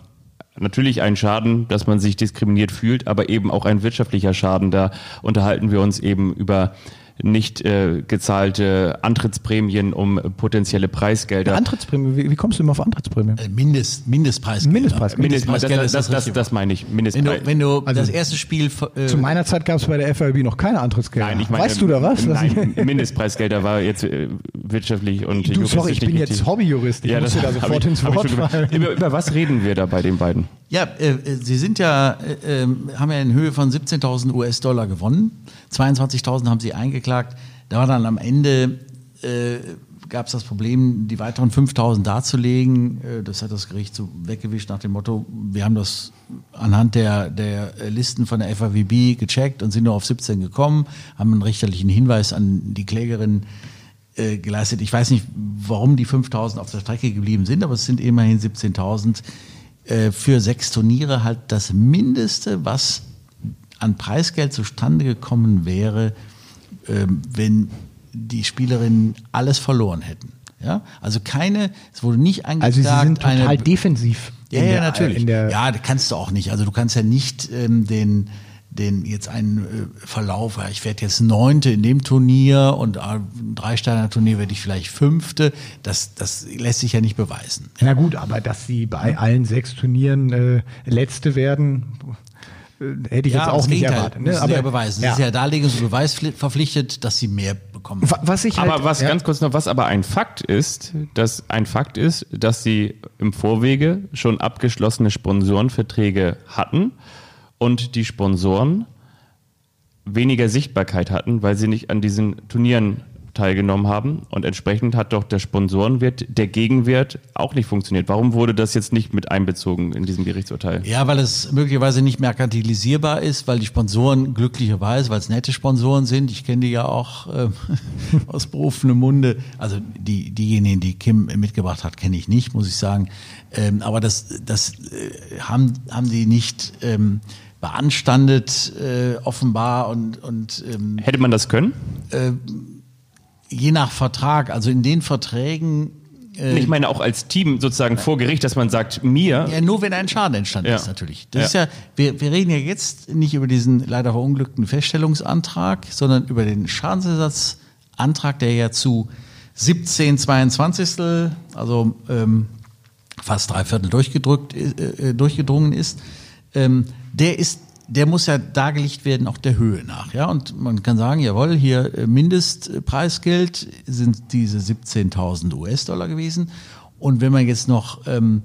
Natürlich 0.59 1.02
ein 1.02 1.16
Schaden, 1.16 1.68
dass 1.68 1.86
man 1.86 2.00
sich 2.00 2.16
diskriminiert 2.16 2.72
fühlt, 2.72 3.07
aber 3.07 3.28
eben 3.28 3.50
auch 3.50 3.64
ein 3.66 3.82
wirtschaftlicher 3.82 4.34
Schaden. 4.34 4.70
Da 4.70 4.90
unterhalten 5.22 5.70
wir 5.70 5.80
uns 5.80 5.98
eben 5.98 6.32
über 6.34 6.74
nicht 7.22 7.62
äh, 7.64 8.02
gezahlte 8.06 8.98
Antrittsprämien 9.02 9.92
um 9.94 10.20
potenzielle 10.36 10.86
Preisgelder. 10.88 11.56
Antrittsprämie, 11.56 12.16
wie, 12.16 12.30
wie 12.30 12.36
kommst 12.36 12.58
du 12.58 12.62
immer 12.62 12.72
auf 12.72 12.80
Antrittsprämie? 12.80 13.32
Äh, 13.42 13.48
Mindest, 13.48 14.06
Mindestpreis. 14.06 14.66
Mindestpreis. 14.66 15.16
Mindestpreisgelder 15.16 15.76
das, 15.82 15.86
ist 15.94 15.94
das, 15.94 16.24
das, 16.26 16.32
das, 16.32 16.52
meine 16.52 16.72
ich. 16.74 16.84
Wenn 16.86 16.96
Mindestpreis. 16.96 17.40
du, 17.40 17.46
wenn 17.46 17.58
du 17.58 17.78
Also- 17.86 18.00
das 18.02 18.10
erste 18.10 18.36
Spiel 18.36 18.70
äh, 18.96 19.06
Zu 19.06 19.16
meiner 19.16 19.44
Zeit 19.46 19.64
gab 19.64 19.76
es 19.78 19.86
bei 19.86 19.96
der 19.96 20.14
FAB 20.14 20.42
noch 20.42 20.56
keine 20.58 20.80
Antrittsgelder. 20.80 21.28
Nein, 21.28 21.40
ich 21.40 21.48
meine, 21.48 21.64
weißt 21.64 21.80
du 21.80 21.86
da 21.86 22.02
was? 22.02 22.26
Nein, 22.26 22.74
Mindestpreisgelder 22.76 23.62
war 23.62 23.80
jetzt 23.80 24.04
äh, 24.04 24.28
wirtschaftlich 24.54 25.24
und 25.24 25.48
Du, 25.56 25.64
sorry, 25.66 25.92
ich 25.92 26.00
juristisch 26.00 26.06
bin 26.08 26.16
jetzt 26.18 26.44
Hobbyjurist. 26.46 27.04
Ich 27.04 27.10
Ja, 27.10 27.20
muss 27.20 27.32
das 27.32 27.40
dir 27.40 27.48
da 27.48 27.52
sofort 27.60 27.84
ich- 27.84 27.90
ins 27.90 28.04
Wort 28.04 28.30
fallen. 28.30 28.68
über, 28.72 28.90
über 28.90 29.12
was 29.12 29.32
reden 29.32 29.64
wir 29.64 29.74
da 29.74 29.86
bei 29.86 30.02
den 30.02 30.18
beiden? 30.18 30.44
Ja, 30.68 30.82
äh, 30.98 31.10
äh, 31.10 31.16
Sie 31.40 31.56
sind 31.56 31.78
ja, 31.78 32.18
äh, 32.46 32.62
äh, 32.64 32.66
haben 32.96 33.10
ja 33.12 33.20
in 33.20 33.32
Höhe 33.32 33.52
von 33.52 33.70
17.000 33.70 34.32
US-Dollar 34.34 34.86
gewonnen. 34.86 35.30
22.000 35.76 36.48
haben 36.48 36.60
Sie 36.60 36.74
eingeklagt. 36.74 37.36
Da 37.68 37.78
war 37.78 37.86
dann 37.86 38.06
am 38.06 38.18
Ende, 38.18 38.80
äh, 39.22 39.58
gab 40.08 40.26
es 40.26 40.32
das 40.32 40.44
Problem, 40.44 41.08
die 41.08 41.18
weiteren 41.18 41.50
5.000 41.50 42.02
darzulegen. 42.02 43.00
Äh, 43.02 43.22
das 43.22 43.42
hat 43.42 43.50
das 43.50 43.68
Gericht 43.68 43.94
so 43.94 44.08
weggewischt 44.22 44.68
nach 44.68 44.78
dem 44.78 44.92
Motto, 44.92 45.26
wir 45.28 45.64
haben 45.64 45.74
das 45.74 46.12
anhand 46.52 46.94
der, 46.94 47.30
der 47.30 47.72
Listen 47.90 48.26
von 48.26 48.40
der 48.40 48.54
FAWB 48.54 49.16
gecheckt 49.16 49.62
und 49.62 49.70
sind 49.70 49.84
nur 49.84 49.94
auf 49.94 50.04
17 50.04 50.40
gekommen, 50.40 50.86
haben 51.16 51.32
einen 51.32 51.42
richterlichen 51.42 51.88
Hinweis 51.88 52.32
an 52.32 52.74
die 52.74 52.86
Klägerin 52.86 53.42
äh, 54.16 54.38
geleistet. 54.38 54.80
Ich 54.80 54.92
weiß 54.92 55.10
nicht, 55.10 55.26
warum 55.34 55.96
die 55.96 56.06
5.000 56.06 56.58
auf 56.58 56.70
der 56.70 56.80
Strecke 56.80 57.12
geblieben 57.12 57.46
sind, 57.46 57.62
aber 57.62 57.74
es 57.74 57.84
sind 57.84 58.00
immerhin 58.00 58.40
17.000 58.40 59.22
äh, 59.84 60.10
für 60.10 60.40
sechs 60.40 60.70
Turniere 60.70 61.22
halt 61.22 61.38
das 61.48 61.72
Mindeste, 61.72 62.64
was 62.64 63.02
an 63.78 63.96
Preisgeld 63.96 64.52
zustande 64.52 65.04
gekommen 65.04 65.64
wäre, 65.64 66.12
ähm, 66.88 67.22
wenn 67.30 67.70
die 68.12 68.44
Spielerinnen 68.44 69.14
alles 69.32 69.58
verloren 69.58 70.00
hätten. 70.02 70.32
Ja, 70.64 70.80
also 71.02 71.20
keine, 71.22 71.70
es 71.92 72.02
wurde 72.02 72.18
nicht 72.18 72.46
Also 72.46 72.64
angeklagt. 72.64 72.74
sie 72.74 73.06
sind 73.06 73.14
total 73.20 73.48
eine, 73.48 73.58
defensiv. 73.62 74.32
ja, 74.50 74.60
ja, 74.62 74.66
der- 74.72 74.80
natürlich. 74.80 75.22
Ja, 75.24 75.70
das 75.70 75.82
kannst 75.82 76.10
du 76.10 76.16
auch 76.16 76.30
nicht. 76.30 76.50
Also 76.50 76.64
du 76.64 76.70
kannst 76.72 76.96
ja 76.96 77.02
nicht 77.02 77.50
ähm, 77.52 77.86
den, 77.86 78.30
den 78.70 79.04
jetzt 79.04 79.28
einen 79.28 79.58
äh, 79.58 80.06
Verlauf, 80.06 80.58
ich 80.70 80.82
werde 80.86 81.02
jetzt 81.02 81.20
Neunte 81.20 81.70
in 81.70 81.82
dem 81.82 82.02
Turnier 82.02 82.74
und 82.78 82.96
äh, 82.96 83.00
ein 83.00 83.54
Drei-Sterne-Turnier 83.54 84.38
werde 84.38 84.52
ich 84.52 84.60
vielleicht 84.62 84.88
Fünfte. 84.88 85.52
Das, 85.82 86.14
das 86.14 86.46
lässt 86.56 86.80
sich 86.80 86.92
ja 86.94 87.02
nicht 87.02 87.16
beweisen. 87.16 87.68
Na 87.82 87.92
gut, 87.92 88.14
aber 88.16 88.40
dass 88.40 88.66
sie 88.66 88.86
bei 88.86 89.18
allen 89.18 89.44
sechs 89.44 89.74
Turnieren 89.74 90.32
äh, 90.32 90.62
Letzte 90.86 91.34
werden, 91.34 91.84
hätte 92.78 93.28
ich 93.28 93.34
jetzt 93.34 93.48
auch 93.48 93.66
nicht 93.66 93.80
Gegenteil 93.80 93.96
erwartet. 93.98 94.20
müssen 94.22 94.40
Ne? 94.42 94.46
sie 94.48 94.52
ja 94.54 94.62
beweisen. 94.62 95.02
ja. 95.04 95.14
Sie 95.14 95.22
ist 95.22 95.32
ja 95.34 95.40
darlegungs- 95.40 95.74
und 95.76 95.80
beweisverpflichtet, 95.90 97.04
dass 97.04 97.18
sie 97.18 97.28
mehr 97.28 97.54
bekommen. 97.54 98.02
Wa- 98.10 98.20
Was 98.22 98.44
ich 98.44 98.58
halt, 98.58 98.70
Aber 98.70 98.84
was 98.84 99.00
ja, 99.00 99.08
ganz 99.08 99.24
kurz 99.24 99.40
noch, 99.40 99.52
was 99.52 99.66
aber 99.68 99.86
ein 99.86 100.02
Fakt 100.02 100.40
ist, 100.42 100.92
dass 101.14 101.48
ein 101.48 101.66
Fakt 101.66 101.96
ist, 101.98 102.26
dass 102.30 102.62
sie 102.62 102.96
im 103.18 103.32
Vorwege 103.32 104.00
schon 104.12 104.40
abgeschlossene 104.40 105.10
Sponsorenverträge 105.10 106.36
hatten 106.46 106.92
und 107.58 107.94
die 107.94 108.04
Sponsoren 108.04 108.86
weniger 110.04 110.48
Sichtbarkeit 110.48 111.10
hatten, 111.10 111.42
weil 111.42 111.56
sie 111.56 111.68
nicht 111.68 111.90
an 111.90 112.00
diesen 112.00 112.46
Turnieren 112.48 113.02
teilgenommen 113.37 113.87
haben 113.87 114.22
und 114.30 114.45
entsprechend 114.45 114.97
hat 114.97 115.12
doch 115.12 115.22
der 115.22 115.39
Sponsorenwert, 115.39 116.24
der 116.28 116.49
Gegenwert 116.49 117.20
auch 117.34 117.55
nicht 117.55 117.66
funktioniert. 117.66 118.09
Warum 118.09 118.32
wurde 118.32 118.55
das 118.55 118.74
jetzt 118.74 118.93
nicht 118.93 119.14
mit 119.14 119.30
einbezogen 119.30 119.93
in 119.93 120.05
diesem 120.05 120.24
Gerichtsurteil? 120.24 120.82
Ja, 120.84 121.07
weil 121.07 121.18
es 121.18 121.53
möglicherweise 121.53 122.03
nicht 122.03 122.18
merkantilisierbar 122.18 123.22
ist, 123.22 123.47
weil 123.47 123.59
die 123.59 123.66
Sponsoren 123.66 124.34
glücklicherweise, 124.34 125.11
weil 125.11 125.18
es 125.18 125.28
nette 125.28 125.53
Sponsoren 125.53 126.07
sind, 126.07 126.30
ich 126.30 126.45
kenne 126.45 126.62
die 126.62 126.70
ja 126.70 126.87
auch 126.87 127.28
äh, 127.28 127.49
aus 128.26 128.47
berufenem 128.47 128.99
Munde, 128.99 129.37
also 129.59 129.78
die, 129.99 130.30
diejenigen, 130.30 130.80
die 130.80 130.95
Kim 130.95 131.26
mitgebracht 131.37 131.84
hat, 131.84 131.97
kenne 131.97 132.16
ich 132.16 132.28
nicht, 132.28 132.55
muss 132.55 132.66
ich 132.66 132.76
sagen. 132.76 133.09
Ähm, 133.53 133.82
aber 133.82 134.01
das, 134.01 134.41
das 134.45 134.72
äh, 134.91 135.41
haben, 135.41 135.74
haben 135.91 136.11
die 136.11 136.26
nicht 136.26 136.72
ähm, 136.82 137.20
beanstandet, 137.61 138.72
äh, 138.76 139.16
offenbar 139.24 139.89
und, 139.89 140.22
und 140.22 140.64
ähm, 140.72 140.99
Hätte 140.99 141.18
man 141.18 141.30
das 141.30 141.49
können? 141.49 141.72
Je 143.49 143.72
nach 143.72 143.90
Vertrag, 143.90 144.51
also 144.51 144.70
in 144.70 144.82
den 144.82 145.03
Verträgen 145.03 145.90
äh, 146.38 146.59
Ich 146.59 146.66
meine 146.68 146.88
auch 146.88 147.01
als 147.01 147.28
Team 147.28 147.61
sozusagen 147.61 147.97
vor 147.99 148.18
Gericht, 148.18 148.44
dass 148.44 148.57
man 148.57 148.68
sagt, 148.70 149.03
mir, 149.05 149.49
Ja, 149.51 149.61
nur 149.61 149.80
wenn 149.82 149.92
ein 149.92 150.09
Schaden 150.09 150.34
entstanden 150.34 150.70
Ja. 150.70 150.76
ist, 150.76 150.86
natürlich. 150.86 151.28
Das 151.30 151.53
Ja. 151.53 151.62
ist 151.64 151.68
ja, 151.70 151.74
wir, 151.97 152.20
wir 152.20 152.32
reden 152.32 152.51
ja 152.51 152.57
jetzt 152.59 153.09
nicht 153.14 153.34
über 153.34 153.47
diesen 153.47 153.86
leider 153.86 154.12
verunglückten 154.12 154.66
Feststellungsantrag, 154.66 155.86
sondern 155.90 156.26
über 156.26 156.44
den 156.44 156.68
Schadensersatzantrag, 156.68 158.38
der 158.38 158.55
ja 158.55 158.70
zu 158.70 159.09
17 159.55 160.18
22 160.18 161.30
also 161.55 161.97
ähm, 162.09 162.47
fast 163.22 163.51
drei 163.51 163.64
Viertel 163.64 163.88
durchgedrückt, 163.88 164.55
äh, 164.55 165.11
äh, 165.11 165.14
durchgedrungen 165.14 165.72
ist. 165.72 166.01
Ähm, 166.55 166.84
der 167.12 167.38
ist 167.38 167.61
der 167.89 168.07
muss 168.07 168.26
ja 168.26 168.39
dargelegt 168.39 169.05
werden, 169.05 169.26
auch 169.26 169.39
der 169.39 169.59
Höhe 169.59 169.84
nach. 169.84 170.12
Ja? 170.12 170.26
Und 170.26 170.61
man 170.61 170.82
kann 170.82 170.97
sagen, 170.97 171.20
jawohl, 171.20 171.55
hier 171.55 171.97
äh, 171.97 172.07
Mindestpreisgeld 172.07 173.68
sind 173.87 174.32
diese 174.32 174.59
17.000 174.59 175.55
US-Dollar 175.55 176.09
gewesen. 176.09 176.51
Und 176.99 177.20
wenn 177.20 177.32
man 177.32 177.47
jetzt 177.47 177.68
noch 177.68 178.07
ähm, 178.07 178.43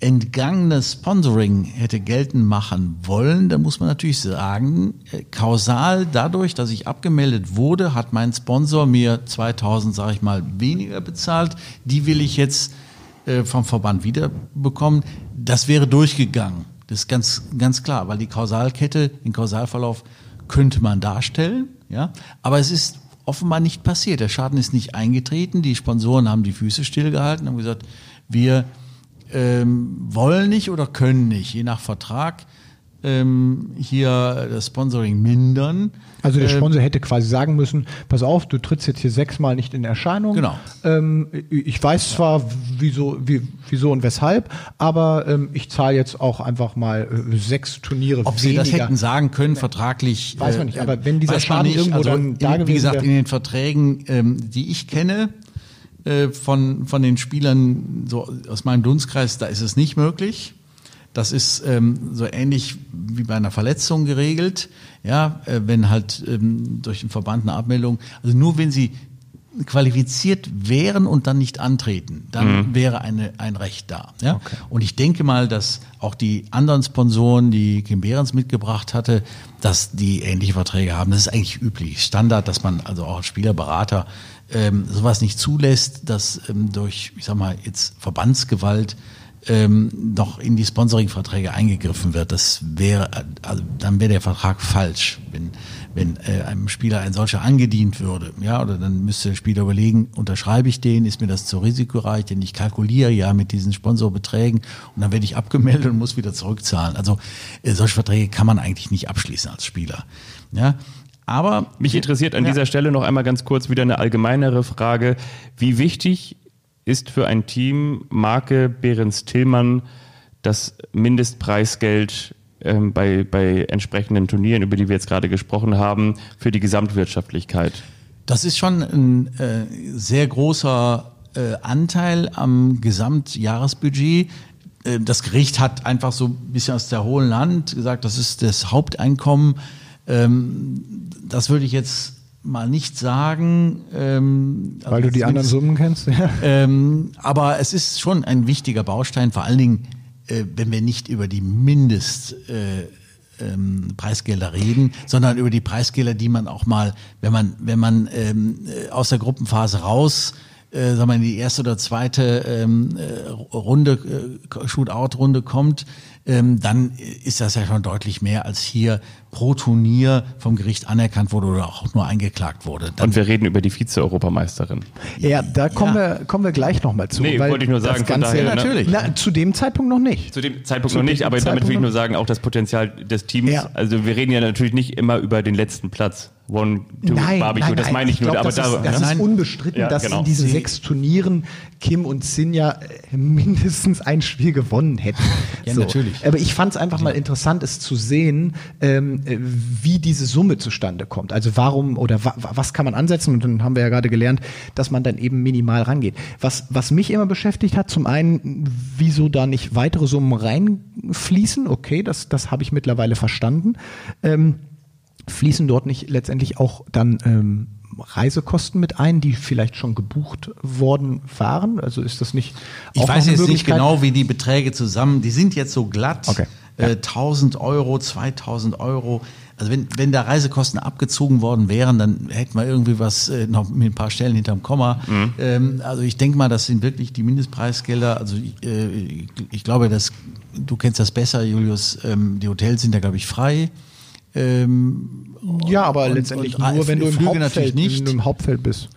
entgangenes 0.00 0.94
Sponsoring 0.94 1.64
hätte 1.64 2.00
geltend 2.00 2.44
machen 2.44 2.96
wollen, 3.04 3.48
dann 3.48 3.62
muss 3.62 3.78
man 3.78 3.88
natürlich 3.88 4.20
sagen, 4.20 4.94
äh, 5.12 5.22
kausal 5.22 6.06
dadurch, 6.10 6.54
dass 6.54 6.70
ich 6.70 6.86
abgemeldet 6.86 7.56
wurde, 7.56 7.94
hat 7.94 8.12
mein 8.12 8.32
Sponsor 8.32 8.84
mir 8.84 9.24
2000, 9.24 9.94
sage 9.94 10.12
ich 10.12 10.22
mal, 10.22 10.42
weniger 10.58 11.00
bezahlt. 11.00 11.56
Die 11.84 12.04
will 12.04 12.20
ich 12.20 12.36
jetzt 12.36 12.74
äh, 13.24 13.44
vom 13.44 13.64
Verband 13.64 14.04
wiederbekommen. 14.04 15.04
Das 15.36 15.68
wäre 15.68 15.86
durchgegangen. 15.86 16.71
Das 16.92 17.00
ist 17.00 17.08
ganz, 17.08 17.44
ganz 17.56 17.82
klar, 17.82 18.06
weil 18.08 18.18
die 18.18 18.26
Kausalkette, 18.26 19.08
den 19.08 19.32
Kausalverlauf 19.32 20.04
könnte 20.46 20.82
man 20.82 21.00
darstellen, 21.00 21.68
ja. 21.88 22.12
Aber 22.42 22.58
es 22.58 22.70
ist 22.70 22.98
offenbar 23.24 23.60
nicht 23.60 23.82
passiert. 23.82 24.20
Der 24.20 24.28
Schaden 24.28 24.58
ist 24.58 24.74
nicht 24.74 24.94
eingetreten. 24.94 25.62
Die 25.62 25.74
Sponsoren 25.74 26.28
haben 26.28 26.42
die 26.42 26.52
Füße 26.52 26.84
stillgehalten, 26.84 27.46
haben 27.46 27.56
gesagt, 27.56 27.86
wir 28.28 28.66
ähm, 29.32 29.96
wollen 30.00 30.50
nicht 30.50 30.68
oder 30.68 30.86
können 30.86 31.28
nicht, 31.28 31.54
je 31.54 31.62
nach 31.62 31.80
Vertrag, 31.80 32.44
ähm, 33.02 33.70
hier 33.78 34.48
das 34.50 34.66
Sponsoring 34.66 35.22
mindern. 35.22 35.92
Also 36.22 36.38
der 36.38 36.48
Ähm, 36.50 36.56
Sponsor 36.56 36.80
hätte 36.80 37.00
quasi 37.00 37.26
sagen 37.28 37.56
müssen, 37.56 37.86
pass 38.08 38.22
auf, 38.22 38.46
du 38.46 38.58
trittst 38.58 38.86
jetzt 38.86 39.00
hier 39.00 39.10
sechsmal 39.10 39.56
nicht 39.56 39.74
in 39.74 39.84
Erscheinung. 39.84 40.34
Genau. 40.34 40.56
Ähm, 40.84 41.26
ich 41.50 41.82
weiß 41.82 42.12
zwar, 42.12 42.42
wieso, 42.78 43.18
wie, 43.26 43.42
wieso 43.68 43.90
und 43.90 44.02
weshalb, 44.02 44.48
aber 44.78 45.26
ähm, 45.26 45.50
ich 45.52 45.68
zahle 45.70 45.96
jetzt 45.96 46.20
auch 46.20 46.40
einfach 46.40 46.76
mal 46.76 47.08
äh, 47.32 47.36
sechs 47.36 47.80
Turniere 47.80 48.24
Ob 48.24 48.38
sie 48.38 48.48
weniger. 48.50 48.62
das 48.64 48.72
hätten 48.72 48.96
sagen 48.96 49.30
können, 49.32 49.56
vertraglich. 49.56 50.36
Weiß 50.38 50.56
man 50.58 50.66
nicht, 50.66 50.78
aber 50.78 51.04
wenn 51.04 51.18
dieser 51.20 51.40
Schaden 51.40 51.72
irgendwo 51.72 52.02
dann 52.02 52.20
in, 52.32 52.38
da 52.38 52.54
Wie 52.54 52.58
gewesen 52.58 52.74
gesagt, 52.74 52.94
wäre- 52.96 53.04
in 53.04 53.10
den 53.10 53.26
Verträgen, 53.26 54.04
ähm, 54.08 54.50
die 54.50 54.70
ich 54.70 54.86
kenne, 54.86 55.30
äh, 56.04 56.28
von, 56.28 56.86
von 56.86 57.02
den 57.02 57.16
Spielern 57.16 58.06
so 58.08 58.32
aus 58.48 58.64
meinem 58.64 58.82
Dunstkreis, 58.82 59.38
da 59.38 59.46
ist 59.46 59.60
es 59.60 59.76
nicht 59.76 59.96
möglich. 59.96 60.54
Das 61.12 61.32
ist 61.32 61.62
ähm, 61.66 62.14
so 62.14 62.26
ähnlich 62.30 62.76
wie 62.92 63.24
bei 63.24 63.34
einer 63.34 63.50
Verletzung 63.50 64.04
geregelt. 64.04 64.68
Ja, 65.02 65.40
äh, 65.46 65.60
wenn 65.66 65.90
halt 65.90 66.24
ähm, 66.26 66.80
durch 66.82 67.00
den 67.00 67.10
Verband 67.10 67.42
eine 67.42 67.52
Abmeldung, 67.52 67.98
also 68.22 68.36
nur 68.36 68.56
wenn 68.56 68.70
sie 68.70 68.92
qualifiziert 69.66 70.48
wären 70.52 71.06
und 71.06 71.26
dann 71.26 71.38
nicht 71.38 71.60
antreten, 71.60 72.26
dann 72.30 72.74
wäre 72.74 73.02
eine, 73.02 73.34
ein 73.38 73.56
Recht 73.56 73.90
da. 73.90 74.14
Ja? 74.22 74.40
Und 74.70 74.82
ich 74.82 74.96
denke 74.96 75.24
mal, 75.24 75.46
dass 75.46 75.80
auch 75.98 76.14
die 76.14 76.46
anderen 76.50 76.82
Sponsoren, 76.82 77.50
die 77.50 77.82
Kim 77.82 78.00
Behrens 78.00 78.32
mitgebracht 78.32 78.94
hatte, 78.94 79.22
dass 79.60 79.90
die 79.92 80.22
ähnliche 80.22 80.54
Verträge 80.54 80.96
haben. 80.96 81.10
Das 81.10 81.20
ist 81.20 81.28
eigentlich 81.28 81.60
üblich, 81.60 82.02
Standard, 82.02 82.48
dass 82.48 82.62
man 82.62 82.80
also 82.80 83.04
auch 83.04 83.18
als 83.18 83.26
Spielerberater 83.26 84.06
ähm, 84.50 84.86
sowas 84.88 85.20
nicht 85.20 85.38
zulässt, 85.38 86.08
dass 86.08 86.40
ähm, 86.48 86.72
durch, 86.72 87.12
ich 87.16 87.24
sag 87.24 87.36
mal, 87.36 87.56
jetzt 87.62 87.94
Verbandsgewalt 87.98 88.96
ähm, 89.48 89.90
noch 90.16 90.38
in 90.38 90.54
die 90.56 90.64
Sponsoringverträge 90.64 91.52
eingegriffen 91.52 92.14
wird. 92.14 92.30
Das 92.32 92.60
wäre, 92.62 93.10
also 93.42 93.62
dann 93.78 93.98
wäre 94.00 94.10
der 94.12 94.20
Vertrag 94.20 94.60
falsch, 94.60 95.18
wenn, 95.32 95.50
wenn 95.94 96.16
äh, 96.18 96.42
einem 96.42 96.68
Spieler 96.68 97.00
ein 97.00 97.12
solcher 97.12 97.42
angedient 97.42 97.98
würde. 98.00 98.32
Ja, 98.40 98.62
oder 98.62 98.78
dann 98.78 99.04
müsste 99.04 99.30
der 99.30 99.34
Spieler 99.36 99.62
überlegen, 99.62 100.08
unterschreibe 100.14 100.68
ich 100.68 100.80
den, 100.80 101.04
ist 101.06 101.20
mir 101.20 101.26
das 101.26 101.46
zu 101.46 101.58
risikoreich, 101.58 102.24
denn 102.26 102.40
ich 102.40 102.52
kalkuliere 102.52 103.10
ja 103.10 103.32
mit 103.34 103.50
diesen 103.52 103.72
Sponsorbeträgen 103.72 104.60
und 104.94 105.02
dann 105.02 105.10
werde 105.10 105.24
ich 105.24 105.36
abgemeldet 105.36 105.86
und 105.86 105.98
muss 105.98 106.16
wieder 106.16 106.32
zurückzahlen. 106.32 106.96
Also 106.96 107.18
äh, 107.62 107.72
solche 107.72 107.94
Verträge 107.94 108.28
kann 108.28 108.46
man 108.46 108.58
eigentlich 108.60 108.90
nicht 108.92 109.08
abschließen 109.08 109.50
als 109.50 109.64
Spieler. 109.64 110.04
Ja, 110.52 110.74
aber 111.26 111.66
Mich 111.78 111.94
interessiert 111.94 112.34
an 112.34 112.44
Ja. 112.44 112.50
dieser 112.50 112.66
Stelle 112.66 112.90
noch 112.92 113.02
einmal 113.02 113.24
ganz 113.24 113.44
kurz 113.44 113.68
wieder 113.68 113.82
eine 113.82 113.98
allgemeinere 113.98 114.62
Frage. 114.64 115.16
Wie 115.56 115.78
wichtig 115.78 116.36
ist 116.84 117.10
für 117.10 117.26
ein 117.26 117.46
Team 117.46 118.04
Marke 118.10 118.68
Behrens 118.68 119.24
Tillmann 119.24 119.82
das 120.42 120.74
Mindestpreisgeld 120.92 122.34
ähm, 122.60 122.92
bei, 122.92 123.24
bei 123.24 123.64
entsprechenden 123.64 124.28
Turnieren, 124.28 124.62
über 124.62 124.76
die 124.76 124.88
wir 124.88 124.94
jetzt 124.94 125.08
gerade 125.08 125.28
gesprochen 125.28 125.78
haben, 125.78 126.14
für 126.38 126.50
die 126.50 126.60
Gesamtwirtschaftlichkeit? 126.60 127.72
Das 128.26 128.44
ist 128.44 128.58
schon 128.58 128.82
ein 128.82 129.26
äh, 129.38 129.66
sehr 129.92 130.26
großer 130.26 131.12
äh, 131.34 131.54
Anteil 131.62 132.30
am 132.34 132.80
Gesamtjahresbudget. 132.80 134.30
Äh, 134.84 135.00
das 135.00 135.22
Gericht 135.22 135.60
hat 135.60 135.86
einfach 135.86 136.12
so 136.12 136.26
ein 136.26 136.52
bisschen 136.52 136.74
aus 136.74 136.88
der 136.88 137.04
hohlen 137.04 137.34
Hand 137.34 137.74
gesagt, 137.74 138.04
das 138.04 138.18
ist 138.18 138.42
das 138.42 138.70
Haupteinkommen. 138.70 139.56
Ähm, 140.06 141.10
das 141.28 141.50
würde 141.50 141.64
ich 141.64 141.72
jetzt 141.72 142.21
mal 142.42 142.68
nicht 142.68 142.98
sagen. 142.98 143.84
Ähm, 143.94 144.78
also 144.80 144.90
Weil 144.90 145.02
du 145.02 145.10
die 145.10 145.24
anderen 145.24 145.46
Summen 145.46 145.76
kennst? 145.76 146.08
Ja. 146.08 146.30
Ähm, 146.42 147.12
aber 147.16 147.58
es 147.58 147.72
ist 147.72 148.00
schon 148.00 148.24
ein 148.24 148.46
wichtiger 148.46 148.84
Baustein, 148.84 149.32
vor 149.32 149.44
allen 149.44 149.58
Dingen, 149.58 149.88
äh, 150.26 150.44
wenn 150.56 150.70
wir 150.70 150.82
nicht 150.82 151.08
über 151.08 151.28
die 151.28 151.40
Mindest... 151.40 152.32
Äh, 152.48 152.88
ähm, 153.40 153.88
Preisgelder 153.96 154.52
reden, 154.52 154.92
sondern 155.06 155.36
über 155.38 155.50
die 155.50 155.62
Preisgelder, 155.62 156.14
die 156.14 156.28
man 156.28 156.46
auch 156.46 156.66
mal, 156.66 156.94
wenn 157.22 157.32
man, 157.32 157.54
wenn 157.58 157.78
man 157.78 158.08
ähm, 158.12 158.60
äh, 158.66 158.90
aus 158.90 159.08
der 159.08 159.18
Gruppenphase 159.18 159.78
raus 159.78 160.34
äh, 160.72 160.94
sagen 160.94 161.10
wir, 161.10 161.16
in 161.16 161.22
die 161.22 161.36
erste 161.36 161.60
oder 161.60 161.76
zweite 161.76 162.44
ähm, 162.46 162.96
äh, 162.96 163.28
Runde, 163.28 164.38
äh, 164.52 164.68
Shootout-Runde 164.68 165.42
kommt, 165.42 165.84
ähm, 166.24 166.60
dann 166.60 166.92
ist 167.24 167.40
das 167.40 167.54
ja 167.56 167.66
schon 167.66 167.82
deutlich 167.82 168.22
mehr 168.22 168.46
als 168.46 168.62
hier 168.62 169.00
pro 169.32 169.54
Turnier 169.54 170.24
vom 170.38 170.56
Gericht 170.56 170.88
anerkannt 170.88 171.32
wurde 171.32 171.48
oder 171.48 171.66
auch 171.66 171.92
nur 171.94 172.06
eingeklagt 172.06 172.66
wurde. 172.66 172.92
Dann 172.94 173.08
Und 173.08 173.16
wir 173.16 173.26
reden 173.26 173.46
über 173.46 173.62
die 173.62 173.70
Vize-Europameisterin. 173.70 174.80
Ja, 175.18 175.42
da 175.42 175.70
kommen, 175.70 175.96
Ja. 175.96 176.18
Wir, 176.18 176.24
kommen 176.26 176.44
wir 176.44 176.52
gleich 176.52 176.82
nochmal 176.82 177.08
zu. 177.08 177.22
Nee, 177.22 177.38
weil 177.38 177.50
wollte 177.50 177.64
ich 177.64 177.70
nur 177.70 177.80
sagen, 177.80 178.00
das 178.00 178.06
Ganze, 178.06 178.36
daher, 178.36 178.44
ne? 178.44 178.54
Natürlich. 178.54 178.88
Na, 178.90 179.14
zu 179.14 179.30
dem 179.30 179.54
Zeitpunkt 179.54 179.88
noch 179.88 179.98
nicht. 179.98 180.34
Zu 180.34 180.42
dem 180.42 180.64
Zeitpunkt 180.64 180.92
Zu 180.92 180.98
noch 180.98 181.04
nicht, 181.04 181.24
aber 181.24 181.38
damit 181.38 181.44
Zeitpunkt 181.44 181.68
will 181.68 181.74
ich 181.76 181.80
nur 181.80 181.92
sagen, 181.92 182.14
auch 182.14 182.26
das 182.26 182.40
Potenzial 182.40 182.88
des 182.88 183.26
Teams. 183.26 183.50
Ja. 183.50 183.70
Also 183.72 184.04
wir 184.04 184.16
reden 184.16 184.32
ja 184.32 184.40
natürlich 184.40 184.74
nicht 184.74 184.98
immer 184.98 185.16
über 185.16 185.42
den 185.42 185.54
letzten 185.54 185.88
Platz. 185.88 186.30
One, 186.52 186.82
two, 187.06 187.14
Barbecue, 187.14 187.74
das 187.74 187.90
meine 187.92 188.10
ich 188.10 188.20
nur. 188.20 188.32
glaub, 188.32 188.40
aber 188.40 188.52
das 188.52 188.56
da, 188.56 188.76
ist, 188.76 188.84
das 188.84 189.00
ne? 189.00 189.12
ist 189.12 189.20
unbestritten, 189.20 189.80
Ja, 189.80 189.88
dass 189.88 190.02
genau. 190.02 190.18
in 190.18 190.24
diesen 190.24 190.46
Sie- 190.46 190.52
sechs 190.52 190.80
Turnieren 190.82 191.44
Kim 191.80 192.04
und 192.04 192.24
Sinja 192.24 192.72
äh, 193.10 193.16
mindestens 193.16 194.00
ein 194.02 194.20
Spiel 194.22 194.52
gewonnen 194.52 194.98
hätten. 194.98 195.22
Ja, 195.64 195.74
natürlich. 195.74 196.26
Aber 196.26 196.38
ich 196.38 196.54
fand 196.54 196.72
es 196.72 196.76
einfach 196.76 197.00
mal 197.00 197.12
interessant, 197.12 197.62
es 197.62 197.78
zu 197.78 197.94
sehen, 197.94 198.54
ähm, 198.80 199.22
äh, 199.26 199.38
wie 199.40 200.00
diese 200.00 200.26
Summe 200.26 200.58
zustande 200.58 201.06
kommt. 201.06 201.32
Also 201.32 201.56
warum 201.56 201.98
oder 201.98 202.24
wa 202.24 202.34
was 202.36 202.72
kann 202.74 202.84
man 202.84 202.94
ansetzen? 202.94 203.32
Und 203.34 203.44
dann 203.44 203.62
haben 203.62 203.76
wir 203.76 203.82
ja 203.84 203.88
gerade 203.88 204.08
gelernt, 204.08 204.40
dass 204.74 204.90
man 204.90 205.04
dann 205.04 205.18
eben 205.18 205.40
minimal 205.44 205.82
rangeht. 205.82 206.16
Was, 206.40 206.66
was 206.70 206.90
mich 206.90 207.12
immer 207.12 207.26
beschäftigt 207.26 207.76
hat, 207.76 207.90
zum 207.90 208.08
einen, 208.08 208.68
wieso 208.98 209.28
da 209.28 209.46
nicht 209.46 209.76
weitere 209.76 210.08
Summen 210.08 210.32
reinfließen? 210.32 211.68
Okay, 211.68 212.02
das, 212.02 212.28
das 212.28 212.50
habe 212.50 212.64
ich 212.64 212.72
mittlerweile 212.72 213.14
verstanden. 213.14 213.74
Ähm, 214.24 214.56
fließen 215.28 215.68
dort 215.68 215.86
nicht 215.86 216.10
letztendlich 216.10 216.58
auch 216.58 216.84
dann 216.90 217.18
ähm, 217.24 217.66
Reisekosten 217.98 218.80
mit 218.80 218.98
ein, 218.98 219.20
die 219.20 219.34
vielleicht 219.34 219.76
schon 219.76 219.94
gebucht 219.94 220.50
worden 220.62 221.22
waren? 221.38 221.80
Also 221.80 222.02
ist 222.02 222.20
das 222.20 222.34
nicht 222.34 222.54
Ich 222.94 223.02
auch 223.02 223.08
noch 223.08 223.14
weiß 223.14 223.28
eine 223.28 223.36
jetzt 223.36 223.48
nicht 223.48 223.66
genau, 223.66 224.02
wie 224.02 224.10
die 224.10 224.24
Beträge 224.24 224.72
zusammen, 224.72 225.22
die 225.22 225.30
sind 225.30 225.54
jetzt 225.54 225.72
so 225.72 225.86
glatt. 225.86 226.28
Okay. 226.28 226.46
Äh, 226.78 226.96
1000 226.96 227.56
Euro, 227.60 227.98
2000 227.98 228.80
Euro. 228.80 229.20
Also 229.58 229.70
wenn, 229.70 229.86
wenn 229.96 230.10
da 230.10 230.22
Reisekosten 230.22 230.80
abgezogen 230.80 231.42
worden 231.42 231.68
wären, 231.68 231.98
dann 231.98 232.28
hätten 232.30 232.58
wir 232.58 232.66
irgendwie 232.66 232.98
was 232.98 233.28
äh, 233.28 233.46
noch 233.46 233.68
mit 233.68 233.92
ein 233.92 233.94
paar 233.94 234.10
Stellen 234.10 234.34
hinterm 234.34 234.62
Komma. 234.62 235.00
Mhm. 235.06 235.34
Ähm, 235.38 235.82
also 235.84 236.02
ich 236.02 236.16
denke 236.16 236.38
mal, 236.38 236.48
das 236.48 236.66
sind 236.66 236.82
wirklich 236.82 237.12
die 237.12 237.22
Mindestpreisgelder. 237.22 238.18
Also 238.18 238.36
äh, 238.64 238.86
ich, 238.86 239.28
ich 239.50 239.64
glaube, 239.64 239.88
dass 239.90 240.12
du 240.54 240.76
kennst 240.76 240.98
das 240.98 241.10
besser, 241.10 241.42
Julius. 241.42 241.98
Ähm, 242.04 242.40
die 242.40 242.48
Hotels 242.48 242.82
sind 242.82 242.94
da 242.94 243.00
glaube 243.00 243.18
ich 243.18 243.26
frei. 243.26 243.70
Ähm, 244.34 245.26
Ja, 245.68 245.82
aber 245.82 246.06
Und- 246.06 246.14
letztendlich 246.14 246.56
und 246.58 246.74
nur, 246.74 246.86
wenn 246.86 247.00
du, 247.00 247.06
im 247.06 247.12
Flüge 247.12 247.38
natürlich 247.38 247.42
Hauptfeld, 247.70 247.74
nicht. 247.74 247.98
wenn 247.98 248.04
du 248.04 248.10
im 248.12 248.24
Hauptfeld 248.24 248.62
bist. 248.62 248.88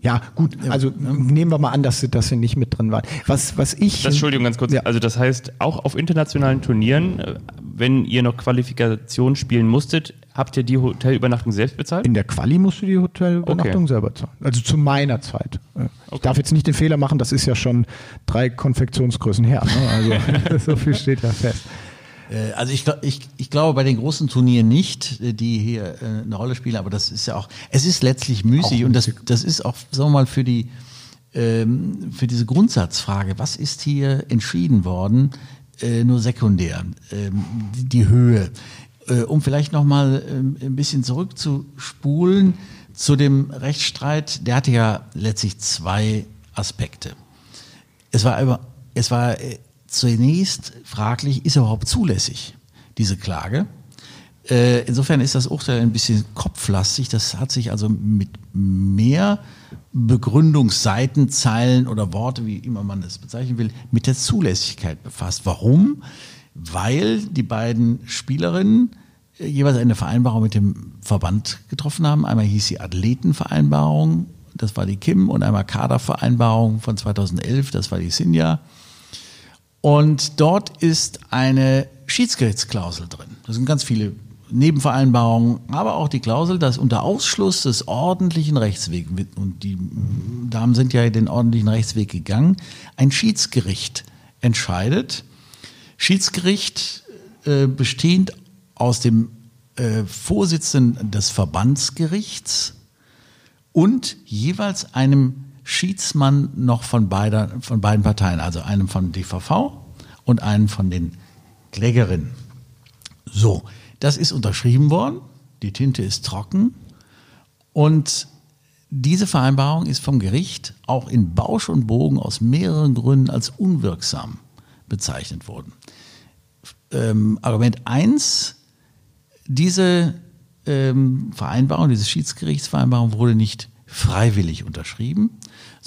Ja, 0.00 0.22
gut, 0.36 0.56
also 0.68 0.92
nehmen 0.98 1.50
wir 1.50 1.58
mal 1.58 1.70
an, 1.70 1.82
dass 1.82 2.00
sie, 2.00 2.08
dass 2.08 2.28
sie 2.28 2.36
nicht 2.36 2.56
mit 2.56 2.76
drin 2.78 2.92
waren. 2.92 3.02
Was, 3.26 3.58
was 3.58 3.74
ich. 3.74 4.02
Das, 4.02 4.12
Entschuldigung, 4.14 4.44
ganz 4.44 4.56
kurz. 4.58 4.72
Ja. 4.72 4.82
Also 4.82 4.98
das 5.00 5.18
heißt, 5.18 5.52
auch 5.60 5.84
auf 5.84 5.96
internationalen 5.96 6.62
Turnieren, 6.62 7.18
äh, 7.18 7.34
wenn 7.60 8.04
ihr 8.04 8.22
noch 8.22 8.36
Qualifikation 8.36 9.34
spielen 9.36 9.66
musstet, 9.68 10.14
habt 10.34 10.56
ihr 10.56 10.62
die 10.62 10.78
Hotelübernachtung 10.78 11.50
selbst 11.50 11.76
bezahlt? 11.76 12.06
In 12.06 12.14
der 12.14 12.22
Quali 12.24 12.58
musst 12.58 12.80
du 12.82 12.86
die 12.86 12.98
Hotelübernachtung 12.98 13.82
Okay. 13.84 13.86
selber 13.88 14.14
zahlen. 14.14 14.32
Also 14.42 14.60
zu 14.60 14.76
meiner 14.76 15.20
Zeit. 15.20 15.58
Ich 16.12 16.20
darf 16.20 16.36
jetzt 16.36 16.52
nicht 16.52 16.66
den 16.68 16.74
Fehler 16.74 16.96
machen, 16.96 17.18
das 17.18 17.32
ist 17.32 17.46
ja 17.46 17.56
schon 17.56 17.84
drei 18.26 18.50
Konfektionsgrößen 18.50 19.44
her. 19.44 19.64
Ne? 19.64 19.88
Also 19.88 20.58
so 20.72 20.76
viel 20.76 20.94
steht 20.94 21.22
ja 21.22 21.30
fest. 21.30 21.64
Äh, 22.30 22.52
Also 22.52 22.72
ich, 22.72 22.84
ich, 23.02 23.20
ich 23.36 23.50
glaube 23.50 23.74
bei 23.74 23.84
den 23.84 23.96
großen 23.96 24.28
Turnieren 24.28 24.68
nicht, 24.68 25.20
äh, 25.20 25.32
die 25.32 25.58
hier 25.58 25.96
äh, 26.02 26.22
eine 26.24 26.36
Rolle 26.36 26.54
spielen, 26.54 26.76
aber 26.76 26.90
das 26.90 27.10
ist 27.10 27.26
ja 27.26 27.36
auch, 27.36 27.48
es 27.70 27.84
ist 27.84 28.02
letztlich 28.02 28.44
müßig 28.44 28.84
und 28.84 28.92
das, 28.92 29.10
das 29.24 29.44
ist 29.44 29.64
auch, 29.64 29.76
sagen 29.90 30.10
wir 30.10 30.14
mal, 30.14 30.26
für 30.26 30.44
die, 30.44 30.70
ähm, 31.34 32.12
für 32.12 32.26
diese 32.26 32.46
Grundsatzfrage, 32.46 33.38
was 33.38 33.56
ist 33.56 33.82
hier 33.82 34.24
entschieden 34.28 34.84
worden, 34.84 35.30
nur 36.04 36.18
sekundär, 36.18 36.84
ähm, 37.12 37.44
die, 37.72 38.08
Höhe. 38.08 38.50
Um 39.28 39.40
vielleicht 39.40 39.72
nochmal 39.72 40.24
ähm, 40.28 40.56
ein 40.60 40.74
bisschen 40.74 41.04
zurückzuspulen 41.04 42.54
zu 42.92 43.14
dem 43.14 43.52
Rechtsstreit, 43.52 44.44
der 44.44 44.56
hatte 44.56 44.72
ja 44.72 45.02
letztlich 45.14 45.60
zwei 45.60 46.26
Aspekte. 46.52 47.12
Es 48.10 48.24
war 48.24 48.38
aber, 48.38 48.58
es 48.94 49.12
war 49.12 49.36
zunächst 49.88 50.72
fraglich, 50.84 51.44
ist 51.44 51.56
er 51.56 51.62
überhaupt 51.62 51.88
zulässig, 51.88 52.54
diese 52.96 53.16
Klage? 53.16 53.66
Äh, 54.48 54.84
insofern 54.84 55.20
ist 55.20 55.34
das 55.34 55.46
Urteil 55.46 55.80
ein 55.80 55.92
bisschen 55.92 56.24
kopflastig. 56.34 57.08
Das 57.08 57.36
hat 57.36 57.52
sich 57.52 57.70
also 57.70 57.88
mit 57.88 58.30
mehr 58.52 59.40
Begründungsseitenzeilen 59.92 61.86
oder 61.86 62.12
Worte, 62.12 62.46
wie 62.46 62.56
immer 62.56 62.82
man 62.82 63.02
es 63.02 63.18
bezeichnen 63.18 63.58
will, 63.58 63.70
mit 63.90 64.06
der 64.06 64.14
Zulässigkeit 64.14 65.02
befasst. 65.02 65.44
Warum? 65.44 66.02
Weil 66.54 67.20
die 67.20 67.42
beiden 67.42 68.00
Spielerinnen 68.06 68.92
äh, 69.38 69.46
jeweils 69.46 69.76
eine 69.76 69.94
Vereinbarung 69.94 70.42
mit 70.42 70.54
dem 70.54 70.94
Verband 71.02 71.58
getroffen 71.68 72.06
haben. 72.06 72.24
Einmal 72.24 72.46
hieß 72.46 72.68
sie 72.68 72.80
Athletenvereinbarung, 72.80 74.26
das 74.54 74.76
war 74.76 74.86
die 74.86 74.96
Kim, 74.96 75.28
und 75.28 75.42
einmal 75.42 75.64
Kadervereinbarung 75.64 76.80
von 76.80 76.96
2011, 76.96 77.70
das 77.70 77.90
war 77.90 77.98
die 77.98 78.10
Sinja. 78.10 78.60
Und 79.80 80.40
dort 80.40 80.82
ist 80.82 81.20
eine 81.30 81.88
Schiedsgerichtsklausel 82.06 83.08
drin. 83.08 83.28
Da 83.46 83.52
sind 83.52 83.66
ganz 83.66 83.84
viele 83.84 84.12
Nebenvereinbarungen, 84.50 85.60
aber 85.68 85.94
auch 85.94 86.08
die 86.08 86.20
Klausel, 86.20 86.58
dass 86.58 86.78
unter 86.78 87.02
Ausschluss 87.02 87.62
des 87.62 87.86
ordentlichen 87.86 88.56
Rechtswegs, 88.56 89.10
und 89.36 89.62
die 89.62 89.78
Damen 90.48 90.74
sind 90.74 90.92
ja 90.92 91.08
den 91.10 91.28
ordentlichen 91.28 91.68
Rechtsweg 91.68 92.10
gegangen, 92.10 92.56
ein 92.96 93.10
Schiedsgericht 93.10 94.04
entscheidet. 94.40 95.24
Schiedsgericht 95.96 97.04
äh, 97.44 97.66
bestehend 97.66 98.32
aus 98.74 99.00
dem 99.00 99.30
äh, 99.76 100.04
Vorsitzenden 100.04 101.10
des 101.10 101.30
Verbandsgerichts 101.30 102.74
und 103.72 104.16
jeweils 104.24 104.94
einem 104.94 105.44
Schiedsmann 105.70 106.48
noch 106.56 106.82
von, 106.82 107.10
beider, 107.10 107.50
von 107.60 107.82
beiden 107.82 108.02
Parteien, 108.02 108.40
also 108.40 108.62
einem 108.62 108.88
von 108.88 109.12
DVV 109.12 109.76
und 110.24 110.42
einem 110.42 110.66
von 110.66 110.88
den 110.88 111.18
Klägerinnen. 111.72 112.30
So, 113.26 113.64
das 114.00 114.16
ist 114.16 114.32
unterschrieben 114.32 114.88
worden, 114.88 115.20
die 115.60 115.74
Tinte 115.74 116.02
ist 116.02 116.24
trocken 116.24 116.74
und 117.74 118.28
diese 118.88 119.26
Vereinbarung 119.26 119.84
ist 119.84 120.02
vom 120.02 120.20
Gericht 120.20 120.72
auch 120.86 121.06
in 121.06 121.34
Bausch 121.34 121.68
und 121.68 121.86
Bogen 121.86 122.18
aus 122.18 122.40
mehreren 122.40 122.94
Gründen 122.94 123.28
als 123.28 123.50
unwirksam 123.50 124.38
bezeichnet 124.88 125.48
worden. 125.48 125.74
Ähm, 126.92 127.38
Argument 127.42 127.82
1, 127.84 128.56
diese 129.46 130.14
ähm, 130.64 131.30
Vereinbarung, 131.34 131.90
diese 131.90 132.06
Schiedsgerichtsvereinbarung 132.06 133.12
wurde 133.12 133.34
nicht 133.34 133.68
freiwillig 133.84 134.64
unterschrieben, 134.64 135.37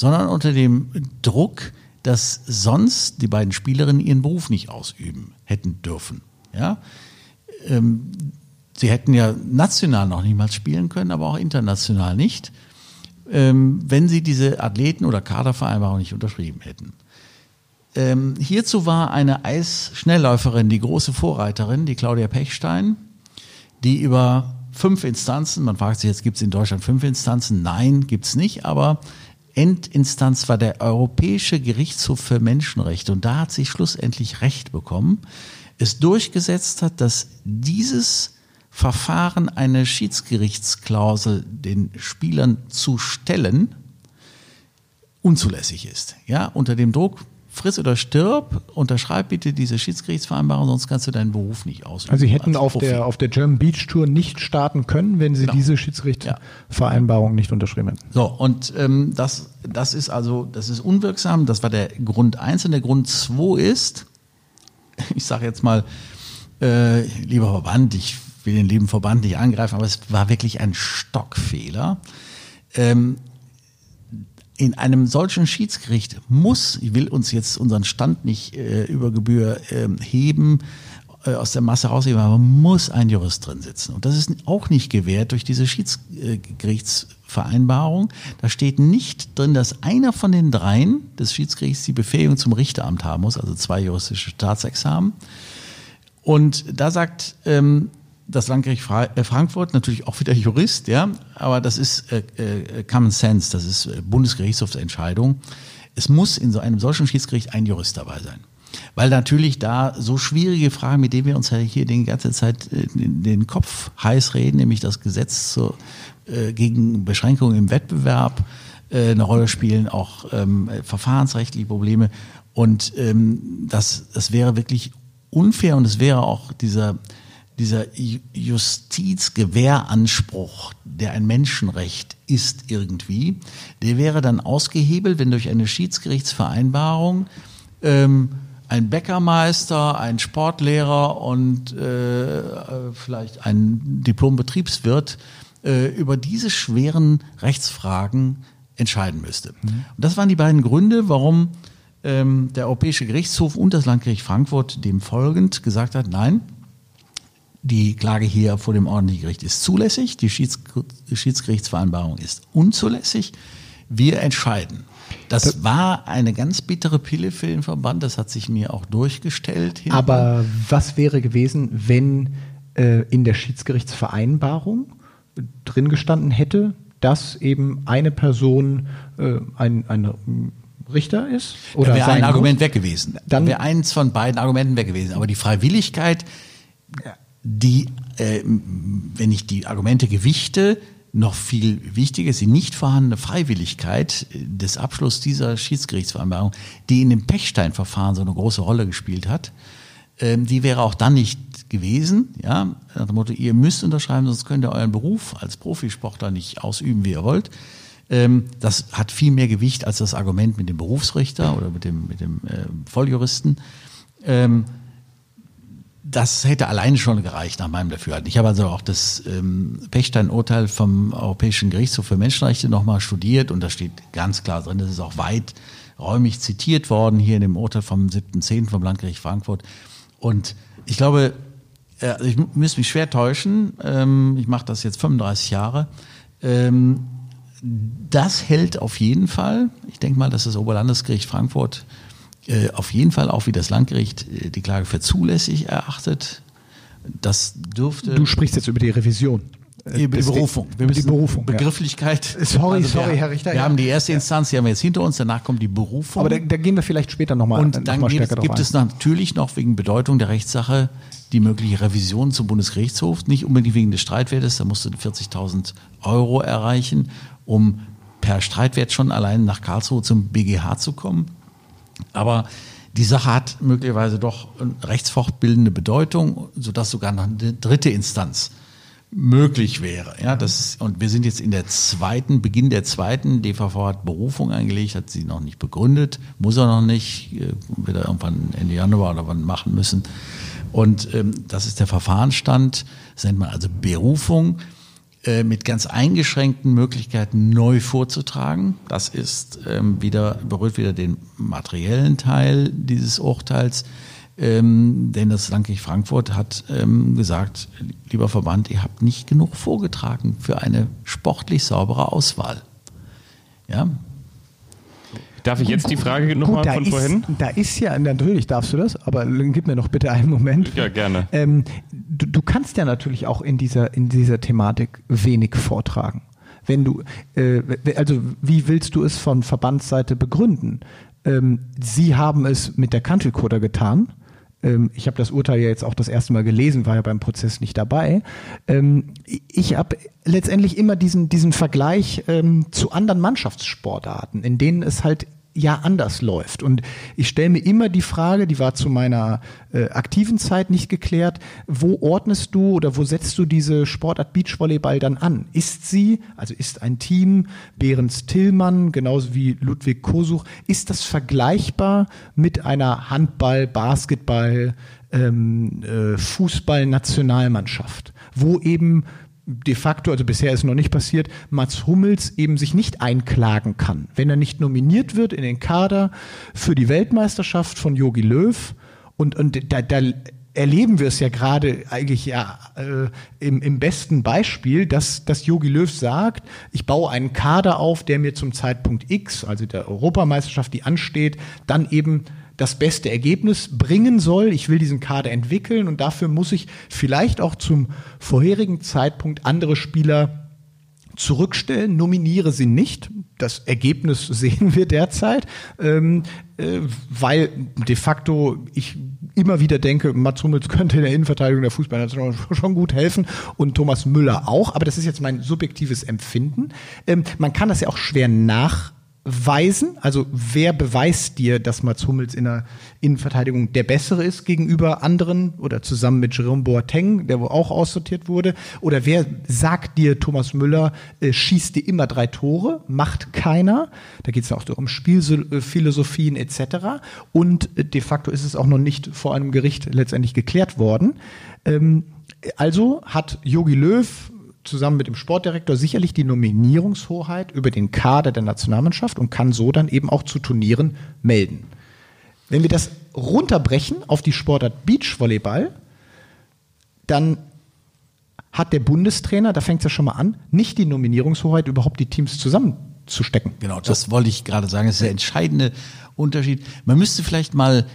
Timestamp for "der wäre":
133.82-134.22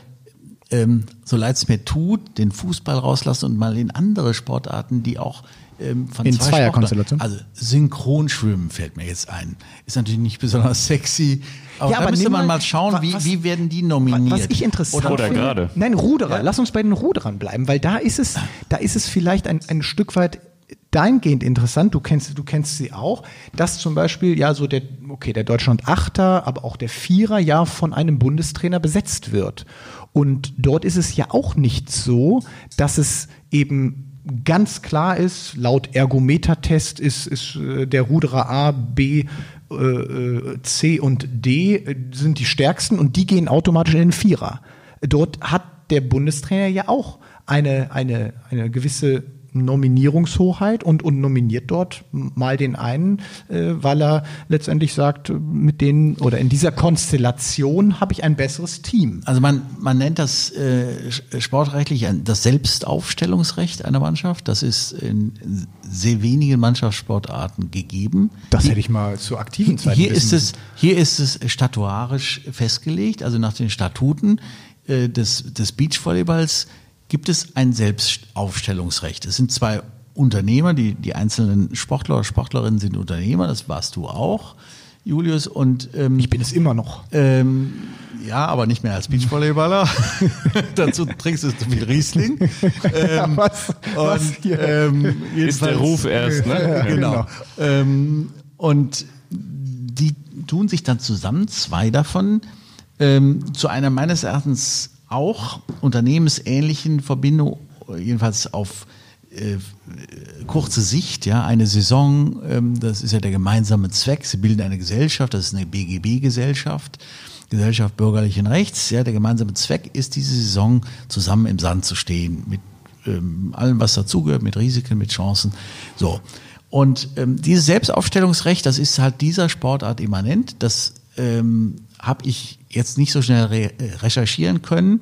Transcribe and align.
ähm, 0.70 1.04
so 1.24 1.36
leid 1.36 1.56
es 1.56 1.68
mir 1.68 1.84
tut, 1.84 2.38
den 2.38 2.50
Fußball 2.50 2.96
rauslassen 2.98 3.46
und 3.46 3.58
mal 3.58 3.76
in 3.76 3.90
andere 3.90 4.32
Sportarten, 4.32 5.02
die 5.02 5.18
auch 5.18 5.44
ähm, 5.80 6.08
von 6.08 6.26
in 6.26 6.32
zwei 6.34 6.50
Zweierkonstellation. 6.50 7.20
Also 7.20 7.36
Synchronschwimmen 7.52 8.70
fällt 8.70 8.96
mir 8.96 9.06
jetzt 9.06 9.28
ein. 9.28 9.56
Ist 9.84 9.96
natürlich 9.96 10.20
nicht 10.20 10.40
besonders 10.40 10.86
sexy, 10.86 11.42
aber 11.78 11.90
ja, 11.90 11.98
da 11.98 12.02
aber 12.02 12.10
müsste 12.12 12.30
man 12.30 12.46
mal 12.46 12.60
schauen, 12.60 13.02
wie, 13.02 13.12
was, 13.12 13.24
wie 13.24 13.42
werden 13.42 13.68
die 13.68 13.82
nominiert. 13.82 14.30
Was 14.30 14.46
ich 14.48 14.62
interessant 14.62 15.04
Oder, 15.04 15.12
Oder 15.12 15.30
gerade. 15.30 15.70
Nein, 15.74 15.94
Ruderer. 15.94 16.36
Ja. 16.36 16.42
Lass 16.42 16.58
uns 16.58 16.70
bei 16.70 16.82
den 16.82 16.92
Ruderern 16.92 17.38
bleiben, 17.38 17.68
weil 17.68 17.78
da 17.78 17.96
ist 17.96 18.18
es, 18.18 18.36
da 18.68 18.76
ist 18.76 18.96
es 18.96 19.08
vielleicht 19.08 19.46
ein, 19.46 19.60
ein 19.68 19.82
Stück 19.82 20.16
weit 20.16 20.40
dahingehend 20.90 21.42
interessant, 21.42 21.94
du 21.94 22.00
kennst, 22.00 22.38
du 22.38 22.42
kennst 22.42 22.78
sie 22.78 22.92
auch, 22.92 23.22
dass 23.54 23.78
zum 23.78 23.94
Beispiel 23.94 24.38
ja 24.38 24.54
so 24.54 24.66
der, 24.66 24.82
okay, 25.08 25.32
der 25.32 25.44
Deutschland 25.44 25.86
Achter, 25.86 26.46
aber 26.46 26.64
auch 26.64 26.76
der 26.76 26.88
Vierer 26.88 27.38
ja 27.38 27.66
von 27.66 27.92
einem 27.92 28.18
Bundestrainer 28.18 28.80
besetzt 28.80 29.32
wird. 29.32 29.66
Und 30.12 30.54
dort 30.56 30.86
ist 30.86 30.96
es 30.96 31.14
ja 31.14 31.26
auch 31.28 31.56
nicht 31.56 31.92
so, 31.92 32.42
dass 32.78 32.96
es 32.96 33.28
eben 33.50 34.05
ganz 34.44 34.82
klar 34.82 35.16
ist, 35.16 35.56
laut 35.56 35.94
Ergometertest 35.94 37.00
ist, 37.00 37.26
ist 37.26 37.56
äh, 37.56 37.86
der 37.86 38.02
Ruderer 38.02 38.48
A, 38.48 38.70
B, 38.72 39.24
äh, 39.70 39.74
äh, 39.74 40.62
C 40.62 41.00
und 41.00 41.26
D 41.30 41.96
sind 42.12 42.38
die 42.38 42.44
stärksten 42.44 42.98
und 42.98 43.16
die 43.16 43.26
gehen 43.26 43.48
automatisch 43.48 43.94
in 43.94 44.00
den 44.00 44.12
Vierer. 44.12 44.60
Dort 45.00 45.40
hat 45.40 45.90
der 45.90 46.00
Bundestrainer 46.00 46.66
ja 46.66 46.88
auch 46.88 47.18
eine, 47.46 47.92
eine, 47.92 48.34
eine 48.50 48.70
gewisse 48.70 49.22
Nominierungshoheit 49.64 50.84
und, 50.84 51.02
und 51.02 51.20
nominiert 51.20 51.70
dort 51.70 52.04
mal 52.12 52.56
den 52.56 52.76
einen, 52.76 53.20
äh, 53.48 53.72
weil 53.74 54.02
er 54.02 54.24
letztendlich 54.48 54.94
sagt, 54.94 55.30
mit 55.30 55.80
denen 55.80 56.16
oder 56.16 56.38
in 56.38 56.48
dieser 56.48 56.72
Konstellation 56.72 58.00
habe 58.00 58.12
ich 58.12 58.24
ein 58.24 58.36
besseres 58.36 58.82
Team. 58.82 59.20
Also 59.24 59.40
man, 59.40 59.62
man 59.78 59.98
nennt 59.98 60.18
das 60.18 60.50
äh, 60.50 61.10
sportrechtlich 61.38 62.06
das 62.24 62.42
Selbstaufstellungsrecht 62.42 63.84
einer 63.84 64.00
Mannschaft. 64.00 64.48
Das 64.48 64.62
ist 64.62 64.92
in 64.92 65.66
sehr 65.82 66.22
wenigen 66.22 66.60
Mannschaftssportarten 66.60 67.70
gegeben. 67.70 68.30
Das 68.50 68.68
hätte 68.68 68.80
ich 68.80 68.88
mal 68.88 69.18
zu 69.18 69.38
aktiven 69.38 69.78
Zeiten 69.78 69.96
hier 69.96 70.12
ist 70.12 70.32
es 70.32 70.52
Hier 70.74 70.96
ist 70.96 71.18
es 71.18 71.38
statuarisch 71.46 72.42
festgelegt, 72.50 73.22
also 73.22 73.38
nach 73.38 73.52
den 73.52 73.70
Statuten 73.70 74.40
äh, 74.86 75.08
des, 75.08 75.52
des 75.52 75.72
Beachvolleyballs 75.72 76.68
gibt 77.08 77.28
es 77.28 77.56
ein 77.56 77.72
Selbstaufstellungsrecht. 77.72 79.26
Es 79.26 79.36
sind 79.36 79.52
zwei 79.52 79.82
Unternehmer, 80.14 80.74
die, 80.74 80.94
die 80.94 81.14
einzelnen 81.14 81.74
Sportler 81.74 82.16
oder 82.16 82.24
Sportlerinnen 82.24 82.80
sind 82.80 82.96
Unternehmer, 82.96 83.46
das 83.46 83.68
warst 83.68 83.96
du 83.96 84.08
auch, 84.08 84.56
Julius. 85.04 85.46
Und 85.46 85.90
ähm, 85.94 86.18
ich 86.18 86.30
bin 86.30 86.40
es 86.40 86.52
immer 86.52 86.74
noch. 86.74 87.04
Ähm, 87.12 87.74
ja, 88.26 88.46
aber 88.46 88.66
nicht 88.66 88.82
mehr 88.82 88.94
als 88.94 89.08
Beachvolleyballer. 89.08 89.88
Dazu 90.74 91.04
trinkst 91.04 91.44
du 91.44 91.56
zu 91.56 91.70
viel 91.70 91.84
Riesling. 91.84 92.38
Ähm, 92.94 93.16
ja, 93.16 93.36
was, 93.36 93.74
was 93.94 94.22
und, 94.22 94.58
ähm, 94.58 95.22
ist 95.34 95.62
der 95.62 95.76
Ruf 95.76 96.04
erst, 96.04 96.46
ne? 96.46 96.60
Ja, 96.60 96.82
genau. 96.84 97.10
genau. 97.10 97.26
Ähm, 97.58 98.30
und 98.56 99.04
die 99.30 100.14
tun 100.46 100.68
sich 100.68 100.82
dann 100.82 100.98
zusammen, 100.98 101.48
zwei 101.48 101.90
davon, 101.90 102.40
ähm, 102.98 103.54
zu 103.54 103.68
einer 103.68 103.90
meines 103.90 104.24
Erachtens 104.24 104.95
auch 105.08 105.60
unternehmensähnlichen 105.80 107.00
Verbindung, 107.00 107.58
jedenfalls 107.98 108.52
auf 108.52 108.86
äh, 109.30 109.56
kurze 110.46 110.80
Sicht, 110.80 111.26
ja, 111.26 111.44
eine 111.44 111.66
Saison, 111.66 112.40
ähm, 112.48 112.80
das 112.80 113.02
ist 113.02 113.12
ja 113.12 113.20
der 113.20 113.30
gemeinsame 113.30 113.90
Zweck. 113.90 114.24
Sie 114.24 114.36
bilden 114.36 114.62
eine 114.62 114.78
Gesellschaft, 114.78 115.34
das 115.34 115.46
ist 115.46 115.54
eine 115.54 115.66
BGB-Gesellschaft, 115.66 116.98
Gesellschaft 117.50 117.96
bürgerlichen 117.96 118.46
Rechts. 118.46 118.90
Ja, 118.90 119.04
der 119.04 119.12
gemeinsame 119.12 119.54
Zweck 119.54 119.90
ist, 119.92 120.16
diese 120.16 120.34
Saison 120.34 120.82
zusammen 121.08 121.46
im 121.46 121.58
Sand 121.58 121.84
zu 121.84 121.94
stehen, 121.94 122.44
mit 122.46 122.60
ähm, 123.06 123.52
allem, 123.56 123.78
was 123.80 123.94
dazugehört, 123.94 124.42
mit 124.42 124.56
Risiken, 124.56 124.98
mit 124.98 125.10
Chancen. 125.10 125.52
So. 125.96 126.20
Und 126.70 127.08
ähm, 127.16 127.40
dieses 127.40 127.66
Selbstaufstellungsrecht, 127.66 128.66
das 128.66 128.78
ist 128.78 128.98
halt 128.98 129.20
dieser 129.20 129.48
Sportart 129.48 130.00
immanent. 130.00 130.56
Das 130.58 130.94
ähm, 131.16 131.76
habe 131.98 132.26
ich 132.26 132.58
jetzt 132.68 132.98
nicht 132.98 133.12
so 133.12 133.22
schnell 133.22 133.46
re 133.46 133.70
recherchieren 134.02 134.62
können. 134.62 135.00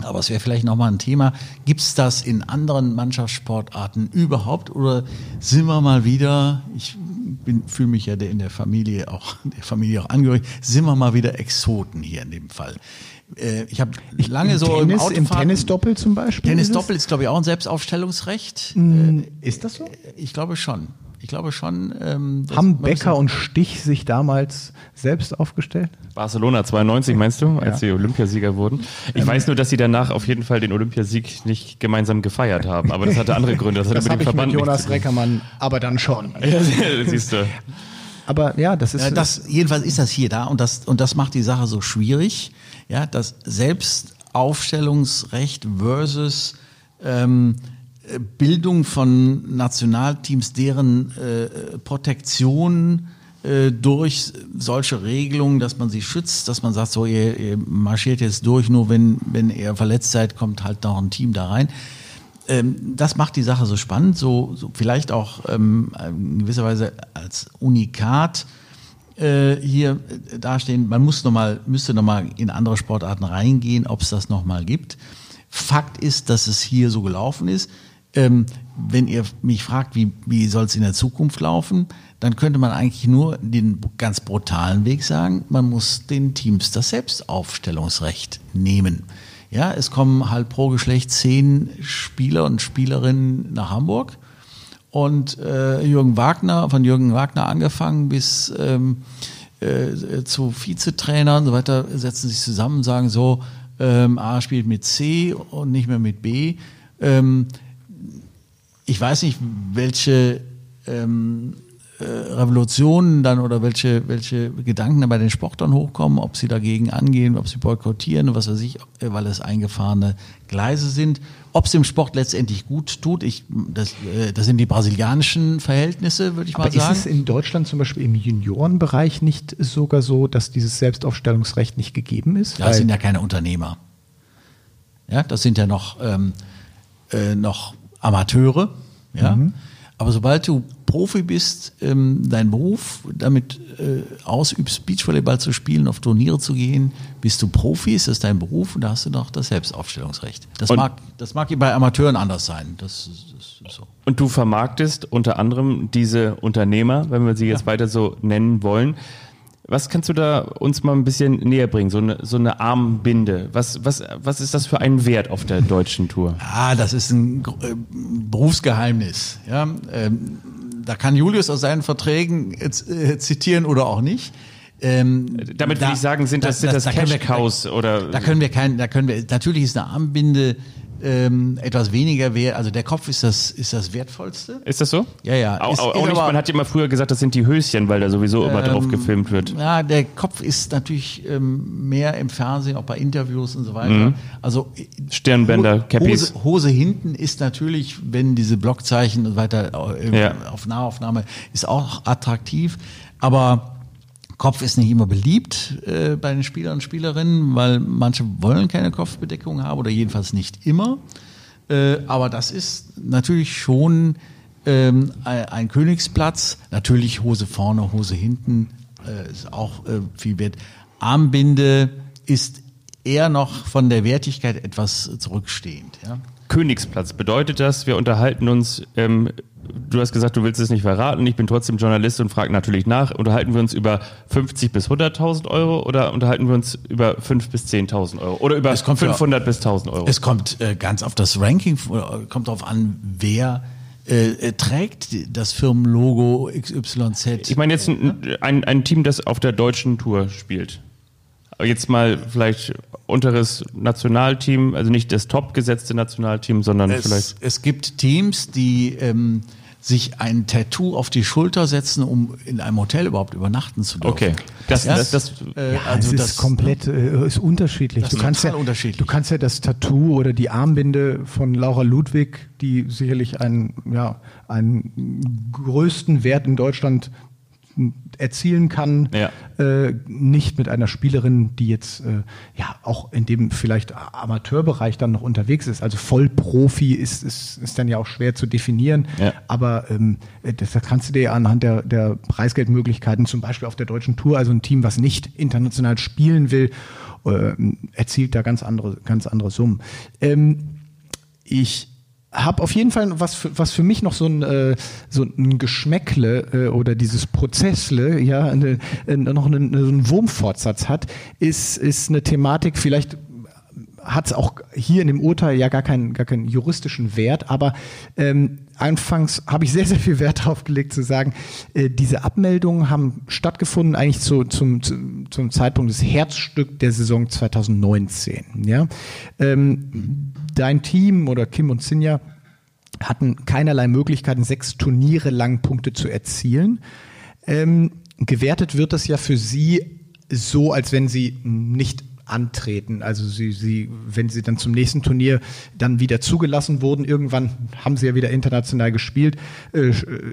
Aber 0.00 0.18
es 0.18 0.30
wäre 0.30 0.40
vielleicht 0.40 0.64
nochmal 0.64 0.90
ein 0.90 0.98
Thema. 0.98 1.32
Gibt 1.64 1.80
es 1.80 1.94
das 1.94 2.22
in 2.22 2.42
anderen 2.42 2.94
Mannschaftssportarten 2.94 4.08
überhaupt? 4.08 4.70
Oder 4.70 5.04
sind 5.38 5.66
wir 5.66 5.80
mal 5.80 6.04
wieder, 6.04 6.62
ich 6.74 6.96
fühle 7.66 7.88
mich 7.88 8.06
ja 8.06 8.14
in 8.14 8.38
der 8.38 8.50
Familie 8.50 9.08
auch, 9.08 9.36
der 9.44 9.62
Familie 9.62 10.02
auch 10.02 10.08
angehörig, 10.08 10.42
sind 10.60 10.84
wir 10.84 10.96
mal 10.96 11.14
wieder 11.14 11.38
Exoten 11.38 12.02
hier 12.02 12.22
in 12.22 12.30
dem 12.30 12.50
Fall? 12.50 12.76
Äh, 13.36 13.64
ich 13.64 13.80
habe 13.80 13.92
lange 14.16 14.52
Im 14.52 14.58
so 14.58 14.66
Tennis, 14.66 14.82
im, 14.82 14.98
Autofahren, 14.98 15.16
im 15.16 15.26
Tennisdoppel 15.28 15.96
zum 15.96 16.14
Beispiel. 16.14 16.50
Tennisdoppel 16.50 16.96
ist, 16.96 17.08
glaube 17.08 17.24
ich, 17.24 17.28
auch 17.28 17.36
ein 17.36 17.44
Selbstaufstellungsrecht. 17.44 18.72
Hm, 18.74 19.24
ist 19.40 19.64
das 19.64 19.74
so? 19.74 19.88
Ich 20.16 20.32
glaube 20.32 20.56
schon. 20.56 20.88
Ich 21.22 21.28
glaube 21.28 21.52
schon. 21.52 21.94
Ähm, 22.00 22.46
Haben 22.54 22.78
Becker 22.78 23.16
und 23.16 23.30
Stich 23.30 23.82
sich 23.82 24.04
damals 24.04 24.72
selbst 24.92 25.38
aufgestellt? 25.38 25.88
Barcelona 26.16 26.64
92 26.64 27.14
meinst 27.14 27.40
du, 27.40 27.60
als 27.60 27.74
ja. 27.74 27.76
sie 27.76 27.92
Olympiasieger 27.92 28.56
wurden? 28.56 28.80
Ich 29.14 29.22
ähm, 29.22 29.28
weiß 29.28 29.46
nur, 29.46 29.54
dass 29.54 29.70
sie 29.70 29.76
danach 29.76 30.10
auf 30.10 30.26
jeden 30.26 30.42
Fall 30.42 30.58
den 30.58 30.72
Olympiasieg 30.72 31.46
nicht 31.46 31.78
gemeinsam 31.78 32.22
gefeiert 32.22 32.66
haben, 32.66 32.90
aber 32.90 33.06
das 33.06 33.16
hatte 33.16 33.36
andere 33.36 33.54
Gründe. 33.54 33.78
Das, 33.78 33.86
hatte 33.88 34.00
das 34.00 34.08
mit 34.08 34.18
dem 34.18 34.24
Verband 34.24 34.52
mit 34.52 34.60
Jonas 34.60 34.90
Reckermann, 34.90 35.42
aber 35.60 35.78
dann 35.78 36.00
schon. 36.00 36.34
ja, 36.40 36.60
siehst 37.06 37.30
du. 37.32 37.46
aber 38.26 38.58
ja, 38.58 38.74
das 38.74 38.94
ist. 38.94 39.02
Ja, 39.02 39.12
das, 39.12 39.44
jedenfalls 39.46 39.84
ist 39.84 40.00
das 40.00 40.10
hier 40.10 40.28
da 40.28 40.46
und 40.46 40.60
das, 40.60 40.86
und 40.86 41.00
das 41.00 41.14
macht 41.14 41.34
die 41.34 41.42
Sache 41.42 41.68
so 41.68 41.80
schwierig, 41.80 42.50
ja, 42.88 43.06
das 43.06 43.36
Selbstaufstellungsrecht 43.44 45.68
versus 45.78 46.54
ähm, 47.04 47.54
Bildung 48.38 48.84
von 48.84 49.56
Nationalteams, 49.56 50.52
deren 50.52 51.12
äh, 51.16 51.78
Protektion 51.78 53.08
äh, 53.42 53.70
durch 53.72 54.32
solche 54.56 55.02
Regelungen, 55.02 55.58
dass 55.58 55.78
man 55.78 55.90
sie 55.90 56.02
schützt, 56.02 56.48
dass 56.48 56.62
man 56.62 56.72
sagt, 56.72 56.92
so 56.92 57.06
ihr, 57.06 57.38
ihr 57.38 57.56
marschiert 57.56 58.20
jetzt 58.20 58.46
durch, 58.46 58.68
nur 58.68 58.88
wenn, 58.88 59.18
wenn 59.24 59.50
ihr 59.50 59.74
verletzt 59.74 60.12
seid, 60.12 60.36
kommt 60.36 60.64
halt 60.64 60.84
noch 60.84 60.98
ein 60.98 61.10
Team 61.10 61.32
da 61.32 61.48
rein. 61.48 61.68
Ähm, 62.48 62.76
das 62.96 63.16
macht 63.16 63.36
die 63.36 63.42
Sache 63.42 63.66
so 63.66 63.76
spannend, 63.76 64.18
so, 64.18 64.54
so 64.56 64.70
vielleicht 64.74 65.12
auch 65.12 65.40
ähm, 65.48 65.92
in 66.08 66.40
gewisser 66.40 66.64
Weise 66.64 66.92
als 67.14 67.46
Unikat 67.60 68.46
äh, 69.16 69.56
hier 69.56 70.00
äh, 70.32 70.38
dastehen. 70.38 70.88
Man 70.88 71.04
muss 71.04 71.24
noch 71.24 71.30
mal, 71.30 71.60
müsste 71.66 71.94
nochmal 71.94 72.26
in 72.36 72.50
andere 72.50 72.76
Sportarten 72.76 73.24
reingehen, 73.24 73.86
ob 73.86 74.02
es 74.02 74.10
das 74.10 74.28
nochmal 74.28 74.64
gibt. 74.64 74.98
Fakt 75.48 75.98
ist, 75.98 76.30
dass 76.30 76.46
es 76.46 76.62
hier 76.62 76.90
so 76.90 77.02
gelaufen 77.02 77.48
ist. 77.48 77.70
Ähm, 78.14 78.46
wenn 78.76 79.08
ihr 79.08 79.24
mich 79.42 79.62
fragt, 79.62 79.94
wie, 79.94 80.12
wie 80.26 80.46
soll 80.46 80.64
es 80.64 80.76
in 80.76 80.82
der 80.82 80.92
Zukunft 80.92 81.40
laufen, 81.40 81.86
dann 82.20 82.36
könnte 82.36 82.58
man 82.58 82.70
eigentlich 82.70 83.06
nur 83.06 83.38
den 83.38 83.80
ganz 83.98 84.20
brutalen 84.20 84.84
Weg 84.84 85.04
sagen, 85.04 85.44
man 85.48 85.68
muss 85.68 86.06
den 86.06 86.34
Teams 86.34 86.70
das 86.70 86.90
Selbstaufstellungsrecht 86.90 88.40
nehmen. 88.54 89.04
Ja, 89.50 89.72
es 89.72 89.90
kommen 89.90 90.30
halt 90.30 90.48
pro 90.48 90.68
Geschlecht 90.70 91.10
zehn 91.10 91.70
Spieler 91.80 92.44
und 92.44 92.62
Spielerinnen 92.62 93.52
nach 93.52 93.70
Hamburg. 93.70 94.16
Und 94.90 95.38
äh, 95.38 95.82
Jürgen 95.82 96.16
Wagner, 96.16 96.70
von 96.70 96.84
Jürgen 96.84 97.12
Wagner 97.12 97.46
angefangen 97.48 98.08
bis 98.08 98.52
ähm, 98.58 98.98
äh, 99.60 100.22
zu 100.24 100.54
Vizetrainer 100.54 101.38
und 101.38 101.46
so 101.46 101.52
weiter, 101.52 101.86
setzen 101.94 102.28
sich 102.28 102.40
zusammen 102.40 102.78
und 102.78 102.82
sagen 102.84 103.08
so, 103.08 103.42
ähm, 103.78 104.18
A 104.18 104.40
spielt 104.40 104.66
mit 104.66 104.84
C 104.84 105.34
und 105.34 105.70
nicht 105.70 105.88
mehr 105.88 105.98
mit 105.98 106.22
B. 106.22 106.56
Ähm, 107.00 107.46
ich 108.84 109.00
weiß 109.00 109.22
nicht, 109.22 109.38
welche 109.72 110.40
ähm, 110.86 111.54
äh, 112.02 112.04
Revolutionen 112.04 113.22
dann 113.22 113.38
oder 113.38 113.62
welche, 113.62 114.08
welche 114.08 114.50
Gedanken 114.50 115.00
dann 115.00 115.10
bei 115.10 115.18
den 115.18 115.30
Sportlern 115.30 115.72
hochkommen, 115.72 116.18
ob 116.18 116.36
sie 116.36 116.48
dagegen 116.48 116.90
angehen, 116.90 117.36
ob 117.36 117.48
sie 117.48 117.58
boykottieren, 117.58 118.34
was 118.34 118.48
weiß 118.48 118.60
ich, 118.60 118.78
weil 119.00 119.26
es 119.26 119.40
eingefahrene 119.40 120.16
Gleise 120.48 120.90
sind. 120.90 121.20
Ob 121.52 121.66
es 121.66 121.70
dem 121.72 121.84
Sport 121.84 122.16
letztendlich 122.16 122.66
gut 122.66 123.02
tut, 123.02 123.22
ich, 123.22 123.44
das, 123.48 123.92
äh, 124.14 124.32
das 124.32 124.46
sind 124.46 124.56
die 124.56 124.66
brasilianischen 124.66 125.60
Verhältnisse, 125.60 126.34
würde 126.34 126.50
ich 126.50 126.56
Aber 126.56 126.64
mal 126.64 126.72
sagen. 126.72 126.92
ist 126.92 127.00
es 127.00 127.06
in 127.06 127.24
Deutschland 127.24 127.68
zum 127.68 127.78
Beispiel 127.78 128.02
im 128.02 128.14
Juniorenbereich 128.14 129.22
nicht 129.22 129.54
sogar 129.58 130.02
so, 130.02 130.26
dass 130.26 130.50
dieses 130.50 130.78
Selbstaufstellungsrecht 130.78 131.76
nicht 131.76 131.94
gegeben 131.94 132.36
ist? 132.36 132.58
Das 132.58 132.78
sind 132.78 132.88
ja 132.88 132.96
keine 132.96 133.20
Unternehmer. 133.20 133.76
Ja, 135.08 135.22
das 135.22 135.42
sind 135.42 135.58
ja 135.58 135.66
noch, 135.66 135.98
ähm, 136.02 136.32
äh, 137.12 137.34
noch 137.34 137.74
Amateure. 138.02 138.68
Ja. 139.14 139.36
Mhm. 139.36 139.54
Aber 139.98 140.10
sobald 140.10 140.48
du 140.48 140.64
Profi 140.86 141.22
bist, 141.22 141.74
ähm, 141.80 142.28
dein 142.28 142.50
Beruf 142.50 143.00
damit 143.14 143.60
äh, 143.78 144.02
ausübst, 144.24 144.84
Beachvolleyball 144.84 145.38
zu 145.38 145.52
spielen, 145.52 145.86
auf 145.86 146.00
Turniere 146.00 146.38
zu 146.38 146.54
gehen, 146.54 146.92
bist 147.20 147.40
du 147.40 147.46
Profi, 147.46 147.94
ist 147.94 148.08
das 148.08 148.18
dein 148.18 148.38
Beruf 148.38 148.74
und 148.74 148.82
da 148.82 148.90
hast 148.90 149.06
du 149.06 149.10
noch 149.10 149.30
das 149.30 149.48
Selbstaufstellungsrecht. 149.48 150.48
Das, 150.58 150.70
mag, 150.70 150.96
das 151.18 151.34
mag 151.34 151.56
bei 151.56 151.72
Amateuren 151.72 152.16
anders 152.16 152.44
sein. 152.44 152.74
Das, 152.78 153.08
das 153.32 153.60
ist 153.64 153.76
so. 153.76 153.86
Und 154.04 154.18
du 154.18 154.28
vermarktest 154.28 155.10
unter 155.10 155.38
anderem 155.38 155.88
diese 155.94 156.34
Unternehmer, 156.34 157.08
wenn 157.10 157.24
wir 157.24 157.36
sie 157.36 157.46
jetzt 157.46 157.60
ja. 157.60 157.66
weiter 157.66 157.86
so 157.86 158.16
nennen 158.20 158.62
wollen. 158.62 158.96
Was 159.72 159.88
kannst 159.88 160.10
du 160.10 160.12
da 160.12 160.40
uns 160.40 160.82
mal 160.82 160.92
ein 160.92 161.02
bisschen 161.02 161.36
näher 161.36 161.66
bringen? 161.66 161.88
So 161.88 161.96
eine, 161.96 162.18
so 162.20 162.36
eine 162.36 162.60
Armbinde. 162.60 163.48
Was, 163.54 163.82
was, 163.82 164.02
was 164.22 164.42
ist 164.42 164.52
das 164.52 164.66
für 164.66 164.82
ein 164.82 165.06
Wert 165.06 165.30
auf 165.30 165.46
der 165.46 165.62
deutschen 165.62 166.08
Tour? 166.08 166.34
Ah, 166.40 166.74
das 166.74 166.92
ist 166.92 167.10
ein 167.10 167.42
äh, 167.62 167.74
Berufsgeheimnis. 167.90 169.38
Ja, 169.48 169.66
ähm, 169.90 170.38
da 170.84 170.94
kann 170.94 171.16
Julius 171.16 171.48
aus 171.48 171.62
seinen 171.62 171.80
Verträgen 171.80 172.52
äh, 172.52 172.68
zitieren 173.16 173.64
oder 173.64 173.86
auch 173.86 174.02
nicht. 174.02 174.34
Ähm, 174.82 175.38
Damit 175.56 175.78
da, 175.78 175.86
würde 175.86 175.94
ich 175.94 176.00
sagen, 176.00 176.26
sind 176.26 176.44
das, 176.44 176.60
das, 176.60 176.74
das, 176.74 176.84
das 176.84 176.94
Cash 176.94 177.18
Cows 177.20 177.66
oder? 177.66 178.10
Da 178.10 178.20
können 178.20 178.42
wir 178.42 178.50
kein, 178.50 178.76
da 178.76 178.88
können 178.88 179.08
wir, 179.08 179.24
natürlich 179.30 179.62
ist 179.62 179.78
eine 179.78 179.86
Armbinde 179.86 180.56
ähm, 181.02 181.58
etwas 181.60 181.92
weniger 181.92 182.34
wert. 182.34 182.56
Also 182.56 182.70
der 182.70 182.82
Kopf 182.82 183.08
ist 183.08 183.22
das, 183.22 183.50
ist 183.50 183.72
das 183.72 183.92
wertvollste. 183.92 184.62
Ist 184.64 184.80
das 184.80 184.90
so? 184.90 185.06
Ja, 185.22 185.34
ja. 185.34 185.60
Auch, 185.60 185.72
ist, 185.72 185.80
auch 185.80 185.94
ist 185.94 186.02
nicht, 186.02 186.10
aber, 186.12 186.26
man 186.26 186.36
hat 186.36 186.48
ja 186.48 186.54
immer 186.54 186.64
früher 186.64 186.88
gesagt, 186.88 187.10
das 187.10 187.18
sind 187.18 187.34
die 187.34 187.46
Höschen, 187.46 187.88
weil 187.88 188.00
da 188.00 188.10
sowieso 188.10 188.46
immer 188.46 188.62
drauf 188.62 188.84
ähm, 188.84 188.90
gefilmt 188.90 189.30
wird. 189.30 189.54
Ja, 189.58 189.82
der 189.82 190.04
Kopf 190.04 190.40
ist 190.40 190.72
natürlich 190.72 191.22
ähm, 191.28 191.88
mehr 191.88 192.14
im 192.14 192.28
Fernsehen, 192.28 192.76
auch 192.76 192.84
bei 192.84 192.96
Interviews 192.96 193.56
und 193.56 193.64
so 193.64 193.74
weiter. 193.74 193.90
Mhm. 193.90 194.14
Also 194.40 194.72
Stirnbänder, 195.10 195.80
Cappies. 195.80 196.32
Hose, 196.34 196.44
Hose, 196.44 196.68
hinten 196.68 197.14
ist 197.14 197.40
natürlich, 197.40 197.96
wenn 198.04 198.34
diese 198.34 198.56
Blockzeichen 198.56 199.26
und 199.26 199.36
weiter 199.36 199.96
äh, 199.98 200.18
ja. 200.18 200.34
auf 200.50 200.66
Nahaufnahme 200.66 201.24
ist 201.52 201.66
auch 201.66 202.06
attraktiv. 202.06 202.78
Aber 203.18 203.81
Kopf 204.42 204.60
ist 204.60 204.76
nicht 204.76 204.90
immer 204.90 205.06
beliebt 205.06 205.78
äh, 205.86 206.16
bei 206.16 206.34
den 206.34 206.42
Spielern 206.42 206.72
und 206.72 206.80
Spielerinnen, 206.82 207.54
weil 207.54 207.78
manche 207.78 208.24
wollen 208.42 208.66
keine 208.66 208.90
Kopfbedeckung 208.90 209.62
haben 209.62 209.78
oder 209.78 209.88
jedenfalls 209.88 210.32
nicht 210.32 210.66
immer. 210.66 210.98
Äh, 211.68 211.98
aber 212.08 212.28
das 212.28 212.50
ist 212.50 213.00
natürlich 213.00 213.56
schon 213.56 214.16
ähm, 214.66 215.12
ein 215.22 215.68
Königsplatz. 215.68 216.58
Natürlich 216.72 217.22
Hose 217.22 217.46
vorne, 217.46 217.92
Hose 217.92 218.16
hinten 218.16 218.70
äh, 219.06 219.30
ist 219.30 219.52
auch 219.52 219.86
äh, 219.86 220.00
viel 220.16 220.40
wert. 220.40 220.56
Armbinde 220.98 221.90
ist 222.26 222.62
eher 223.04 223.28
noch 223.28 223.66
von 223.66 223.90
der 223.90 224.02
Wertigkeit 224.02 224.64
etwas 224.64 225.20
zurückstehend. 225.20 226.00
Ja? 226.02 226.18
Königsplatz 226.48 227.12
bedeutet 227.12 227.60
das, 227.60 227.86
wir 227.86 227.96
unterhalten 227.96 228.48
uns 228.48 228.82
ähm, 228.96 229.30
du 229.90 230.00
hast 230.00 230.12
gesagt, 230.12 230.36
du 230.36 230.42
willst 230.42 230.60
es 230.60 230.70
nicht 230.70 230.82
verraten. 230.82 231.26
Ich 231.26 231.36
bin 231.36 231.46
trotzdem 231.46 231.76
Journalist 231.76 232.20
und 232.20 232.28
frage 232.28 232.52
natürlich 232.52 232.86
nach. 232.86 233.12
Unterhalten 233.12 233.54
wir 233.54 233.60
uns 233.60 233.72
über 233.72 234.00
50 234.28 234.72
bis 234.72 234.90
100.000 234.90 235.48
Euro 235.48 235.82
oder 235.86 236.12
unterhalten 236.12 236.48
wir 236.48 236.54
uns 236.54 236.78
über 236.88 237.20
5 237.20 237.48
bis 237.50 237.66
10.000 237.66 238.20
Euro 238.20 238.36
oder 238.36 238.56
über 238.56 238.76
500 238.76 239.40
ja, 239.40 239.44
bis 239.44 239.60
1.000 239.60 239.92
Euro? 239.92 240.06
Es 240.08 240.20
kommt 240.20 240.60
äh, 240.60 240.74
ganz 240.74 241.02
auf 241.02 241.14
das 241.14 241.40
Ranking, 241.40 241.76
äh, 241.76 242.26
kommt 242.26 242.48
darauf 242.48 242.66
an, 242.66 242.98
wer 243.02 243.62
äh, 244.06 244.30
äh 244.30 244.52
trägt 244.52 245.36
das 245.36 245.52
Firmenlogo 245.52 246.50
XYZ. 246.52 247.48
Ich 247.50 247.56
meine 247.56 247.72
jetzt 247.72 247.88
ein, 247.88 248.36
ein, 248.40 248.64
ein 248.64 248.84
Team, 248.84 249.04
das 249.04 249.26
auf 249.26 249.40
der 249.40 249.52
deutschen 249.52 249.98
Tour 249.98 250.28
spielt 250.28 250.80
jetzt 251.64 251.88
mal 251.88 252.18
vielleicht 252.18 252.72
unteres 253.12 253.64
Nationalteam, 253.72 254.74
also 254.74 254.90
nicht 254.90 255.12
das 255.12 255.28
top 255.28 255.54
gesetzte 255.54 255.94
Nationalteam, 255.94 256.62
sondern 256.62 256.90
es, 256.90 257.06
vielleicht. 257.06 257.36
Es 257.40 257.62
gibt 257.62 257.98
Teams, 257.98 258.50
die 258.50 258.94
ähm, 258.94 259.42
sich 259.82 260.20
ein 260.20 260.46
Tattoo 260.46 260.96
auf 260.96 261.10
die 261.10 261.24
Schulter 261.24 261.66
setzen, 261.66 262.04
um 262.04 262.36
in 262.44 262.60
einem 262.60 262.78
Hotel 262.78 263.06
überhaupt 263.06 263.34
übernachten 263.34 263.82
zu 263.82 263.98
dürfen. 263.98 264.12
Okay, 264.12 264.32
das, 264.68 264.84
das, 264.84 265.10
das, 265.10 265.32
äh, 265.56 265.74
ja, 265.74 265.80
also 265.88 266.14
das 266.14 266.30
ist 266.30 266.36
komplett 266.36 266.86
äh, 266.86 267.26
ist 267.26 267.38
unterschiedlich. 267.38 268.08
du 268.08 268.16
kannst 268.16 268.44
ja, 268.44 268.54
unterschiedlich. 268.54 268.98
Du 268.98 269.06
kannst 269.06 269.32
ja 269.32 269.38
das 269.38 269.60
Tattoo 269.60 270.14
oder 270.14 270.32
die 270.32 270.50
Armbinde 270.50 271.20
von 271.24 271.54
Laura 271.54 271.82
Ludwig, 271.82 272.48
die 272.60 272.86
sicherlich 272.88 273.40
einen 273.40 273.74
ja 273.92 274.20
einen 274.46 275.50
größten 275.50 276.22
Wert 276.22 276.46
in 276.46 276.54
Deutschland 276.54 277.10
erzielen 278.18 278.68
kann, 278.68 279.08
ja. 279.12 279.30
äh, 279.58 279.94
nicht 280.06 280.58
mit 280.58 280.68
einer 280.68 280.86
Spielerin, 280.86 281.56
die 281.56 281.68
jetzt 281.68 282.00
äh, 282.00 282.22
ja 282.54 282.76
auch 282.82 283.12
in 283.12 283.26
dem 283.26 283.50
vielleicht 283.50 283.94
Amateurbereich 283.94 284.98
dann 284.98 285.12
noch 285.12 285.22
unterwegs 285.22 285.66
ist. 285.66 285.82
Also 285.82 285.96
Vollprofi 285.96 286.94
ist, 286.94 287.22
ist, 287.22 287.58
ist 287.58 287.78
dann 287.78 287.88
ja 287.88 287.98
auch 287.98 288.06
schwer 288.06 288.34
zu 288.34 288.46
definieren. 288.46 289.08
Ja. 289.18 289.32
Aber 289.48 289.90
ähm, 289.90 290.18
das, 290.42 290.72
das 290.72 290.82
kannst 290.82 291.08
du 291.08 291.12
dir 291.12 291.32
anhand 291.32 291.62
der, 291.62 291.82
der 291.82 292.16
Preisgeldmöglichkeiten, 292.28 293.26
zum 293.26 293.40
Beispiel 293.40 293.68
auf 293.68 293.76
der 293.76 293.86
deutschen 293.86 294.16
Tour, 294.16 294.38
also 294.38 294.50
ein 294.52 294.62
Team, 294.62 294.82
was 294.82 294.98
nicht 294.98 295.30
international 295.36 295.98
spielen 295.98 296.50
will, 296.50 296.70
äh, 297.24 297.52
erzielt 297.92 298.34
da 298.34 298.42
ganz 298.42 298.62
andere, 298.62 298.98
ganz 299.04 299.26
andere 299.26 299.50
Summen. 299.50 299.80
Ähm, 300.20 300.80
ich 301.44 301.91
habe 302.32 302.62
auf 302.62 302.72
jeden 302.72 302.90
Fall 302.90 303.20
was 303.20 303.34
für, 303.34 303.56
was 303.58 303.72
für 303.72 303.82
mich 303.82 304.02
noch 304.02 304.14
so 304.14 304.26
ein 304.26 304.42
äh, 304.42 304.76
so 305.08 305.22
ein 305.22 305.58
Geschmäckle 305.58 306.46
äh, 306.52 306.68
oder 306.68 306.94
dieses 306.94 307.26
Prozessle 307.26 308.20
ja 308.20 308.52
äh, 308.52 308.78
noch 309.16 309.46
einen, 309.46 309.72
so 309.72 309.88
einen 309.88 310.08
Wurmfortsatz 310.08 310.88
hat 310.88 311.06
ist 311.38 311.76
ist 311.76 312.08
eine 312.08 312.22
Thematik 312.22 312.78
vielleicht 312.78 313.18
hat 314.04 314.26
es 314.26 314.32
auch 314.32 314.54
hier 314.74 315.02
in 315.02 315.08
dem 315.08 315.20
Urteil 315.20 315.56
ja 315.56 315.68
gar 315.68 315.82
keinen, 315.82 316.12
gar 316.12 316.26
keinen 316.26 316.48
juristischen 316.48 317.16
Wert, 317.16 317.50
aber 317.50 317.72
ähm, 318.16 318.58
anfangs 318.76 319.42
habe 319.46 319.64
ich 319.64 319.72
sehr, 319.72 319.86
sehr 319.86 319.98
viel 319.98 320.18
Wert 320.18 320.40
darauf 320.44 320.64
gelegt 320.64 320.92
zu 320.92 321.02
sagen, 321.02 321.32
äh, 321.74 321.88
diese 321.88 322.24
Abmeldungen 322.24 322.90
haben 322.90 323.22
stattgefunden 323.28 323.94
eigentlich 323.94 324.20
zu, 324.20 324.44
zum, 324.44 324.82
zu, 324.82 324.96
zum 325.30 325.50
Zeitpunkt 325.50 325.90
des 325.90 326.02
Herzstück 326.02 326.78
der 326.80 326.92
Saison 326.92 327.28
2019. 327.28 328.64
Ja? 328.66 328.88
Ähm, 329.38 330.32
dein 330.54 330.82
Team 330.82 331.28
oder 331.28 331.46
Kim 331.46 331.70
und 331.70 331.82
Sinja 331.82 332.20
hatten 333.00 333.44
keinerlei 333.46 333.88
Möglichkeiten, 333.88 334.44
sechs 334.44 334.76
Turniere 334.76 335.30
lang 335.30 335.60
Punkte 335.62 335.92
zu 335.92 336.08
erzielen. 336.08 336.80
Ähm, 337.46 337.92
gewertet 338.18 338.76
wird 338.76 338.92
das 338.92 339.06
ja 339.06 339.16
für 339.16 339.36
Sie 339.36 340.00
so, 340.30 340.72
als 340.72 340.92
wenn 340.92 341.08
Sie 341.08 341.38
nicht 341.42 342.04
antreten. 342.24 343.02
Also 343.02 343.26
sie, 343.26 343.52
sie, 343.52 343.90
wenn 344.06 344.28
sie 344.28 344.42
dann 344.42 344.56
zum 344.56 344.72
nächsten 344.72 345.02
Turnier 345.02 345.40
dann 345.76 346.00
wieder 346.00 346.20
zugelassen 346.20 346.80
wurden, 346.82 347.04
irgendwann 347.04 347.50
haben 347.84 347.96
sie 347.96 348.06
ja 348.06 348.14
wieder 348.14 348.30
international 348.30 348.92
gespielt, 348.92 349.36
äh, 349.72 349.92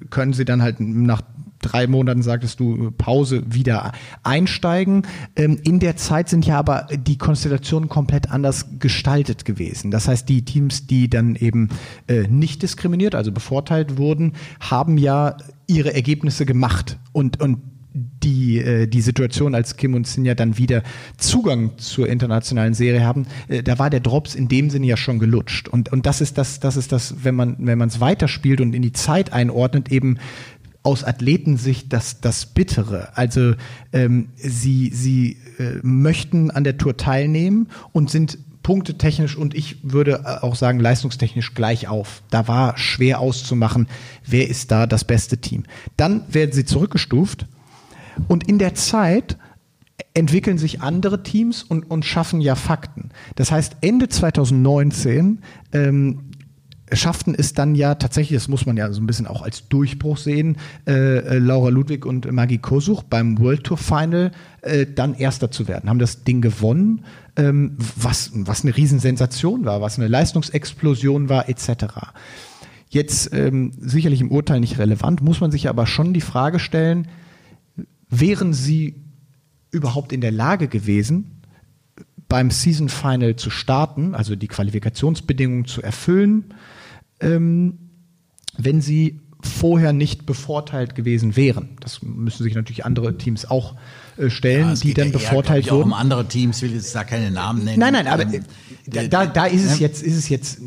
können 0.09 0.33
sie 0.33 0.45
dann 0.45 0.61
halt 0.61 0.79
nach 0.79 1.21
drei 1.61 1.87
Monaten, 1.87 2.21
sagtest 2.21 2.59
du, 2.59 2.91
Pause 2.91 3.43
wieder 3.47 3.91
einsteigen. 4.23 5.03
Ähm, 5.35 5.59
in 5.63 5.79
der 5.79 5.97
Zeit 5.97 6.29
sind 6.29 6.45
ja 6.45 6.57
aber 6.57 6.87
die 6.91 7.17
Konstellationen 7.17 7.89
komplett 7.89 8.31
anders 8.31 8.65
gestaltet 8.79 9.45
gewesen. 9.45 9.91
Das 9.91 10.07
heißt, 10.07 10.27
die 10.29 10.45
Teams, 10.45 10.87
die 10.87 11.09
dann 11.09 11.35
eben 11.35 11.69
äh, 12.07 12.27
nicht 12.27 12.63
diskriminiert, 12.63 13.15
also 13.15 13.31
bevorteilt 13.31 13.97
wurden, 13.97 14.33
haben 14.59 14.97
ja 14.97 15.37
ihre 15.67 15.93
Ergebnisse 15.93 16.45
gemacht 16.45 16.97
und, 17.11 17.39
und 17.41 17.59
die, 17.93 18.59
äh, 18.59 18.87
die 18.87 19.01
Situation, 19.01 19.55
als 19.55 19.77
Kim 19.77 19.93
und 19.93 20.07
Sinja 20.07 20.35
dann 20.35 20.57
wieder 20.57 20.83
Zugang 21.17 21.77
zur 21.77 22.07
internationalen 22.07 22.73
Serie 22.73 23.03
haben, 23.03 23.25
äh, 23.47 23.63
da 23.63 23.79
war 23.79 23.89
der 23.89 23.99
Drops 23.99 24.35
in 24.35 24.47
dem 24.47 24.69
Sinne 24.69 24.87
ja 24.87 24.97
schon 24.97 25.19
gelutscht. 25.19 25.67
Und, 25.67 25.91
und 25.91 26.05
das 26.05 26.21
ist 26.21 26.37
das, 26.37 26.59
das 26.59 26.77
ist 26.77 26.91
das, 26.91 27.23
wenn 27.23 27.35
man, 27.35 27.55
wenn 27.59 27.77
man 27.77 27.89
es 27.89 27.99
weiterspielt 27.99 28.61
und 28.61 28.73
in 28.73 28.81
die 28.81 28.91
Zeit 28.91 29.33
einordnet, 29.33 29.91
eben 29.91 30.17
aus 30.83 31.03
Athletensicht 31.03 31.91
das, 31.91 32.21
das 32.21 32.45
Bittere. 32.45 33.09
Also 33.15 33.53
ähm, 33.91 34.29
sie, 34.35 34.91
sie 34.93 35.37
äh, 35.57 35.79
möchten 35.81 36.51
an 36.51 36.63
der 36.63 36.77
Tour 36.77 36.95
teilnehmen 36.95 37.67
und 37.91 38.09
sind 38.09 38.37
punktetechnisch 38.63 39.35
und 39.35 39.55
ich 39.55 39.77
würde 39.83 40.23
äh, 40.25 40.43
auch 40.43 40.55
sagen 40.55 40.79
leistungstechnisch 40.79 41.53
gleich 41.53 41.87
auf. 41.87 42.21
Da 42.29 42.47
war 42.47 42.77
schwer 42.77 43.19
auszumachen, 43.19 43.87
wer 44.25 44.47
ist 44.47 44.71
da 44.71 44.87
das 44.87 45.03
beste 45.03 45.39
Team. 45.39 45.63
Dann 45.97 46.23
werden 46.29 46.51
sie 46.51 46.65
zurückgestuft 46.65 47.45
und 48.27 48.47
in 48.47 48.59
der 48.59 48.75
Zeit 48.75 49.37
entwickeln 50.13 50.57
sich 50.57 50.81
andere 50.81 51.23
Teams 51.23 51.63
und, 51.63 51.89
und 51.89 52.05
schaffen 52.05 52.41
ja 52.41 52.55
Fakten. 52.55 53.09
Das 53.35 53.51
heißt, 53.51 53.77
Ende 53.81 54.09
2019 54.09 55.39
ähm, 55.73 56.28
schafften 56.93 57.35
es 57.35 57.53
dann 57.53 57.75
ja 57.75 57.95
tatsächlich, 57.95 58.37
das 58.37 58.47
muss 58.47 58.65
man 58.65 58.77
ja 58.77 58.91
so 58.91 59.01
ein 59.01 59.07
bisschen 59.07 59.27
auch 59.27 59.41
als 59.41 59.67
Durchbruch 59.67 60.17
sehen, 60.17 60.57
äh, 60.87 61.17
äh 61.17 61.37
Laura 61.37 61.69
Ludwig 61.69 62.05
und 62.05 62.31
Maggie 62.31 62.57
Kosuch 62.57 63.03
beim 63.03 63.39
World 63.39 63.63
Tour 63.63 63.77
Final 63.77 64.31
äh, 64.61 64.85
dann 64.85 65.13
Erster 65.13 65.51
zu 65.51 65.67
werden, 65.67 65.89
haben 65.89 65.99
das 65.99 66.23
Ding 66.23 66.41
gewonnen, 66.41 67.05
ähm, 67.35 67.77
was, 67.77 68.31
was 68.33 68.63
eine 68.63 68.75
Riesensensation 68.75 69.65
war, 69.65 69.81
was 69.81 69.97
eine 69.97 70.07
Leistungsexplosion 70.07 71.29
war, 71.29 71.49
etc. 71.49 71.85
Jetzt 72.89 73.33
ähm, 73.33 73.71
sicherlich 73.79 74.21
im 74.21 74.31
Urteil 74.31 74.59
nicht 74.59 74.79
relevant, 74.79 75.21
muss 75.21 75.41
man 75.41 75.51
sich 75.51 75.69
aber 75.69 75.85
schon 75.85 76.13
die 76.13 76.21
Frage 76.21 76.59
stellen, 76.59 77.07
wären 78.09 78.53
sie 78.53 78.95
überhaupt 79.71 80.11
in 80.11 80.21
der 80.21 80.31
Lage 80.31 80.67
gewesen, 80.67 81.39
beim 82.27 82.51
Season 82.51 82.89
Final 82.89 83.35
zu 83.35 83.49
starten, 83.49 84.15
also 84.15 84.35
die 84.35 84.47
Qualifikationsbedingungen 84.47 85.65
zu 85.65 85.81
erfüllen, 85.81 86.53
ähm, 87.19 87.77
wenn 88.57 88.81
sie 88.81 89.21
vorher 89.41 89.93
nicht 89.93 90.25
bevorteilt 90.25 90.95
gewesen 90.95 91.35
wären. 91.35 91.69
Das 91.79 92.01
müssen 92.01 92.43
sich 92.43 92.55
natürlich 92.55 92.85
andere 92.85 93.17
Teams 93.17 93.49
auch 93.49 93.75
äh, 94.17 94.29
stellen, 94.29 94.69
ja, 94.69 94.75
die 94.75 94.93
dann 94.93 95.07
ja 95.07 95.13
bevorteilt 95.13 95.67
eher, 95.67 95.73
wurden. 95.73 95.83
Auch 95.83 95.85
um 95.87 95.93
andere 95.93 96.27
Teams 96.27 96.61
will 96.61 96.73
jetzt 96.73 96.93
da 96.93 97.03
keine 97.05 97.31
Namen 97.31 97.63
nennen. 97.63 97.79
Nein, 97.79 97.93
nein, 97.93 98.07
aber 98.07 98.23
ähm, 98.23 98.43
äh, 98.91 99.07
da, 99.07 99.25
da 99.25 99.45
ist 99.45 99.63
es 99.63 99.79
jetzt, 99.79 100.03
ist 100.03 100.17
es 100.17 100.27
jetzt, 100.27 100.59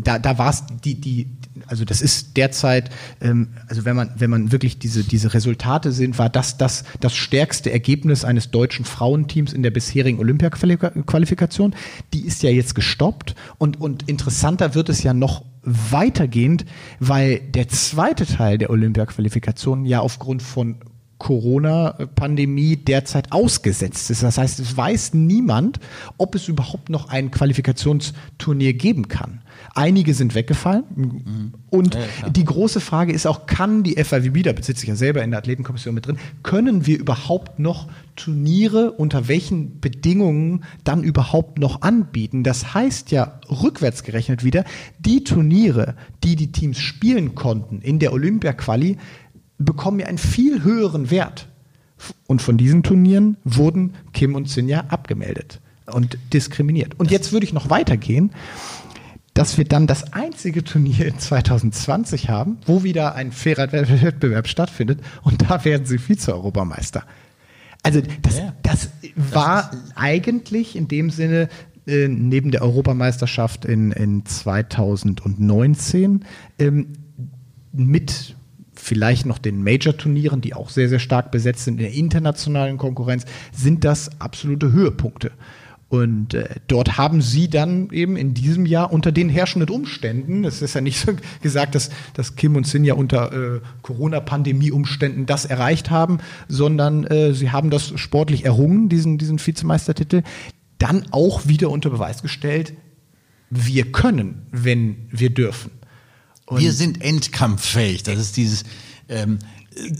da, 0.00 0.20
da 0.20 0.38
war 0.38 0.50
es 0.50 0.62
die, 0.84 1.00
die, 1.00 1.30
also 1.66 1.84
das 1.84 2.00
ist 2.00 2.36
derzeit, 2.36 2.90
ähm, 3.20 3.48
also 3.66 3.84
wenn 3.84 3.96
man, 3.96 4.12
wenn 4.16 4.30
man 4.30 4.52
wirklich 4.52 4.78
diese, 4.78 5.02
diese 5.02 5.34
Resultate 5.34 5.90
sind, 5.90 6.16
war 6.16 6.30
das, 6.30 6.58
das 6.58 6.84
das 7.00 7.16
stärkste 7.16 7.72
Ergebnis 7.72 8.24
eines 8.24 8.52
deutschen 8.52 8.84
Frauenteams 8.84 9.52
in 9.52 9.64
der 9.64 9.72
bisherigen 9.72 10.20
Olympia-Qualifikation. 10.20 11.74
Die 12.14 12.24
ist 12.24 12.44
ja 12.44 12.50
jetzt 12.50 12.76
gestoppt 12.76 13.34
und, 13.58 13.80
und 13.80 14.08
interessanter 14.08 14.76
wird 14.76 14.88
es 14.88 15.02
ja 15.02 15.12
noch 15.12 15.44
weitergehend, 15.62 16.64
weil 16.98 17.40
der 17.40 17.68
zweite 17.68 18.26
Teil 18.26 18.58
der 18.58 18.70
Olympia-Qualifikation 18.70 19.84
ja 19.84 20.00
aufgrund 20.00 20.42
von 20.42 20.76
Corona-Pandemie 21.18 22.76
derzeit 22.76 23.30
ausgesetzt 23.30 24.10
ist. 24.10 24.24
Das 24.24 24.38
heißt, 24.38 24.58
es 24.58 24.76
weiß 24.76 25.14
niemand, 25.14 25.78
ob 26.18 26.34
es 26.34 26.48
überhaupt 26.48 26.88
noch 26.88 27.10
ein 27.10 27.30
Qualifikationsturnier 27.30 28.72
geben 28.72 29.06
kann. 29.06 29.40
Einige 29.74 30.12
sind 30.12 30.34
weggefallen. 30.34 30.84
Mhm. 30.94 31.52
Und 31.70 31.94
ja, 31.94 32.28
die 32.28 32.44
große 32.44 32.80
Frage 32.80 33.12
ist 33.12 33.26
auch, 33.26 33.46
kann 33.46 33.82
die 33.82 33.94
FIVB, 33.94 34.42
da 34.42 34.52
besitze 34.52 34.82
ich 34.82 34.88
ja 34.88 34.96
selber 34.96 35.22
in 35.22 35.30
der 35.30 35.38
Athletenkommission 35.38 35.94
mit 35.94 36.06
drin, 36.06 36.18
können 36.42 36.86
wir 36.86 36.98
überhaupt 36.98 37.58
noch 37.58 37.88
Turniere 38.14 38.92
unter 38.92 39.28
welchen 39.28 39.80
Bedingungen 39.80 40.64
dann 40.84 41.02
überhaupt 41.02 41.58
noch 41.58 41.80
anbieten? 41.80 42.44
Das 42.44 42.74
heißt 42.74 43.10
ja 43.12 43.40
rückwärts 43.48 44.02
gerechnet 44.02 44.44
wieder, 44.44 44.64
die 44.98 45.24
Turniere, 45.24 45.94
die 46.22 46.36
die 46.36 46.52
Teams 46.52 46.78
spielen 46.78 47.34
konnten 47.34 47.80
in 47.80 47.98
der 47.98 48.12
Olympia-Quali, 48.12 48.98
bekommen 49.58 50.00
ja 50.00 50.06
einen 50.06 50.18
viel 50.18 50.62
höheren 50.62 51.10
Wert. 51.10 51.48
Und 52.26 52.42
von 52.42 52.58
diesen 52.58 52.82
Turnieren 52.82 53.36
wurden 53.44 53.94
Kim 54.12 54.34
und 54.34 54.48
Sinja 54.48 54.84
abgemeldet 54.88 55.60
und 55.86 56.18
diskriminiert. 56.32 56.98
Und 56.98 57.10
jetzt 57.10 57.32
würde 57.32 57.44
ich 57.44 57.52
noch 57.52 57.70
weitergehen, 57.70 58.32
dass 59.34 59.56
wir 59.56 59.64
dann 59.64 59.86
das 59.86 60.12
einzige 60.12 60.62
Turnier 60.62 61.06
in 61.06 61.18
2020 61.18 62.28
haben, 62.28 62.58
wo 62.66 62.82
wieder 62.82 63.14
ein 63.14 63.32
fairer 63.32 63.72
Wettbewerb 63.72 64.46
stattfindet 64.46 65.00
und 65.22 65.42
da 65.42 65.64
werden 65.64 65.86
sie 65.86 65.98
Vize-Europameister. 65.98 67.04
Also 67.82 68.02
das, 68.22 68.38
ja, 68.38 68.54
das 68.62 68.90
war 69.16 69.70
das 69.70 69.96
eigentlich 69.96 70.76
in 70.76 70.86
dem 70.86 71.10
Sinne 71.10 71.48
äh, 71.86 72.08
neben 72.08 72.52
der 72.52 72.62
Europameisterschaft 72.62 73.64
in, 73.64 73.90
in 73.92 74.24
2019 74.24 76.24
ähm, 76.58 76.92
mit 77.72 78.36
vielleicht 78.74 79.26
noch 79.26 79.38
den 79.38 79.64
Major-Turnieren, 79.64 80.40
die 80.40 80.54
auch 80.54 80.70
sehr, 80.70 80.88
sehr 80.88 80.98
stark 80.98 81.30
besetzt 81.30 81.64
sind 81.64 81.74
in 81.74 81.84
der 81.84 81.92
internationalen 81.92 82.78
Konkurrenz, 82.78 83.26
sind 83.52 83.84
das 83.84 84.20
absolute 84.20 84.72
Höhepunkte. 84.72 85.30
Und 85.92 86.32
äh, 86.32 86.48
dort 86.68 86.96
haben 86.96 87.20
sie 87.20 87.50
dann 87.50 87.90
eben 87.90 88.16
in 88.16 88.32
diesem 88.32 88.64
Jahr 88.64 88.94
unter 88.94 89.12
den 89.12 89.28
herrschenden 89.28 89.68
Umständen, 89.68 90.42
es 90.42 90.62
ist 90.62 90.74
ja 90.74 90.80
nicht 90.80 90.98
so 90.98 91.12
gesagt, 91.42 91.74
dass, 91.74 91.90
dass 92.14 92.34
Kim 92.34 92.56
und 92.56 92.66
Sin 92.66 92.82
ja 92.82 92.94
unter 92.94 93.30
äh, 93.30 93.60
Corona-Pandemie-Umständen 93.82 95.26
das 95.26 95.44
erreicht 95.44 95.90
haben, 95.90 96.16
sondern 96.48 97.04
äh, 97.04 97.34
sie 97.34 97.50
haben 97.50 97.68
das 97.68 97.92
sportlich 98.00 98.46
errungen, 98.46 98.88
diesen, 98.88 99.18
diesen 99.18 99.38
Vizemeistertitel, 99.38 100.22
dann 100.78 101.04
auch 101.10 101.46
wieder 101.46 101.68
unter 101.68 101.90
Beweis 101.90 102.22
gestellt, 102.22 102.72
wir 103.50 103.92
können, 103.92 104.46
wenn 104.50 104.96
wir 105.10 105.28
dürfen. 105.28 105.72
Und 106.46 106.62
wir 106.62 106.72
sind 106.72 107.02
endkampffähig. 107.02 108.02
Das 108.02 108.18
ist 108.18 108.38
dieses. 108.38 108.64
Ähm, 109.10 109.40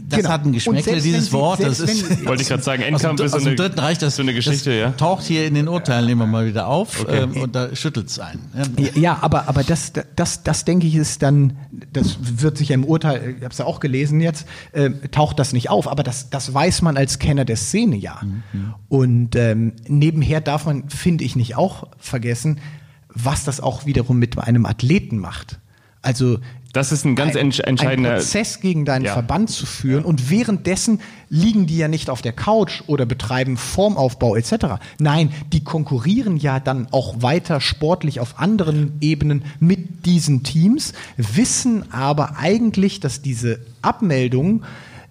das 0.09 0.19
genau. 0.19 0.29
hat 0.29 0.45
ein 0.45 0.53
Geschmäckle, 0.53 1.01
dieses 1.01 1.27
Sie, 1.27 1.33
Wort. 1.33 1.63
Das 1.63 1.81
ist, 1.81 2.27
wollte 2.27 2.43
ich 2.43 2.49
gerade 2.49 2.63
sagen, 2.63 2.83
Endkampf 2.83 3.21
ist 3.21 3.33
so 3.33 3.39
eine, 3.39 3.55
Dritten 3.55 3.79
Reich, 3.79 3.99
das, 3.99 4.17
so 4.17 4.23
eine 4.23 4.35
Geschichte, 4.35 4.71
das 4.71 4.79
ja. 4.79 4.91
taucht 4.91 5.25
hier 5.25 5.47
in 5.47 5.55
den 5.55 5.69
Urteilen 5.69 6.09
immer 6.09 6.27
mal 6.27 6.47
wieder 6.47 6.67
auf 6.67 7.01
okay. 7.01 7.23
ähm, 7.23 7.37
und 7.37 7.55
da 7.55 7.75
schüttelt 7.75 8.09
es 8.09 8.19
einen. 8.19 8.43
Ja, 8.95 9.19
aber, 9.21 9.49
aber 9.49 9.63
das, 9.63 9.93
das, 10.17 10.43
das 10.43 10.65
denke 10.65 10.87
ich 10.87 10.97
ist 10.97 11.23
dann, 11.23 11.57
das 11.93 12.19
wird 12.21 12.59
sich 12.59 12.71
im 12.71 12.85
Urteil, 12.85 13.37
ich 13.37 13.43
habe 13.43 13.53
es 13.53 13.59
ja 13.59 13.65
auch 13.65 13.81
gelesen 13.81 14.21
jetzt, 14.21 14.47
äh, 14.73 14.91
taucht 15.11 15.39
das 15.39 15.53
nicht 15.53 15.71
auf, 15.71 15.89
aber 15.89 16.03
das, 16.03 16.31
das 16.31 16.53
weiß 16.53 16.83
man 16.83 16.97
als 16.97 17.19
Kenner 17.19 17.45
der 17.45 17.57
Szene 17.57 17.97
ja. 17.97 18.21
Mhm. 18.23 18.75
Und 18.89 19.37
ähm, 19.37 19.73
nebenher 19.89 20.41
darf 20.41 20.67
man, 20.67 20.89
finde 20.91 21.25
ich, 21.25 21.37
nicht 21.37 21.57
auch 21.57 21.89
vergessen, 21.99 22.61
was 23.09 23.45
das 23.45 23.61
auch 23.61 23.87
wiederum 23.87 24.19
mit 24.19 24.39
einem 24.39 24.67
Athleten 24.67 25.19
macht. 25.19 25.59
Also 26.03 26.39
das 26.73 26.91
ist 26.91 27.05
ein 27.05 27.17
ganz 27.17 27.37
ein, 27.37 27.53
entscheidender 27.53 28.15
Prozess 28.15 28.61
gegen 28.61 28.85
deinen 28.85 29.05
ja. 29.05 29.13
Verband 29.13 29.51
zu 29.51 29.67
führen 29.67 30.05
und 30.05 30.31
währenddessen 30.31 31.01
liegen 31.29 31.67
die 31.67 31.77
ja 31.77 31.89
nicht 31.89 32.09
auf 32.09 32.23
der 32.23 32.33
Couch 32.33 32.83
oder 32.87 33.05
betreiben 33.05 33.57
Formaufbau 33.57 34.37
etc. 34.37 34.81
Nein, 34.99 35.33
die 35.53 35.63
konkurrieren 35.65 36.37
ja 36.37 36.61
dann 36.61 36.89
auch 36.91 37.23
weiter 37.23 37.61
sportlich 37.61 38.21
auf 38.21 38.39
anderen 38.39 38.97
Ebenen 39.01 39.45
mit 39.61 40.07
diesen 40.07 40.43
Teams, 40.45 40.95
wissen 41.17 41.93
aber 41.93 42.39
eigentlich, 42.39 43.01
dass 43.01 43.21
diese 43.21 43.61
Abmeldung 43.83 44.65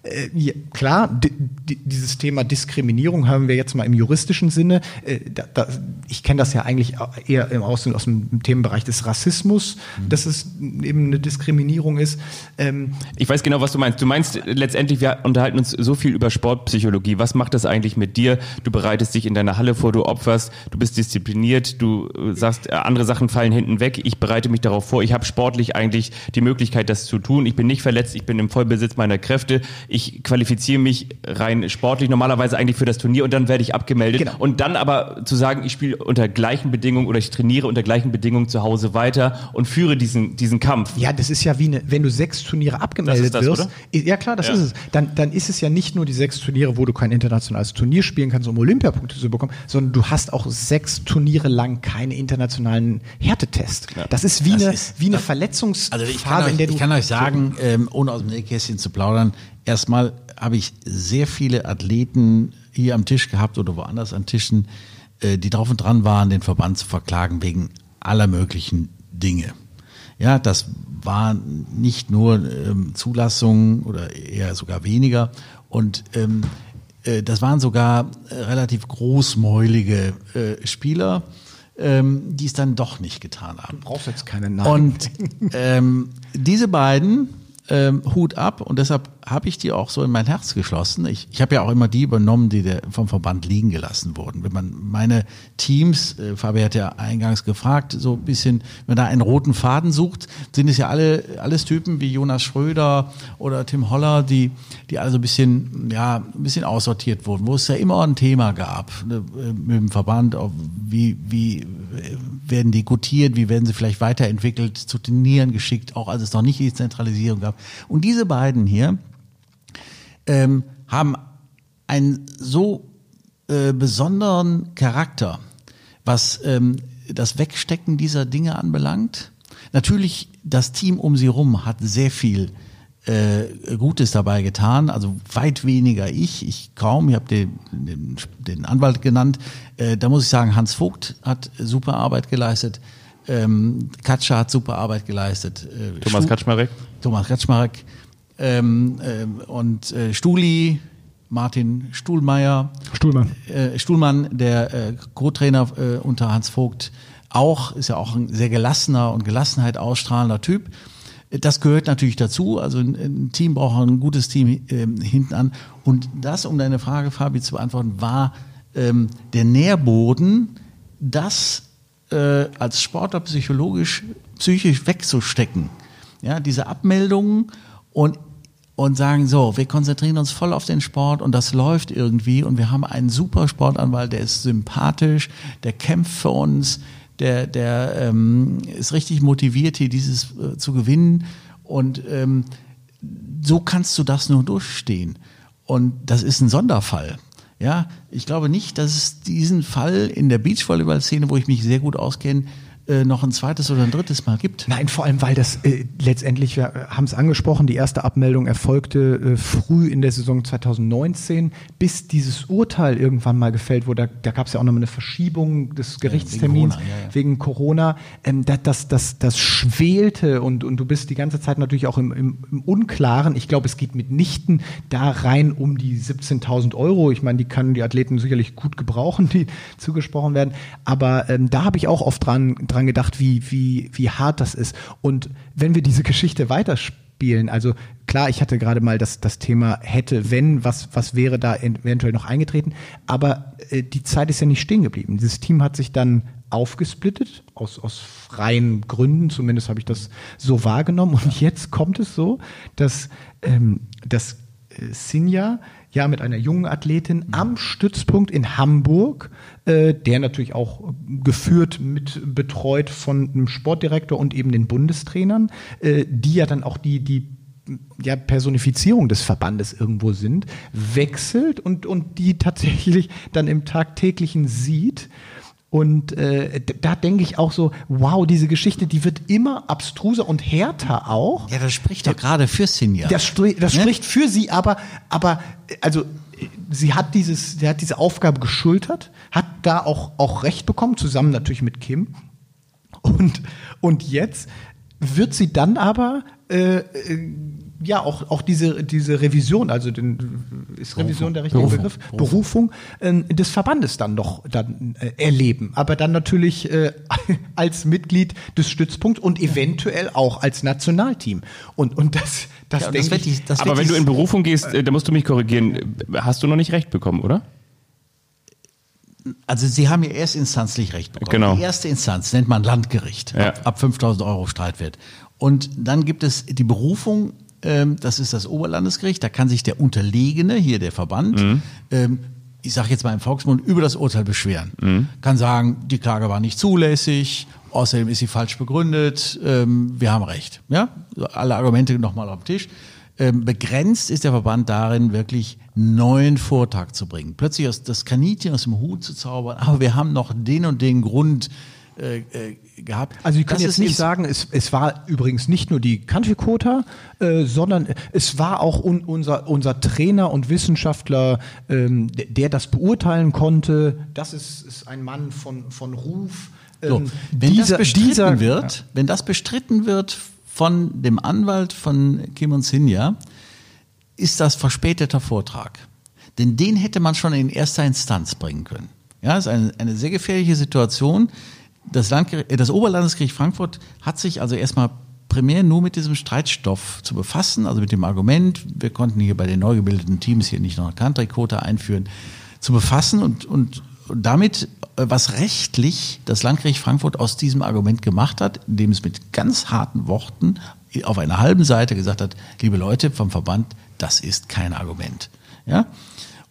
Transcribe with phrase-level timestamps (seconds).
[0.04, 1.20] äh, ja, klar,
[1.64, 4.80] dieses Thema Diskriminierung haben wir jetzt mal im juristischen Sinne.
[5.04, 5.68] Äh, da, da,
[6.08, 6.94] ich kenne das ja eigentlich
[7.28, 10.08] eher im aus, aus dem Themenbereich des Rassismus, mhm.
[10.08, 12.18] dass es eben eine Diskriminierung ist.
[12.58, 14.02] Ähm, ich weiß genau, was du meinst.
[14.02, 17.18] Du meinst letztendlich, wir unterhalten uns so viel über Sportpsychologie.
[17.18, 18.38] Was macht das eigentlich mit dir?
[18.64, 22.68] Du bereitest dich in deiner Halle vor, du opferst, du bist diszipliniert, du äh, sagst,
[22.68, 24.00] äh, andere Sachen fallen hinten weg.
[24.02, 25.04] Ich bereite mich darauf vor.
[25.04, 27.46] Ich habe sportlich eigentlich die Möglichkeit, das zu tun.
[27.46, 29.60] Ich bin nicht verletzt, ich bin im Vollbesitz meiner Kräfte
[29.92, 34.20] ich qualifiziere mich rein sportlich normalerweise eigentlich für das Turnier und dann werde ich abgemeldet.
[34.20, 34.34] Genau.
[34.38, 38.10] Und dann aber zu sagen, ich spiele unter gleichen Bedingungen oder ich trainiere unter gleichen
[38.10, 40.92] Bedingungen zu Hause weiter und führe diesen, diesen Kampf.
[40.96, 43.70] Ja, das ist ja wie eine, wenn du sechs Turniere abgemeldet Das ist das, wirst.
[43.92, 44.04] oder?
[44.06, 44.54] Ja, klar, das Ja.
[44.54, 44.72] ist es.
[44.92, 48.02] Dann, dann ist es ja nicht nur die sechs Turniere, wo du kein internationales Turnier
[48.02, 53.00] spielen kannst, um Olympiapunkte zu bekommen, sondern du hast auch sechs Turniere lang keine internationalen
[53.20, 53.86] Härtetests.
[54.10, 56.56] Das ist wie Das eine, ist- wie eine das- Verletzungsphase, Also ich kann, euch, in
[56.58, 56.72] der du.
[56.72, 59.32] ich kann euch sagen, ähm, ohne aus dem Nähkästchen zu plaudern,
[59.64, 64.68] erstmal habe ich sehr viele Athleten hier am Tisch gehabt oder woanders an Tischen,
[65.20, 67.70] äh, die drauf und dran waren, den Verband zu verklagen wegen
[68.00, 69.52] aller möglichen Dinge.
[70.18, 70.66] Ja, das
[71.02, 75.32] war nicht nur ähm, Zulassung oder eher sogar weniger.
[75.68, 76.42] Und ähm,
[77.04, 81.22] äh, das waren sogar äh, relativ großmäulige äh, Spieler,
[81.76, 83.78] ähm, die es dann doch nicht getan haben.
[83.80, 84.70] Du brauchst jetzt keine Namen.
[84.70, 85.10] Und
[85.52, 87.30] ähm, diese beiden
[87.68, 91.06] ähm, Hut ab und deshalb habe ich die auch so in mein Herz geschlossen.
[91.06, 94.42] Ich, ich habe ja auch immer die übernommen, die der, vom Verband liegen gelassen wurden.
[94.42, 95.24] Wenn man meine
[95.56, 99.54] Teams, äh, Fabi hat ja eingangs gefragt, so ein bisschen, wenn man da einen roten
[99.54, 104.50] Faden sucht, sind es ja alle alles Typen wie Jonas Schröder oder Tim Holler, die
[104.90, 108.16] die alle so ein bisschen ja ein bisschen aussortiert wurden, wo es ja immer ein
[108.16, 109.22] Thema gab ne,
[109.54, 110.36] mit dem Verband,
[110.84, 111.64] wie wie äh,
[112.44, 116.42] werden die gutiert, wie werden sie vielleicht weiterentwickelt, zu Turnieren geschickt, auch als es noch
[116.42, 117.58] nicht die Zentralisierung gab.
[117.88, 118.98] Und diese beiden hier
[120.26, 121.14] ähm, haben
[121.86, 122.88] einen so
[123.48, 125.38] äh, besonderen Charakter,
[126.04, 126.76] was ähm,
[127.12, 129.32] das Wegstecken dieser Dinge anbelangt.
[129.72, 132.50] Natürlich, das Team um sie rum hat sehr viel
[133.06, 138.64] äh, Gutes dabei getan, also weit weniger ich, ich kaum, ich habe den, den, den
[138.64, 139.38] Anwalt genannt.
[139.76, 142.80] Äh, da muss ich sagen, Hans Vogt hat super Arbeit geleistet,
[143.28, 145.64] ähm, Katscha hat super Arbeit geleistet.
[145.66, 146.70] Äh, Thomas Schu- Kaczmarek.
[147.00, 147.84] Thomas Kaczmarek
[148.42, 150.80] ähm, ähm, und äh, Stuli,
[151.28, 153.30] Martin Stuhlmeier, Stuhlmann.
[153.48, 156.90] äh, Stuhlmann, der äh, Co-Trainer äh, unter Hans Vogt,
[157.30, 160.68] auch, ist ja auch ein sehr gelassener und Gelassenheit ausstrahlender Typ.
[161.30, 162.58] Das gehört natürlich dazu.
[162.58, 165.52] Also ein, ein Team braucht ein gutes Team ähm, hinten an.
[165.84, 168.34] Und das, um deine Frage, Fabi, zu beantworten, war
[168.74, 170.56] ähm, der Nährboden,
[170.98, 171.70] das
[172.10, 174.02] äh, als Sportler psychologisch,
[174.38, 175.70] psychisch wegzustecken.
[176.20, 177.50] Ja, diese Abmeldungen
[177.92, 178.18] und
[178.82, 182.58] und sagen so, wir konzentrieren uns voll auf den Sport und das läuft irgendwie und
[182.58, 185.28] wir haben einen super Sportanwalt, der ist sympathisch,
[185.62, 186.80] der kämpft für uns,
[187.18, 191.26] der, der ähm, ist richtig motiviert, hier dieses äh, zu gewinnen
[191.62, 192.44] und ähm,
[193.42, 195.18] so kannst du das nur durchstehen.
[195.64, 197.18] Und das ist ein Sonderfall.
[197.58, 201.78] Ja, ich glaube nicht, dass es diesen Fall in der Beachvolleyball-Szene, wo ich mich sehr
[201.78, 202.44] gut auskenne,
[202.92, 204.66] äh, noch ein zweites oder ein drittes Mal gibt.
[204.68, 209.14] Nein, vor allem, weil das äh, letztendlich, wir haben es angesprochen, die erste Abmeldung erfolgte
[209.14, 214.08] äh, früh in der Saison 2019, bis dieses Urteil irgendwann mal gefällt wurde.
[214.08, 217.14] Da, da gab es ja auch noch mal eine Verschiebung des Gerichtstermins Corona, ja, ja.
[217.14, 217.96] wegen Corona.
[218.24, 221.96] Ähm, das, das, das, das schwelte und, und du bist die ganze Zeit natürlich auch
[221.98, 223.36] im, im, im Unklaren.
[223.36, 224.60] Ich glaube, es geht mitnichten
[224.90, 227.10] da rein um die 17.000 Euro.
[227.10, 229.46] Ich meine, die können die Athleten sicherlich gut gebrauchen, die
[229.78, 230.52] zugesprochen werden.
[230.84, 234.54] Aber ähm, da habe ich auch oft dran, dran gedacht, wie, wie, wie hart das
[234.54, 234.76] ist.
[235.00, 237.74] Und wenn wir diese Geschichte weiterspielen, also
[238.06, 242.12] klar, ich hatte gerade mal das, das Thema hätte, wenn, was, was wäre da eventuell
[242.12, 242.74] noch eingetreten,
[243.06, 245.18] aber äh, die Zeit ist ja nicht stehen geblieben.
[245.18, 250.64] Dieses Team hat sich dann aufgesplittet, aus, aus freien Gründen, zumindest habe ich das so
[250.64, 251.14] wahrgenommen.
[251.14, 252.38] Und jetzt kommt es so,
[252.76, 253.08] dass,
[253.40, 254.34] ähm, dass
[254.68, 255.60] äh, Sinja
[255.92, 259.30] ja mit einer jungen Athletin am Stützpunkt in Hamburg,
[259.66, 265.50] äh, der natürlich auch geführt mit betreut von einem Sportdirektor und eben den Bundestrainern,
[265.80, 267.28] äh, die ja dann auch die die
[268.02, 275.08] ja, Personifizierung des Verbandes irgendwo sind, wechselt und, und die tatsächlich dann im tagtäglichen sieht.
[275.72, 280.40] Und äh, da denke ich auch so, wow, diese Geschichte, die wird immer abstruser und
[280.42, 281.48] härter auch.
[281.50, 283.08] Ja, das spricht doch gerade für Sinja.
[283.08, 283.80] Das, stri- das Ne?
[283.80, 284.76] spricht für sie, aber,
[285.08, 285.40] aber
[285.80, 286.04] also
[286.70, 291.30] sie hat dieses, sie hat diese Aufgabe geschultert, hat da auch, auch Recht bekommen, zusammen
[291.30, 292.08] natürlich mit Kim.
[293.00, 293.40] Und,
[293.80, 294.50] und jetzt
[295.02, 296.84] wird sie dann aber äh, äh,
[297.84, 300.18] ja auch, auch diese, diese Revision, also den,
[300.76, 301.78] ist Revision der richtige Berufung.
[301.82, 306.92] Begriff, Berufung äh, des Verbandes dann noch dann äh, erleben, aber dann natürlich äh,
[307.56, 311.40] als Mitglied des Stützpunkts und eventuell auch als Nationalteam.
[311.74, 314.44] Und, und das, das Ja, denke wird ich, die- das Aber wenn du in Berufung
[314.44, 317.42] gehst, äh, da musst du mich korrigieren, hast du noch nicht recht bekommen, oder?
[319.46, 321.30] Also Sie haben ja erstinstanzlich Recht bekommen.
[321.30, 321.56] Genau.
[321.56, 323.48] Die erste Instanz nennt man Landgericht, Ja.
[323.48, 324.98] ab, ab 5000 Euro Streitwert.
[325.38, 327.32] Und dann gibt es die Berufung,
[327.62, 331.62] ähm, das ist das Oberlandesgericht, da kann sich der Unterlegene, hier der Verband, Mhm.
[331.90, 332.18] ähm,
[332.62, 335.08] ich sage jetzt mal im Volksmund, über das Urteil beschweren.
[335.20, 340.22] Kann sagen, die Klage war nicht zulässig, außerdem ist sie falsch begründet, ähm, wir haben
[340.22, 340.60] Recht.
[340.68, 340.88] Ja?
[341.32, 342.68] Alle Argumente nochmal auf den Tisch.
[343.18, 347.34] Ähm, begrenzt ist der Verband darin, wirklich neuen Vortrag zu bringen.
[347.36, 350.82] Plötzlich aus, das Kaninchen aus dem Hut zu zaubern, aber wir haben noch den und
[350.82, 351.48] den Grund
[351.98, 353.16] äh, äh, gehabt.
[353.22, 356.34] Also Sie können Das jetzt nicht sagen, es, es war übrigens nicht nur die Country
[356.34, 356.84] Quota,
[357.20, 361.38] äh, sondern es war auch un, unser, unser Trainer und Wissenschaftler,
[361.68, 363.98] ähm, der, der das beurteilen konnte.
[364.14, 366.50] Das ist, ist ein Mann von, von Ruf.
[366.82, 371.72] So, Ähm, wenn dieser- das bestritten dieser- wird, wenn das bestritten wird von dem Anwalt
[371.72, 373.16] von Kim und Sinja,
[374.16, 375.78] ist das verspäteter Vortrag.
[376.38, 378.88] Denn den hätte man schon in erster Instanz bringen können.
[379.22, 381.28] Ja, ist eine, eine sehr gefährliche Situation.
[381.90, 384.90] Das, äh, das Oberlandesgericht Frankfurt hat sich also erstmal
[385.28, 389.46] primär nur mit diesem Streitstoff zu befassen, also mit dem Argument, wir konnten hier bei
[389.46, 392.08] den neu gebildeten Teams hier nicht noch eine Country-Quote einführen,
[392.60, 398.02] zu befassen und, und, und damit, äh, was rechtlich das Landgericht Frankfurt aus diesem Argument
[398.02, 400.56] gemacht hat, indem es mit ganz harten Worten
[401.04, 405.30] auf einer halben Seite gesagt hat, liebe Leute vom Verband, das ist kein Argument.
[405.66, 405.86] Ja?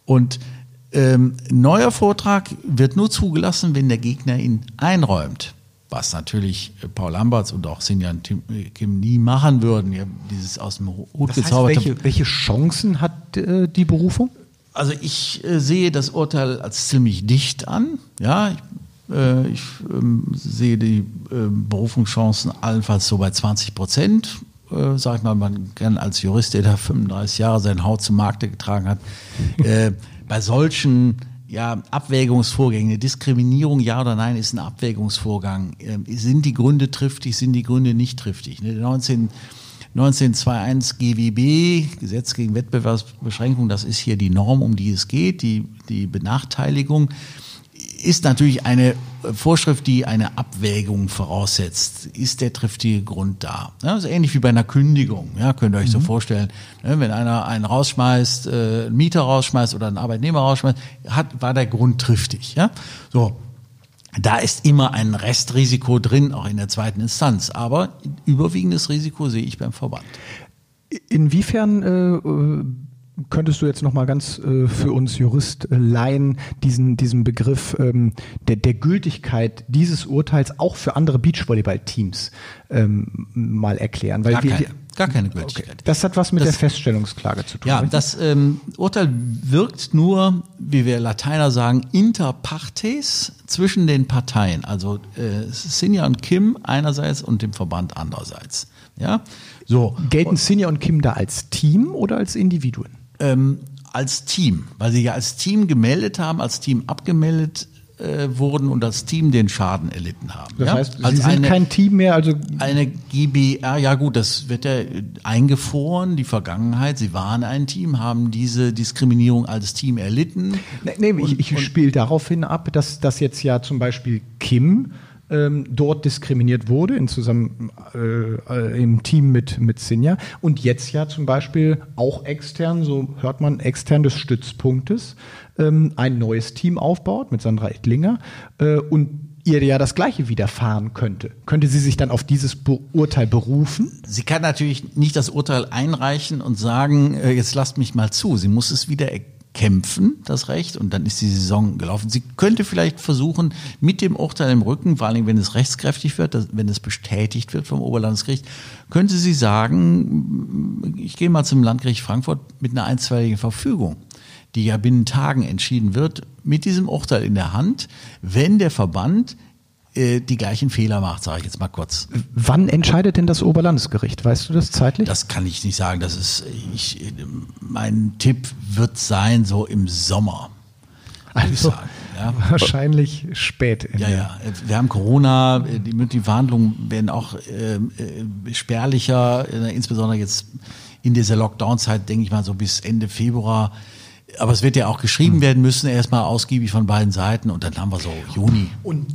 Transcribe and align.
Und 0.04 0.40
ähm, 0.92 1.36
neuer 1.50 1.90
Vortrag 1.90 2.50
wird 2.62 2.96
nur 2.96 3.10
zugelassen, 3.10 3.74
wenn 3.74 3.88
der 3.88 3.98
Gegner 3.98 4.38
ihn 4.38 4.60
einräumt. 4.76 5.54
Was 5.88 6.12
natürlich 6.12 6.72
äh, 6.82 6.88
Paul 6.88 7.12
Lamberts 7.12 7.52
und 7.52 7.66
auch 7.66 7.80
Sinjan 7.80 8.22
äh, 8.50 8.70
Kim 8.70 9.00
nie 9.00 9.18
machen 9.18 9.62
würden, 9.62 9.92
ja, 9.92 10.04
dieses 10.30 10.58
aus 10.58 10.78
dem 10.78 10.88
Hut 10.88 11.30
Das 11.30 11.52
heißt, 11.52 11.52
welche, 11.52 12.04
welche 12.04 12.24
Chancen 12.24 13.00
hat 13.00 13.36
äh, 13.36 13.68
die 13.68 13.84
Berufung? 13.84 14.30
Also 14.72 14.92
ich 15.00 15.44
äh, 15.44 15.60
sehe 15.60 15.90
das 15.90 16.10
Urteil 16.10 16.60
als 16.60 16.88
ziemlich 16.88 17.26
dicht 17.26 17.68
an. 17.68 17.98
Ja, 18.20 18.52
ich, 18.52 19.14
äh, 19.14 19.48
ich 19.48 19.62
ähm, 19.90 20.26
sehe 20.32 20.78
die 20.78 20.98
äh, 21.30 21.48
Berufungschancen 21.50 22.52
allenfalls 22.62 23.06
so 23.06 23.18
bei 23.18 23.30
20 23.30 23.74
Prozent. 23.74 24.38
Äh, 24.72 24.98
sag 24.98 25.18
ich 25.18 25.22
mal, 25.22 25.34
man 25.34 25.74
kann 25.74 25.98
als 25.98 26.22
Jurist, 26.22 26.54
der 26.54 26.62
da 26.62 26.76
35 26.76 27.38
Jahre 27.38 27.60
sein 27.60 27.84
Haut 27.84 28.02
zum 28.02 28.16
Markte 28.16 28.48
getragen 28.48 28.88
hat, 28.88 28.98
äh, 29.64 29.92
bei 30.28 30.40
solchen 30.40 31.16
ja, 31.46 31.82
Abwägungsvorgängen, 31.90 32.90
eine 32.90 32.98
Diskriminierung, 32.98 33.80
ja 33.80 34.00
oder 34.00 34.16
nein, 34.16 34.36
ist 34.36 34.54
ein 34.54 34.58
Abwägungsvorgang. 34.58 35.76
Ähm, 35.80 36.04
sind 36.08 36.46
die 36.46 36.54
Gründe 36.54 36.90
triftig, 36.90 37.36
sind 37.36 37.52
die 37.52 37.62
Gründe 37.62 37.92
nicht 37.92 38.18
triftig? 38.18 38.62
Ne, 38.62 38.72
19 38.72 39.28
1921 39.94 40.98
GWB, 40.98 42.00
Gesetz 42.00 42.32
gegen 42.32 42.54
Wettbewerbsbeschränkung, 42.54 43.68
das 43.68 43.84
ist 43.84 43.98
hier 43.98 44.16
die 44.16 44.30
Norm, 44.30 44.62
um 44.62 44.74
die 44.74 44.90
es 44.90 45.06
geht, 45.06 45.42
die, 45.42 45.66
die 45.90 46.06
Benachteiligung, 46.06 47.10
ist 48.02 48.24
natürlich 48.24 48.66
eine 48.66 48.94
Vorschrift, 49.32 49.86
die 49.86 50.04
eine 50.06 50.36
Abwägung 50.36 51.08
voraussetzt. 51.08 52.06
Ist 52.06 52.40
der 52.40 52.52
triftige 52.52 53.02
Grund 53.02 53.44
da? 53.44 53.72
Ja, 53.82 53.94
das 53.94 54.04
ist 54.04 54.10
ähnlich 54.10 54.34
wie 54.34 54.40
bei 54.40 54.48
einer 54.48 54.64
Kündigung. 54.64 55.30
Ja, 55.38 55.52
könnt 55.52 55.74
ihr 55.74 55.78
euch 55.78 55.90
so 55.90 56.00
vorstellen, 56.00 56.48
ne, 56.82 56.98
wenn 56.98 57.10
einer 57.10 57.46
einen 57.46 57.64
rausschmeißt, 57.64 58.46
äh, 58.48 58.50
einen 58.86 58.96
Mieter 58.96 59.20
rausschmeißt 59.20 59.74
oder 59.74 59.86
einen 59.86 59.98
Arbeitnehmer 59.98 60.40
rausschmeißt, 60.40 60.78
hat, 61.08 61.40
war 61.40 61.54
der 61.54 61.66
Grund 61.66 62.00
triftig. 62.00 62.54
Ja? 62.54 62.70
So, 63.12 63.36
da 64.20 64.38
ist 64.38 64.66
immer 64.66 64.92
ein 64.92 65.14
Restrisiko 65.14 65.98
drin, 65.98 66.32
auch 66.32 66.46
in 66.46 66.56
der 66.56 66.68
zweiten 66.68 67.00
Instanz. 67.00 67.50
Aber 67.50 67.98
überwiegendes 68.26 68.88
Risiko 68.88 69.28
sehe 69.28 69.42
ich 69.42 69.58
beim 69.58 69.72
Verband. 69.72 70.04
Inwiefern 71.08 71.82
äh, 71.82 72.16
äh, 72.16 72.64
könntest 73.30 73.62
du 73.62 73.66
jetzt 73.66 73.82
noch 73.82 73.92
mal 73.92 74.06
ganz 74.06 74.38
äh, 74.38 74.66
für 74.68 74.92
uns 74.92 75.18
Jurist 75.18 75.68
äh, 75.70 76.34
diesen, 76.62 76.96
diesen 76.96 77.24
Begriff 77.24 77.76
ähm, 77.78 78.12
der, 78.48 78.56
der 78.56 78.74
Gültigkeit 78.74 79.64
dieses 79.68 80.06
Urteils 80.06 80.58
auch 80.58 80.76
für 80.76 80.96
andere 80.96 81.18
Beachvolleyball-Teams 81.18 82.30
ähm, 82.70 83.28
mal 83.34 83.78
erklären? 83.78 84.24
Weil 84.24 84.32
Gar 84.34 84.42
wir, 84.42 84.50
keine, 84.50 84.66
gar 84.96 85.08
keine 85.08 85.28
okay. 85.28 85.38
Gültigkeit. 85.38 85.76
Das 85.84 86.04
hat 86.04 86.16
was 86.16 86.32
mit 86.32 86.42
Das- 86.42 86.50
der 86.50 86.58
Feststellungsklage 86.58 87.44
zu 87.46 87.58
tun. 87.58 87.68
Ja, 87.68 87.76
richtig? 87.78 87.90
das 87.92 88.16
ähm, 88.20 88.60
Urteil 88.76 89.08
wirkt 89.12 89.94
nur, 89.94 90.42
wie 90.58 90.84
wir 90.84 91.00
Lateiner 91.00 91.50
sagen, 91.50 91.86
inter 91.92 92.32
partes 92.32 93.32
zwischen 93.46 93.86
den 93.86 94.06
Parteien, 94.06 94.64
also 94.64 94.96
äh, 95.16 95.50
Sinja 95.50 96.06
und 96.06 96.22
Kim 96.22 96.58
einerseits 96.62 97.22
und 97.22 97.42
dem 97.42 97.52
Verband 97.52 97.96
andererseits. 97.96 98.68
Ja, 98.98 99.22
so 99.66 99.96
Gelten 100.10 100.36
Sinja 100.36 100.68
und 100.68 100.78
Kim 100.78 101.00
da 101.00 101.14
als 101.14 101.48
Team 101.48 101.94
oder 101.94 102.18
als 102.18 102.36
Individuen? 102.36 102.90
Ähm, 103.22 103.60
als 103.92 104.24
Team, 104.24 104.64
weil 104.78 104.92
sie 104.92 105.02
ja 105.02 105.12
als 105.12 105.36
Team 105.36 105.66
gemeldet 105.66 106.18
haben, 106.18 106.40
als 106.40 106.60
Team 106.60 106.84
abgemeldet 106.86 107.68
äh, 107.98 108.28
wurden 108.36 108.68
und 108.68 108.84
als 108.84 109.04
Team 109.04 109.30
den 109.30 109.48
Schaden 109.48 109.92
erlitten 109.92 110.34
haben. 110.34 110.54
Das 110.58 110.66
ja? 110.66 110.74
heißt, 110.74 111.04
als 111.04 111.16
sie 111.16 111.22
sind 111.22 111.30
eine, 111.30 111.48
kein 111.48 111.68
Team 111.68 111.96
mehr, 111.96 112.14
also 112.14 112.32
eine 112.58 112.86
GBR, 112.86 113.76
ja 113.76 113.94
gut, 113.94 114.16
das 114.16 114.48
wird 114.48 114.64
ja 114.64 114.72
eingefroren, 115.22 116.16
die 116.16 116.24
Vergangenheit. 116.24 116.98
Sie 116.98 117.12
waren 117.12 117.44
ein 117.44 117.66
Team, 117.66 118.00
haben 118.00 118.30
diese 118.30 118.72
Diskriminierung 118.72 119.46
als 119.46 119.74
Team 119.74 119.98
erlitten. 119.98 120.58
Nee, 120.84 121.12
nee 121.12 121.24
ich, 121.24 121.52
ich 121.52 121.60
spiele 121.60 121.92
darauf 121.92 122.26
hin 122.28 122.44
ab, 122.44 122.72
dass, 122.72 122.98
dass 122.98 123.20
jetzt 123.20 123.42
ja 123.42 123.62
zum 123.62 123.78
Beispiel 123.78 124.22
Kim 124.40 124.92
ähm, 125.32 125.66
dort 125.68 126.04
diskriminiert 126.04 126.68
wurde 126.68 126.96
in 126.96 127.08
zusammen 127.08 127.70
äh, 127.94 127.98
äh, 127.98 128.82
im 128.82 129.02
Team 129.02 129.32
mit, 129.32 129.58
mit 129.58 129.78
Sinja 129.78 130.16
und 130.40 130.60
jetzt 130.60 130.92
ja 130.92 131.08
zum 131.08 131.26
Beispiel 131.26 131.82
auch 131.96 132.24
extern, 132.24 132.84
so 132.84 133.14
hört 133.20 133.40
man, 133.40 133.58
extern 133.60 134.02
des 134.02 134.14
Stützpunktes 134.14 135.16
ähm, 135.58 135.92
ein 135.96 136.18
neues 136.18 136.54
Team 136.54 136.78
aufbaut 136.78 137.32
mit 137.32 137.42
Sandra 137.42 137.70
Ettlinger 137.70 138.18
äh, 138.58 138.76
und 138.76 139.32
ihr 139.44 139.62
ja 139.64 139.78
das 139.78 139.94
gleiche 139.94 140.28
widerfahren 140.28 140.94
könnte. 140.94 141.30
Könnte 141.46 141.66
sie 141.66 141.80
sich 141.80 141.96
dann 141.96 142.10
auf 142.10 142.22
dieses 142.22 142.58
Urteil 142.92 143.26
berufen? 143.26 144.00
Sie 144.06 144.22
kann 144.22 144.42
natürlich 144.42 144.96
nicht 144.96 145.16
das 145.16 145.30
Urteil 145.30 145.66
einreichen 145.70 146.40
und 146.40 146.58
sagen, 146.58 147.14
äh, 147.14 147.32
jetzt 147.32 147.54
lasst 147.54 147.78
mich 147.78 147.94
mal 147.94 148.10
zu. 148.10 148.36
Sie 148.36 148.48
muss 148.48 148.70
es 148.70 148.88
wieder 148.88 149.12
kämpfen, 149.54 150.16
das 150.24 150.48
Recht, 150.48 150.76
und 150.76 150.94
dann 150.94 151.04
ist 151.04 151.20
die 151.20 151.28
Saison 151.28 151.76
gelaufen. 151.76 152.08
Sie 152.08 152.22
könnte 152.36 152.64
vielleicht 152.64 153.00
versuchen, 153.00 153.52
mit 153.80 154.00
dem 154.00 154.16
Urteil 154.16 154.50
im 154.50 154.62
Rücken, 154.62 154.96
vor 154.96 155.08
allem 155.08 155.26
wenn 155.26 155.36
es 155.36 155.54
rechtskräftig 155.54 156.16
wird, 156.18 156.48
wenn 156.52 156.68
es 156.68 156.80
bestätigt 156.80 157.52
wird 157.52 157.66
vom 157.66 157.80
Oberlandesgericht, 157.82 158.46
könnte 158.90 159.16
sie 159.16 159.34
sagen, 159.34 160.94
ich 160.96 161.16
gehe 161.16 161.30
mal 161.30 161.44
zum 161.44 161.62
Landgericht 161.62 162.00
Frankfurt 162.00 162.40
mit 162.60 162.72
einer 162.72 162.84
einstweiligen 162.84 163.36
Verfügung, 163.36 163.96
die 164.54 164.64
ja 164.64 164.78
binnen 164.78 165.04
Tagen 165.04 165.42
entschieden 165.42 165.94
wird, 165.94 166.22
mit 166.44 166.64
diesem 166.64 166.88
Urteil 166.88 167.24
in 167.24 167.34
der 167.34 167.52
Hand, 167.52 167.88
wenn 168.22 168.58
der 168.58 168.70
Verband 168.70 169.36
äh, 169.94 170.20
die 170.20 170.36
gleichen 170.36 170.70
Fehler 170.70 171.00
macht, 171.00 171.22
sage 171.22 171.40
ich 171.40 171.44
jetzt 171.44 171.60
mal 171.60 171.68
kurz. 171.68 172.08
Wann 172.34 172.68
entscheidet 172.68 173.16
denn 173.16 173.26
das 173.26 173.42
Oberlandesgericht? 173.42 174.24
Weißt 174.24 174.48
du 174.48 174.52
das 174.52 174.70
zeitlich? 174.70 175.06
Das 175.08 175.28
kann 175.28 175.46
ich 175.46 175.64
nicht 175.64 175.76
sagen. 175.76 176.00
Das 176.00 176.16
ist, 176.16 176.44
ich, 176.74 177.12
mein 177.60 178.14
Tipp 178.18 178.48
wird 178.70 178.96
sein, 178.96 179.44
so 179.44 179.66
im 179.66 179.88
Sommer. 179.88 180.50
Würde 181.34 181.48
ich 181.48 181.58
Also, 181.58 181.70
sagen. 181.70 181.88
Ja. 182.18 182.34
Wahrscheinlich 182.50 183.26
spät. 183.32 183.88
Ja, 183.98 184.08
ja. 184.08 184.36
Wir 184.66 184.76
haben 184.76 184.88
Corona, 184.88 185.60
die, 185.60 186.06
die 186.06 186.20
Verhandlungen 186.20 186.86
werden 186.90 187.08
auch 187.08 187.34
äh, 187.34 187.74
äh, 187.74 188.54
spärlicher, 188.54 189.46
äh, 189.52 189.74
insbesondere 189.74 190.18
jetzt 190.18 190.46
in 191.02 191.14
dieser 191.14 191.36
Lockdown-Zeit, 191.36 192.08
denke 192.08 192.24
ich 192.24 192.30
mal, 192.30 192.44
so 192.44 192.54
bis 192.54 192.80
Ende 192.80 193.08
Februar. 193.08 193.72
Aber 194.38 194.52
es 194.52 194.62
wird 194.62 194.76
ja 194.76 194.86
auch 194.86 195.00
geschrieben 195.00 195.40
werden 195.40 195.62
müssen, 195.62 195.88
erstmal 195.88 196.22
ausgiebig 196.22 196.70
von 196.70 196.86
beiden 196.86 197.12
Seiten 197.12 197.50
und 197.50 197.64
dann 197.64 197.76
haben 197.76 197.90
wir 197.90 197.98
so 198.00 198.12
Juni. 198.34 198.68
Und 198.82 199.06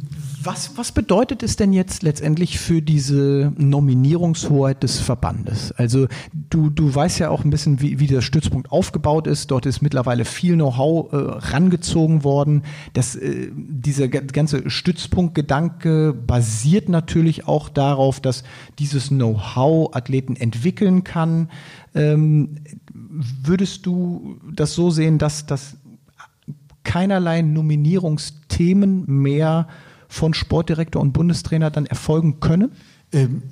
Was, 0.47 0.77
was 0.77 0.93
bedeutet 0.93 1.43
es 1.43 1.57
denn 1.57 1.73
jetzt 1.73 2.03
letztendlich 2.03 2.57
für 2.57 2.81
diese 2.81 3.51
Nominierungshoheit 3.57 4.81
des 4.81 4.97
Verbandes? 4.97 5.73
Also 5.73 6.07
du, 6.31 6.69
du 6.69 6.95
weißt 6.95 7.19
ja 7.19 7.31
auch 7.31 7.43
ein 7.43 7.49
bisschen, 7.49 7.81
wie, 7.81 7.99
wie 7.99 8.07
der 8.07 8.21
Stützpunkt 8.21 8.71
aufgebaut 8.71 9.27
ist. 9.27 9.51
Dort 9.51 9.65
ist 9.65 9.81
mittlerweile 9.81 10.23
viel 10.23 10.53
Know-how 10.53 11.11
äh, 11.11 11.15
rangezogen 11.17 12.23
worden. 12.23 12.63
Das, 12.93 13.17
äh, 13.17 13.51
dieser 13.53 14.07
ganze 14.07 14.69
Stützpunktgedanke 14.69 16.13
basiert 16.13 16.87
natürlich 16.87 17.45
auch 17.45 17.67
darauf, 17.67 18.21
dass 18.21 18.45
dieses 18.79 19.09
Know-how 19.09 19.93
Athleten 19.93 20.37
entwickeln 20.37 21.03
kann. 21.03 21.49
Ähm, 21.93 22.55
würdest 22.93 23.85
du 23.85 24.39
das 24.49 24.75
so 24.75 24.91
sehen, 24.91 25.17
dass, 25.17 25.45
dass 25.45 25.75
keinerlei 26.85 27.41
Nominierungsthemen 27.41 29.03
mehr 29.07 29.67
von 30.07 30.33
Sportdirektor 30.33 31.01
und 31.01 31.13
Bundestrainer 31.13 31.69
dann 31.69 31.85
erfolgen 31.85 32.39
können? 32.39 32.71
Ähm, 33.11 33.43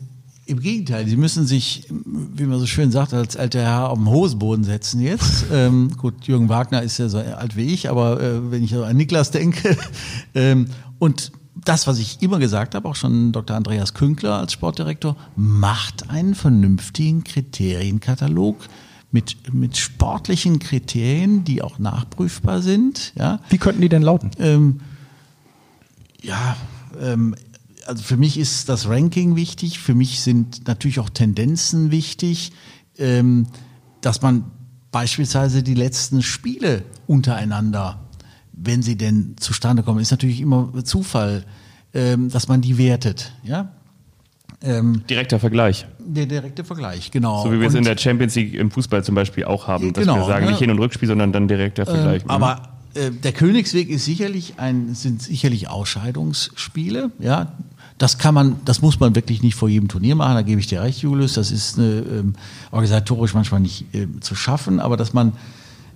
Im 0.45 0.59
Gegenteil, 0.59 1.07
sie 1.07 1.17
müssen 1.17 1.45
sich, 1.45 1.87
wie 1.89 2.43
man 2.43 2.59
so 2.59 2.65
schön 2.65 2.91
sagt, 2.91 3.13
als 3.13 3.35
alter 3.37 3.61
Herr 3.61 3.89
auf 3.89 3.97
den 3.97 4.09
Hosenboden 4.09 4.63
setzen 4.63 5.01
jetzt. 5.01 5.45
ähm, 5.51 5.91
gut, 5.97 6.25
Jürgen 6.25 6.49
Wagner 6.49 6.81
ist 6.83 6.97
ja 6.97 7.09
so 7.09 7.17
alt 7.17 7.55
wie 7.55 7.73
ich, 7.73 7.89
aber 7.89 8.21
äh, 8.21 8.51
wenn 8.51 8.63
ich 8.63 8.75
an 8.75 8.95
Niklas 8.95 9.31
denke 9.31 9.77
ähm, 10.35 10.67
und 10.99 11.31
das, 11.63 11.87
was 11.87 11.99
ich 11.99 12.21
immer 12.21 12.39
gesagt 12.39 12.75
habe, 12.75 12.87
auch 12.87 12.95
schon 12.95 13.31
Dr. 13.31 13.55
Andreas 13.55 13.93
Künkler 13.93 14.39
als 14.39 14.53
Sportdirektor, 14.53 15.15
macht 15.35 16.09
einen 16.09 16.35
vernünftigen 16.35 17.23
Kriterienkatalog 17.23 18.57
mit, 19.11 19.53
mit 19.53 19.77
sportlichen 19.77 20.59
Kriterien, 20.59 21.43
die 21.43 21.61
auch 21.61 21.79
nachprüfbar 21.79 22.61
sind. 22.61 23.13
Ja. 23.17 23.39
Wie 23.49 23.57
könnten 23.57 23.81
die 23.81 23.89
denn 23.89 24.01
lauten? 24.01 24.31
Ähm, 24.39 24.81
ja, 26.25 26.57
ähm, 26.99 27.35
also 27.85 28.03
für 28.03 28.17
mich 28.17 28.37
ist 28.37 28.67
das 28.69 28.89
Ranking 28.89 29.35
wichtig, 29.35 29.79
für 29.79 29.93
mich 29.93 30.21
sind 30.21 30.67
natürlich 30.67 30.99
auch 30.99 31.09
Tendenzen 31.09 31.91
wichtig, 31.91 32.51
ähm, 32.97 33.47
dass 34.01 34.21
man 34.21 34.45
beispielsweise 34.91 35.61
die 35.61 35.73
letzten 35.73 36.21
Spiele 36.21 36.83
untereinander, 37.07 37.99
wenn 38.53 38.81
sie 38.81 38.97
denn 38.97 39.35
zustande 39.37 39.83
kommen, 39.83 39.99
ist 39.99 40.11
natürlich 40.11 40.41
immer 40.41 40.71
Zufall, 40.83 41.45
ähm, 41.93 42.29
dass 42.29 42.47
man 42.47 42.61
die 42.61 42.77
wertet. 42.77 43.33
Ja? 43.43 43.71
Ähm, 44.63 45.03
Direkter 45.09 45.39
Vergleich. 45.39 45.85
Der 45.99 46.25
direkte 46.25 46.63
Vergleich, 46.63 47.11
genau. 47.11 47.43
So 47.43 47.51
wie 47.51 47.59
wir 47.59 47.67
es 47.67 47.73
in 47.73 47.83
der 47.83 47.97
Champions 47.97 48.35
League 48.35 48.53
im 48.53 48.71
Fußball 48.71 49.03
zum 49.03 49.15
Beispiel 49.15 49.45
auch 49.45 49.67
haben, 49.67 49.93
dass 49.93 50.03
genau, 50.03 50.17
wir 50.17 50.25
sagen, 50.25 50.45
ja. 50.45 50.51
nicht 50.51 50.59
Hin- 50.59 50.71
und 50.71 50.79
Rückspiel, 50.79 51.07
sondern 51.07 51.31
dann 51.31 51.47
direkter 51.47 51.85
Vergleich. 51.85 52.23
Ähm, 52.23 52.29
aber 52.29 52.74
äh, 52.95 53.11
der 53.11 53.33
Königsweg 53.33 53.89
ist 53.89 54.05
sicherlich 54.05 54.55
ein, 54.57 54.95
sind 54.95 55.21
sicherlich 55.21 55.69
Ausscheidungsspiele, 55.69 57.11
ja. 57.19 57.53
Das 57.97 58.17
kann 58.17 58.33
man, 58.33 58.57
das 58.65 58.81
muss 58.81 58.99
man 58.99 59.15
wirklich 59.15 59.41
nicht 59.41 59.55
vor 59.55 59.69
jedem 59.69 59.87
Turnier 59.87 60.15
machen, 60.15 60.35
da 60.35 60.41
gebe 60.41 60.59
ich 60.59 60.67
dir 60.67 60.81
recht, 60.81 61.01
Julius. 61.01 61.33
Das 61.33 61.49
ist 61.49 61.77
eine, 61.77 61.99
ähm, 61.99 62.33
organisatorisch 62.71 63.33
manchmal 63.33 63.61
nicht 63.61 63.93
äh, 63.93 64.07
zu 64.19 64.35
schaffen, 64.35 64.81
aber 64.81 64.97
dass 64.97 65.13
man, 65.13 65.31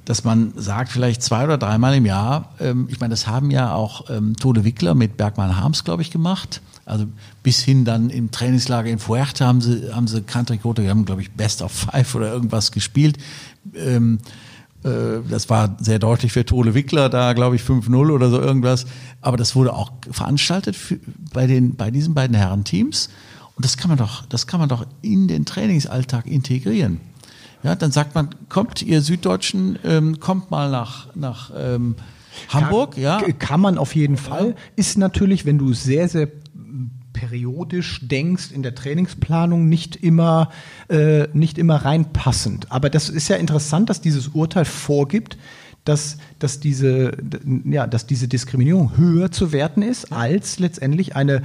dass 0.05 0.23
man 0.23 0.53
sagt, 0.55 0.91
vielleicht 0.91 1.21
zwei 1.21 1.43
oder 1.43 1.57
dreimal 1.57 1.93
im 1.95 2.05
Jahr, 2.05 2.53
ähm, 2.61 2.88
ich 2.89 3.01
meine, 3.01 3.11
das 3.11 3.27
haben 3.27 3.51
ja 3.51 3.73
auch 3.73 4.09
ähm, 4.09 4.38
Tode 4.38 4.63
Wickler 4.63 4.95
mit 4.95 5.17
Bergmann 5.17 5.57
Harms, 5.57 5.84
glaube 5.84 6.01
ich, 6.01 6.09
gemacht. 6.09 6.61
Also 6.85 7.05
bis 7.43 7.61
hin 7.61 7.84
dann 7.84 8.09
im 8.09 8.31
Trainingslager 8.31 8.89
in 8.89 8.99
Fuerte 8.99 9.45
haben 9.45 9.59
sie, 9.59 9.93
haben 9.93 10.07
sie 10.07 10.21
Country 10.21 10.57
Quote, 10.57 10.81
die 10.81 10.89
haben, 10.89 11.03
glaube 11.03 11.21
ich, 11.21 11.31
Best 11.31 11.61
of 11.61 11.71
Five 11.71 12.15
oder 12.15 12.31
irgendwas 12.31 12.71
gespielt. 12.71 13.17
Ähm, 13.76 14.19
äh, 14.23 14.48
das 14.81 15.49
war 15.49 15.76
sehr 15.80 15.99
deutlich 15.99 16.31
für 16.31 16.45
Tole 16.45 16.73
Wickler, 16.73 17.10
da 17.10 17.34
glaube 17.34 17.57
ich 17.57 17.61
5-0 17.64 18.11
oder 18.11 18.30
so 18.30 18.39
irgendwas. 18.39 18.85
Aber 19.22 19.35
das 19.35 19.56
wurde 19.56 19.73
auch 19.73 19.91
veranstaltet 20.10 20.76
für, 20.76 20.99
bei, 21.34 21.47
den, 21.47 21.76
bei 21.76 21.91
diesen 21.91 22.14
beiden 22.14 22.35
Herrenteams. 22.35 23.10
Und 23.56 23.65
das 23.65 23.76
kann 23.76 23.89
man 23.89 23.97
doch, 23.97 24.26
das 24.27 24.47
kann 24.47 24.61
man 24.61 24.69
doch 24.69 24.85
in 25.01 25.27
den 25.27 25.45
Trainingsalltag 25.45 26.27
integrieren. 26.27 27.01
Ja, 27.61 27.76
dann 27.76 27.91
sagt 27.91 28.15
man, 28.15 28.30
kommt 28.47 28.81
ihr 28.81 29.01
Süddeutschen, 29.01 29.77
ähm, 29.84 30.22
kommt 30.22 30.49
mal 30.49 30.72
nach, 30.72 31.14
nach 31.14 31.51
ähm, 31.57 31.95
Hamburg, 32.47 32.93
kann, 32.93 33.03
ja. 33.03 33.22
Kann 33.38 33.60
man 33.60 33.77
auf 33.77 33.95
jeden 33.95 34.15
Fall. 34.15 34.56
Ist 34.77 34.97
natürlich, 34.97 35.45
wenn 35.45 35.57
du 35.57 35.73
sehr, 35.73 36.07
sehr 36.07 36.30
periodisch 37.14 37.99
denkst, 38.03 38.52
in 38.52 38.64
der 38.64 38.76
Trainingsplanung 38.76 39.68
nicht 39.68 39.95
immer, 39.95 40.49
äh, 40.90 41.27
nicht 41.34 41.57
immer 41.57 41.77
reinpassend. 41.77 42.72
Aber 42.72 42.90
das 42.90 43.10
ist 43.10 43.27
ja 43.27 43.36
interessant, 43.36 43.90
dass 43.90 44.02
dieses 44.02 44.30
Urteil 44.30 44.65
vorgibt, 44.65 45.38
dass, 45.86 46.18
dass, 46.38 46.60
diese, 46.60 47.18
ja, 47.65 47.88
dass 47.88 48.06
diese 48.06 48.27
Diskriminierung 48.27 48.98
höher 48.98 49.31
zu 49.31 49.52
werten 49.52 49.81
ist 49.81 50.11
als 50.11 50.60
letztendlich 50.60 51.15
eine 51.15 51.41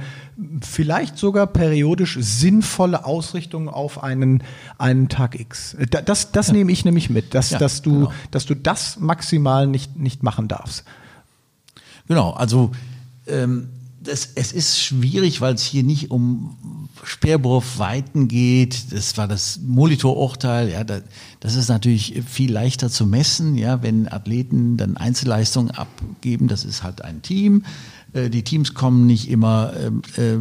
vielleicht 0.61 1.17
sogar 1.17 1.47
periodisch 1.47 2.17
sinnvolle 2.19 3.05
Ausrichtung 3.05 3.69
auf 3.69 4.03
einen, 4.03 4.43
einen 4.77 5.09
Tag 5.09 5.39
X. 5.39 5.75
Das, 5.89 6.31
das 6.31 6.47
ja. 6.47 6.53
nehme 6.53 6.71
ich 6.71 6.85
nämlich 6.85 7.09
mit, 7.09 7.33
dass, 7.33 7.51
ja, 7.51 7.59
dass, 7.59 7.81
du, 7.81 7.91
genau. 7.91 8.13
dass 8.31 8.45
du 8.45 8.55
das 8.55 8.99
maximal 8.99 9.67
nicht, 9.67 9.95
nicht 9.95 10.21
machen 10.21 10.47
darfst. 10.47 10.83
Genau, 12.07 12.31
also 12.31 12.71
ähm, 13.25 13.69
das, 14.05 14.29
es 14.35 14.51
ist 14.51 14.79
schwierig, 14.79 15.41
weil 15.41 15.55
es 15.55 15.63
hier 15.63 15.83
nicht 15.83 16.11
um 16.11 16.89
Speerwurfweiten 17.03 18.27
geht. 18.27 18.91
Das 18.91 19.17
war 19.17 19.27
das 19.27 19.59
Molitorurteil. 19.65 20.69
Ja, 20.69 20.83
da, 20.83 21.01
das 21.39 21.55
ist 21.55 21.69
natürlich 21.69 22.23
viel 22.27 22.51
leichter 22.51 22.89
zu 22.89 23.05
messen, 23.05 23.55
ja, 23.55 23.83
wenn 23.83 24.11
Athleten 24.11 24.77
dann 24.77 24.97
Einzelleistungen 24.97 25.71
abgeben. 25.71 26.47
Das 26.47 26.65
ist 26.65 26.83
halt 26.83 27.03
ein 27.03 27.21
Team. 27.21 27.63
Äh, 28.13 28.29
die 28.29 28.43
Teams 28.43 28.73
kommen 28.73 29.05
nicht 29.05 29.29
immer 29.29 29.73
äh, 29.73 30.21
äh, 30.21 30.39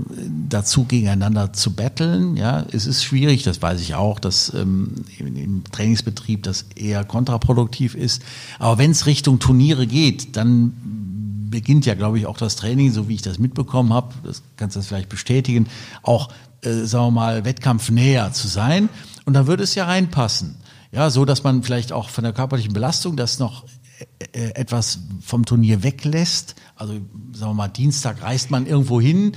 dazu, 0.48 0.84
gegeneinander 0.84 1.52
zu 1.52 1.74
betteln. 1.74 2.36
Ja, 2.36 2.64
es 2.72 2.86
ist 2.86 3.04
schwierig, 3.04 3.42
das 3.42 3.60
weiß 3.60 3.80
ich 3.80 3.94
auch, 3.94 4.18
dass 4.18 4.54
ähm, 4.54 4.92
im 5.18 5.64
Trainingsbetrieb 5.70 6.42
das 6.44 6.66
eher 6.76 7.04
kontraproduktiv 7.04 7.94
ist. 7.94 8.22
Aber 8.58 8.78
wenn 8.78 8.92
es 8.92 9.06
Richtung 9.06 9.38
Turniere 9.38 9.86
geht, 9.86 10.36
dann 10.36 11.03
beginnt 11.54 11.86
ja, 11.86 11.94
glaube 11.94 12.18
ich, 12.18 12.26
auch 12.26 12.36
das 12.36 12.56
Training, 12.56 12.90
so 12.90 13.08
wie 13.08 13.14
ich 13.14 13.22
das 13.22 13.38
mitbekommen 13.38 13.92
habe, 13.92 14.12
das 14.24 14.42
kannst 14.56 14.74
du 14.74 14.80
das 14.80 14.88
vielleicht 14.88 15.08
bestätigen, 15.08 15.68
auch, 16.02 16.30
äh, 16.62 16.72
sagen 16.84 17.06
wir 17.06 17.10
mal, 17.12 17.44
wettkampfnäher 17.44 18.32
zu 18.32 18.48
sein. 18.48 18.88
Und 19.24 19.34
da 19.34 19.46
würde 19.46 19.62
es 19.62 19.76
ja 19.76 19.84
reinpassen. 19.84 20.56
Ja, 20.90 21.10
so 21.10 21.24
dass 21.24 21.44
man 21.44 21.62
vielleicht 21.62 21.92
auch 21.92 22.08
von 22.08 22.24
der 22.24 22.32
körperlichen 22.32 22.72
Belastung 22.72 23.16
das 23.16 23.38
noch 23.38 23.64
äh, 24.18 24.46
äh, 24.46 24.54
etwas 24.56 24.98
vom 25.20 25.44
Turnier 25.44 25.84
weglässt. 25.84 26.56
Also, 26.74 26.94
sagen 27.32 27.50
wir 27.50 27.54
mal, 27.54 27.68
Dienstag 27.68 28.20
reist 28.22 28.50
man 28.50 28.66
irgendwo 28.66 29.00
hin 29.00 29.32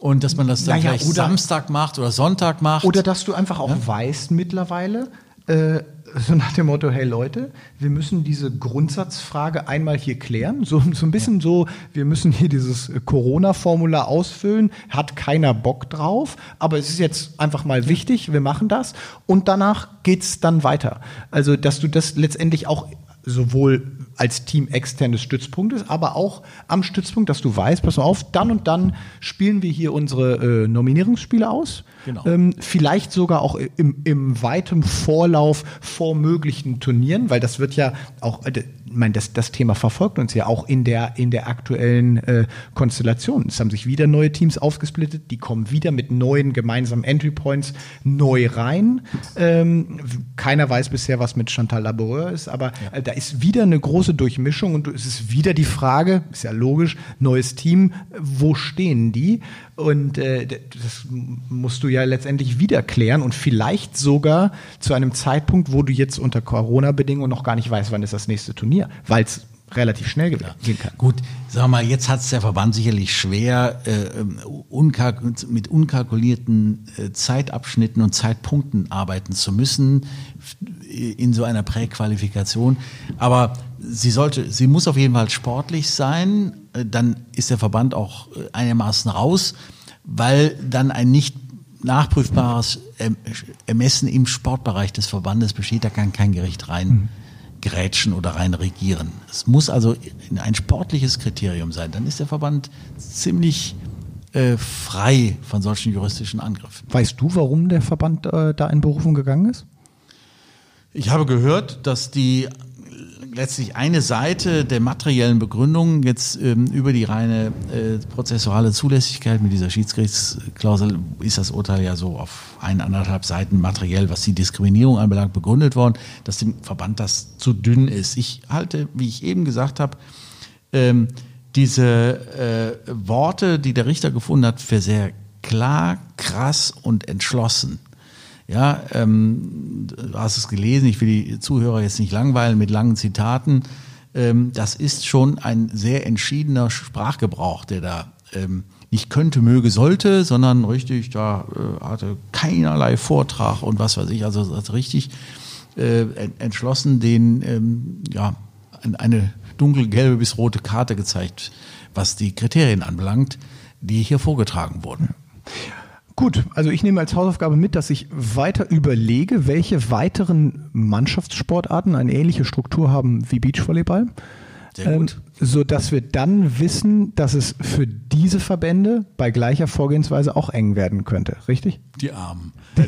und 0.00 0.24
dass 0.24 0.36
man 0.36 0.48
das 0.48 0.64
dann 0.64 0.78
naja, 0.78 0.98
vielleicht 0.98 1.14
Samstag 1.14 1.70
macht 1.70 2.00
oder 2.00 2.10
Sonntag 2.10 2.62
macht. 2.62 2.84
Oder 2.84 3.04
dass 3.04 3.24
du 3.24 3.32
einfach 3.32 3.60
auch 3.60 3.70
ja? 3.70 3.86
weißt 3.86 4.32
mittlerweile, 4.32 5.10
äh, 5.46 5.80
so 6.16 6.34
nach 6.34 6.52
dem 6.52 6.66
Motto, 6.66 6.90
hey 6.90 7.04
Leute, 7.04 7.50
wir 7.78 7.90
müssen 7.90 8.24
diese 8.24 8.50
Grundsatzfrage 8.50 9.68
einmal 9.68 9.96
hier 9.96 10.18
klären. 10.18 10.64
So, 10.64 10.82
so 10.92 11.06
ein 11.06 11.10
bisschen 11.10 11.40
so, 11.40 11.66
wir 11.92 12.04
müssen 12.04 12.32
hier 12.32 12.48
dieses 12.48 12.90
Corona-Formular 13.04 14.08
ausfüllen, 14.08 14.70
hat 14.88 15.16
keiner 15.16 15.54
Bock 15.54 15.90
drauf, 15.90 16.36
aber 16.58 16.78
es 16.78 16.88
ist 16.88 16.98
jetzt 16.98 17.40
einfach 17.40 17.64
mal 17.64 17.88
wichtig, 17.88 18.32
wir 18.32 18.40
machen 18.40 18.68
das 18.68 18.94
und 19.26 19.48
danach 19.48 19.88
geht's 20.02 20.40
dann 20.40 20.64
weiter. 20.64 21.00
Also, 21.30 21.56
dass 21.56 21.80
du 21.80 21.88
das 21.88 22.16
letztendlich 22.16 22.66
auch 22.66 22.88
sowohl 23.24 23.99
als 24.20 24.44
Team 24.44 24.68
extern 24.68 25.12
des 25.12 25.22
Stützpunktes, 25.22 25.88
aber 25.88 26.14
auch 26.14 26.42
am 26.68 26.82
Stützpunkt, 26.82 27.30
dass 27.30 27.40
du 27.40 27.56
weißt, 27.56 27.82
pass 27.82 27.96
mal 27.96 28.02
auf, 28.02 28.30
dann 28.32 28.50
und 28.50 28.68
dann 28.68 28.94
spielen 29.18 29.62
wir 29.62 29.70
hier 29.70 29.94
unsere 29.94 30.64
äh, 30.64 30.68
Nominierungsspiele 30.68 31.48
aus. 31.48 31.84
Genau. 32.04 32.26
Ähm, 32.26 32.54
vielleicht 32.58 33.12
sogar 33.12 33.40
auch 33.40 33.54
im, 33.54 34.02
im 34.04 34.42
weiten 34.42 34.82
Vorlauf 34.82 35.64
vor 35.80 36.14
möglichen 36.14 36.80
Turnieren, 36.80 37.30
weil 37.30 37.40
das 37.40 37.60
wird 37.60 37.76
ja 37.76 37.94
auch, 38.20 38.44
äh, 38.44 38.62
meine, 38.90 39.12
das, 39.12 39.32
das 39.32 39.52
Thema 39.52 39.74
verfolgt 39.74 40.18
uns 40.18 40.34
ja 40.34 40.46
auch 40.46 40.68
in 40.68 40.84
der, 40.84 41.14
in 41.16 41.30
der 41.30 41.48
aktuellen 41.48 42.18
äh, 42.18 42.46
Konstellation. 42.74 43.46
Es 43.48 43.60
haben 43.60 43.70
sich 43.70 43.86
wieder 43.86 44.06
neue 44.06 44.32
Teams 44.32 44.58
aufgesplittet, 44.58 45.30
die 45.30 45.38
kommen 45.38 45.70
wieder 45.70 45.90
mit 45.92 46.10
neuen 46.10 46.52
gemeinsamen 46.52 47.04
Entry 47.04 47.30
Points 47.30 47.72
neu 48.04 48.48
rein. 48.48 49.02
Ähm, 49.36 50.00
keiner 50.36 50.68
weiß 50.68 50.90
bisher, 50.90 51.18
was 51.18 51.36
mit 51.36 51.50
Chantal 51.50 51.82
Laboureur 51.82 52.30
ist, 52.32 52.48
aber 52.48 52.72
ja. 52.84 52.98
äh, 52.98 53.02
da 53.02 53.12
ist 53.12 53.42
wieder 53.42 53.62
eine 53.62 53.78
große 53.78 54.14
Durchmischung 54.14 54.74
und 54.74 54.88
es 54.88 55.06
ist 55.06 55.32
wieder 55.32 55.54
die 55.54 55.64
Frage, 55.64 56.22
ist 56.30 56.44
ja 56.44 56.50
logisch, 56.50 56.96
neues 57.18 57.54
Team, 57.54 57.92
wo 58.18 58.54
stehen 58.54 59.12
die? 59.12 59.40
Und 59.76 60.18
äh, 60.18 60.46
das 60.46 61.06
musst 61.10 61.82
du 61.82 61.88
ja 61.88 62.04
letztendlich 62.04 62.58
wieder 62.58 62.82
klären 62.82 63.22
und 63.22 63.34
vielleicht 63.34 63.96
sogar 63.96 64.52
zu 64.78 64.94
einem 64.94 65.12
Zeitpunkt, 65.12 65.72
wo 65.72 65.82
du 65.82 65.92
jetzt 65.92 66.18
unter 66.18 66.40
Corona-Bedingungen 66.40 67.30
noch 67.30 67.44
gar 67.44 67.56
nicht 67.56 67.70
weißt, 67.70 67.92
wann 67.92 68.02
ist 68.02 68.12
das 68.12 68.28
nächste 68.28 68.54
Turnier, 68.54 68.88
weil 69.06 69.24
es 69.24 69.46
relativ 69.72 70.08
schnell 70.08 70.30
gehen 70.30 70.40
kann. 70.78 70.92
Gut, 70.98 71.16
sag 71.48 71.68
mal, 71.68 71.84
jetzt 71.84 72.08
hat 72.08 72.20
es 72.20 72.30
der 72.30 72.40
Verband 72.40 72.74
sicherlich 72.74 73.16
schwer, 73.16 73.80
äh, 73.84 74.22
unkalk 74.68 75.22
mit 75.48 75.68
unkalkulierten 75.68 76.86
äh, 76.96 77.12
Zeitabschnitten 77.12 78.02
und 78.02 78.14
Zeitpunkten 78.14 78.90
arbeiten 78.90 79.32
zu 79.32 79.52
müssen. 79.52 80.06
In 80.90 81.32
so 81.32 81.44
einer 81.44 81.62
Präqualifikation. 81.62 82.76
Aber 83.18 83.54
sie 83.78 84.10
sollte, 84.10 84.50
sie 84.50 84.66
muss 84.66 84.88
auf 84.88 84.96
jeden 84.96 85.14
Fall 85.14 85.30
sportlich 85.30 85.90
sein. 85.90 86.52
Äh, 86.72 86.84
dann 86.84 87.16
ist 87.34 87.50
der 87.50 87.58
Verband 87.58 87.94
auch 87.94 88.28
äh, 88.28 88.48
einigermaßen 88.52 89.10
raus, 89.10 89.54
weil 90.04 90.56
dann 90.68 90.90
ein 90.90 91.10
nicht 91.10 91.36
nachprüfbares 91.82 92.78
Ermessen 93.66 94.06
im 94.06 94.26
Sportbereich 94.26 94.92
des 94.92 95.06
Verbandes 95.06 95.54
besteht. 95.54 95.82
Da 95.82 95.88
kann 95.88 96.12
kein 96.12 96.32
Gericht 96.32 96.68
rein. 96.68 97.08
Grätschen 97.62 98.12
oder 98.12 98.30
rein 98.30 98.54
regieren. 98.54 99.12
Es 99.30 99.46
muss 99.46 99.70
also 99.70 99.94
ein 100.36 100.54
sportliches 100.54 101.18
Kriterium 101.18 101.72
sein. 101.72 101.90
Dann 101.90 102.06
ist 102.06 102.18
der 102.18 102.26
Verband 102.26 102.70
ziemlich 102.96 103.74
äh, 104.32 104.56
frei 104.56 105.36
von 105.42 105.60
solchen 105.60 105.92
juristischen 105.92 106.40
Angriffen. 106.40 106.86
Weißt 106.90 107.20
du, 107.20 107.34
warum 107.34 107.68
der 107.68 107.82
Verband 107.82 108.26
äh, 108.26 108.54
da 108.54 108.68
in 108.68 108.80
Berufung 108.80 109.14
gegangen 109.14 109.50
ist? 109.50 109.66
Ich 110.92 111.10
habe 111.10 111.24
gehört, 111.24 111.86
dass 111.86 112.10
die 112.10 112.48
letztlich 113.32 113.76
eine 113.76 114.02
Seite 114.02 114.64
der 114.64 114.80
materiellen 114.80 115.38
Begründung 115.38 116.02
jetzt 116.02 116.34
ähm, 116.42 116.66
über 116.66 116.92
die 116.92 117.04
reine 117.04 117.52
äh, 117.72 117.98
prozessuale 118.12 118.72
Zulässigkeit 118.72 119.40
mit 119.40 119.52
dieser 119.52 119.70
Schiedsgerichtsklausel 119.70 120.98
ist 121.20 121.38
das 121.38 121.52
Urteil 121.52 121.84
ja 121.84 121.94
so 121.94 122.18
auf 122.18 122.56
eineinhalb 122.60 123.24
Seiten 123.24 123.60
materiell, 123.60 124.10
was 124.10 124.22
die 124.22 124.32
Diskriminierung 124.32 124.98
anbelangt, 124.98 125.32
begründet 125.32 125.76
worden, 125.76 125.94
dass 126.24 126.38
dem 126.38 126.60
Verband 126.62 126.98
das 126.98 127.36
zu 127.38 127.52
dünn 127.52 127.86
ist. 127.86 128.16
Ich 128.16 128.42
halte, 128.48 128.88
wie 128.92 129.06
ich 129.06 129.22
eben 129.22 129.44
gesagt 129.44 129.78
habe, 129.78 129.96
ähm, 130.72 131.06
diese 131.54 132.80
äh, 132.86 132.92
Worte, 132.92 133.60
die 133.60 133.74
der 133.74 133.86
Richter 133.86 134.10
gefunden 134.10 134.44
hat, 134.44 134.60
für 134.60 134.80
sehr 134.80 135.12
klar, 135.40 135.98
krass 136.16 136.72
und 136.82 137.08
entschlossen. 137.08 137.78
Ja, 138.50 138.82
ähm, 138.90 139.86
du 139.86 140.18
hast 140.18 140.36
es 140.36 140.48
gelesen, 140.48 140.88
ich 140.88 141.00
will 141.00 141.06
die 141.06 141.38
Zuhörer 141.38 141.82
jetzt 141.82 142.00
nicht 142.00 142.10
langweilen 142.10 142.58
mit 142.58 142.68
langen 142.68 142.96
Zitaten. 142.96 143.62
Ähm, 144.12 144.50
das 144.52 144.74
ist 144.74 145.06
schon 145.06 145.38
ein 145.38 145.70
sehr 145.72 146.04
entschiedener 146.04 146.68
Sprachgebrauch, 146.68 147.64
der 147.64 147.80
da 147.80 148.12
ähm, 148.32 148.64
nicht 148.90 149.08
könnte, 149.08 149.40
möge, 149.40 149.70
sollte, 149.70 150.24
sondern 150.24 150.64
richtig, 150.64 151.10
da 151.10 151.46
äh, 151.54 151.84
hatte 151.84 152.16
keinerlei 152.32 152.96
Vortrag 152.96 153.62
und 153.62 153.78
was 153.78 153.96
weiß 153.96 154.10
ich, 154.10 154.24
also 154.24 154.42
richtig 154.72 155.10
äh, 155.76 156.06
entschlossen 156.40 156.98
den, 156.98 157.42
ähm, 157.42 158.02
ja, 158.12 158.34
eine 158.98 159.32
dunkelgelbe 159.58 160.16
bis 160.16 160.38
rote 160.38 160.58
Karte 160.58 160.96
gezeigt, 160.96 161.52
was 161.94 162.16
die 162.16 162.34
Kriterien 162.34 162.82
anbelangt, 162.82 163.38
die 163.80 164.02
hier 164.02 164.18
vorgetragen 164.18 164.82
wurden. 164.82 165.14
Gut, 166.20 166.44
also 166.54 166.68
ich 166.68 166.82
nehme 166.82 167.00
als 167.00 167.14
Hausaufgabe 167.14 167.56
mit, 167.56 167.74
dass 167.74 167.88
ich 167.88 168.06
weiter 168.10 168.70
überlege, 168.70 169.46
welche 169.46 169.90
weiteren 169.90 170.68
Mannschaftssportarten 170.74 171.94
eine 171.94 172.12
ähnliche 172.12 172.44
Struktur 172.44 172.90
haben 172.90 173.24
wie 173.30 173.40
Beachvolleyball. 173.40 174.06
Sehr 174.76 174.98
gut. 174.98 175.18
Ähm, 175.40 175.46
so 175.46 175.64
dass 175.64 175.92
wir 175.92 176.02
dann 176.02 176.58
wissen, 176.58 177.14
dass 177.14 177.32
es 177.32 177.54
für 177.62 177.86
diese 177.86 178.38
Verbände 178.38 179.06
bei 179.16 179.30
gleicher 179.30 179.66
Vorgehensweise 179.66 180.36
auch 180.36 180.50
eng 180.50 180.76
werden 180.76 181.04
könnte, 181.04 181.38
richtig? 181.48 181.80
Die 182.02 182.12
Armen. 182.12 182.52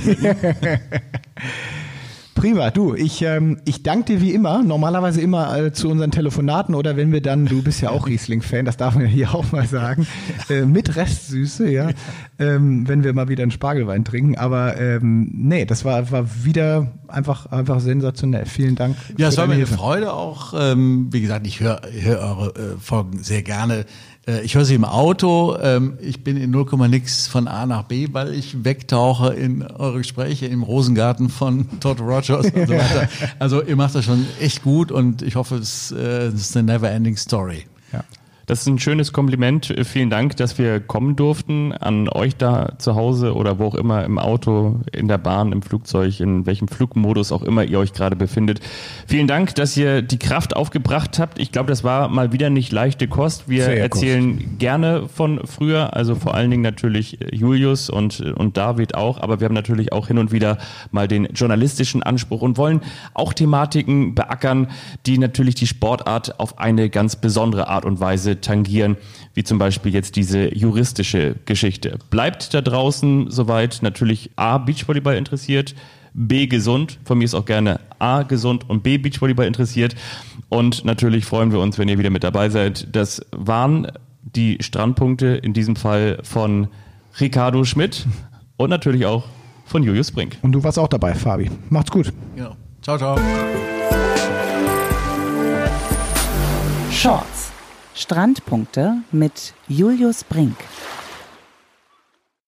Prima, 2.34 2.70
du, 2.70 2.94
ich, 2.94 3.22
ähm, 3.22 3.58
ich 3.64 3.82
danke 3.82 4.14
dir 4.14 4.20
wie 4.20 4.32
immer, 4.32 4.62
normalerweise 4.62 5.20
immer 5.20 5.56
äh, 5.56 5.72
zu 5.72 5.90
unseren 5.90 6.10
Telefonaten 6.10 6.74
oder 6.74 6.96
wenn 6.96 7.12
wir 7.12 7.20
dann, 7.20 7.46
du 7.46 7.62
bist 7.62 7.82
ja 7.82 7.90
auch 7.90 8.06
Riesling-Fan, 8.06 8.64
das 8.64 8.76
darf 8.76 8.94
man 8.94 9.04
ja 9.04 9.10
hier 9.10 9.34
auch 9.34 9.52
mal 9.52 9.66
sagen, 9.66 10.06
äh, 10.48 10.62
mit 10.62 10.96
Restsüße, 10.96 11.70
ja, 11.70 11.90
ähm, 12.38 12.88
wenn 12.88 13.04
wir 13.04 13.12
mal 13.12 13.28
wieder 13.28 13.42
einen 13.42 13.50
Spargelwein 13.50 14.04
trinken. 14.04 14.38
Aber 14.38 14.80
ähm, 14.80 15.30
nee, 15.34 15.66
das 15.66 15.84
war, 15.84 16.10
war 16.10 16.26
wieder 16.44 16.92
einfach, 17.08 17.46
einfach 17.46 17.80
sensationell. 17.80 18.46
Vielen 18.46 18.76
Dank. 18.76 18.96
Ja, 19.18 19.28
es 19.28 19.36
war 19.36 19.46
mir 19.46 19.54
eine 19.54 19.66
Freude 19.66 20.12
auch. 20.12 20.54
Ähm, 20.56 21.08
wie 21.10 21.20
gesagt, 21.20 21.46
ich 21.46 21.60
höre 21.60 21.82
hör 21.90 22.18
eure 22.20 22.48
äh, 22.48 22.78
Folgen 22.80 23.22
sehr 23.22 23.42
gerne. 23.42 23.84
Äh, 24.26 24.42
ich 24.42 24.54
höre 24.54 24.64
sie 24.64 24.74
im 24.74 24.84
Auto. 24.84 25.56
Ähm, 25.60 25.98
ich 26.00 26.22
bin 26.24 26.36
in 26.36 26.50
0, 26.50 26.66
nix 26.88 27.26
von 27.26 27.48
A 27.48 27.66
nach 27.66 27.84
B, 27.84 28.08
weil 28.12 28.34
ich 28.34 28.64
wegtauche 28.64 29.32
in 29.34 29.62
eure 29.62 29.98
Gespräche 29.98 30.46
im 30.46 30.62
Rosengarten 30.62 31.28
von 31.28 31.80
Todd 31.80 32.00
Rogers 32.00 32.46
und 32.46 32.66
so 32.68 32.74
weiter. 32.74 33.08
Also 33.38 33.62
ihr 33.62 33.76
macht 33.76 33.94
das 33.94 34.04
schon 34.04 34.26
echt 34.40 34.62
gut 34.62 34.92
und 34.92 35.22
ich 35.22 35.36
hoffe, 35.36 35.56
es 35.56 35.92
äh, 35.92 36.28
ist 36.28 36.56
eine 36.56 36.72
never 36.72 36.90
ending 36.90 37.16
story. 37.16 37.64
Ja. 37.92 38.04
Das 38.46 38.60
ist 38.60 38.66
ein 38.66 38.78
schönes 38.78 39.12
Kompliment. 39.12 39.72
Vielen 39.84 40.10
Dank, 40.10 40.36
dass 40.36 40.58
wir 40.58 40.80
kommen 40.80 41.14
durften 41.14 41.72
an 41.72 42.08
euch 42.08 42.36
da 42.36 42.74
zu 42.78 42.96
Hause 42.96 43.34
oder 43.34 43.58
wo 43.58 43.66
auch 43.66 43.74
immer 43.74 44.04
im 44.04 44.18
Auto, 44.18 44.80
in 44.92 45.06
der 45.06 45.18
Bahn, 45.18 45.52
im 45.52 45.62
Flugzeug, 45.62 46.18
in 46.18 46.44
welchem 46.44 46.66
Flugmodus 46.66 47.30
auch 47.30 47.42
immer 47.42 47.64
ihr 47.64 47.78
euch 47.78 47.92
gerade 47.92 48.16
befindet. 48.16 48.60
Vielen 49.06 49.28
Dank, 49.28 49.54
dass 49.54 49.76
ihr 49.76 50.02
die 50.02 50.18
Kraft 50.18 50.56
aufgebracht 50.56 51.20
habt. 51.20 51.38
Ich 51.38 51.52
glaube, 51.52 51.68
das 51.68 51.84
war 51.84 52.08
mal 52.08 52.32
wieder 52.32 52.50
nicht 52.50 52.72
leichte 52.72 53.06
Kost. 53.06 53.48
Wir 53.48 53.64
Sehr 53.64 53.80
erzählen 53.80 54.38
Kost. 54.38 54.58
gerne 54.58 55.08
von 55.08 55.46
früher, 55.46 55.94
also 55.94 56.16
vor 56.16 56.34
allen 56.34 56.50
Dingen 56.50 56.62
natürlich 56.62 57.18
Julius 57.32 57.90
und, 57.90 58.20
und 58.20 58.56
David 58.56 58.96
auch, 58.96 59.20
aber 59.20 59.40
wir 59.40 59.44
haben 59.46 59.54
natürlich 59.54 59.92
auch 59.92 60.08
hin 60.08 60.18
und 60.18 60.32
wieder 60.32 60.58
mal 60.90 61.06
den 61.06 61.26
journalistischen 61.26 62.02
Anspruch 62.02 62.42
und 62.42 62.58
wollen 62.58 62.80
auch 63.14 63.32
Thematiken 63.32 64.14
beackern, 64.14 64.68
die 65.06 65.18
natürlich 65.18 65.54
die 65.54 65.66
Sportart 65.66 66.40
auf 66.40 66.58
eine 66.58 66.90
ganz 66.90 67.16
besondere 67.16 67.68
Art 67.68 67.84
und 67.84 68.00
Weise 68.00 68.40
tangieren, 68.42 68.96
wie 69.34 69.44
zum 69.44 69.58
Beispiel 69.58 69.94
jetzt 69.94 70.16
diese 70.16 70.54
juristische 70.54 71.36
Geschichte. 71.46 71.98
Bleibt 72.10 72.52
da 72.52 72.60
draußen 72.60 73.30
soweit 73.30 73.78
natürlich 73.82 74.30
A, 74.36 74.58
Beachvolleyball 74.58 75.16
interessiert, 75.16 75.74
B, 76.14 76.46
gesund. 76.46 76.98
Von 77.04 77.18
mir 77.18 77.24
ist 77.24 77.34
auch 77.34 77.46
gerne 77.46 77.80
A, 77.98 78.22
gesund 78.22 78.68
und 78.68 78.82
B, 78.82 78.98
Beachvolleyball 78.98 79.46
interessiert. 79.46 79.94
Und 80.48 80.84
natürlich 80.84 81.24
freuen 81.24 81.52
wir 81.52 81.60
uns, 81.60 81.78
wenn 81.78 81.88
ihr 81.88 81.98
wieder 81.98 82.10
mit 82.10 82.24
dabei 82.24 82.50
seid. 82.50 82.94
Das 82.94 83.24
waren 83.32 83.88
die 84.22 84.58
Strandpunkte 84.60 85.26
in 85.26 85.54
diesem 85.54 85.76
Fall 85.76 86.18
von 86.22 86.68
Ricardo 87.20 87.64
Schmidt 87.64 88.06
und 88.56 88.70
natürlich 88.70 89.06
auch 89.06 89.24
von 89.64 89.82
Julius 89.82 90.12
Brink. 90.12 90.36
Und 90.42 90.52
du 90.52 90.62
warst 90.62 90.78
auch 90.78 90.88
dabei, 90.88 91.14
Fabi. 91.14 91.50
Macht's 91.70 91.90
gut. 91.90 92.12
Ja. 92.36 92.54
Ciao, 92.82 92.98
ciao. 92.98 93.18
Shorts. 96.90 97.41
Strandpunkte 97.94 98.98
mit 99.12 99.54
Julius 99.68 100.24
Brink. 100.24 100.56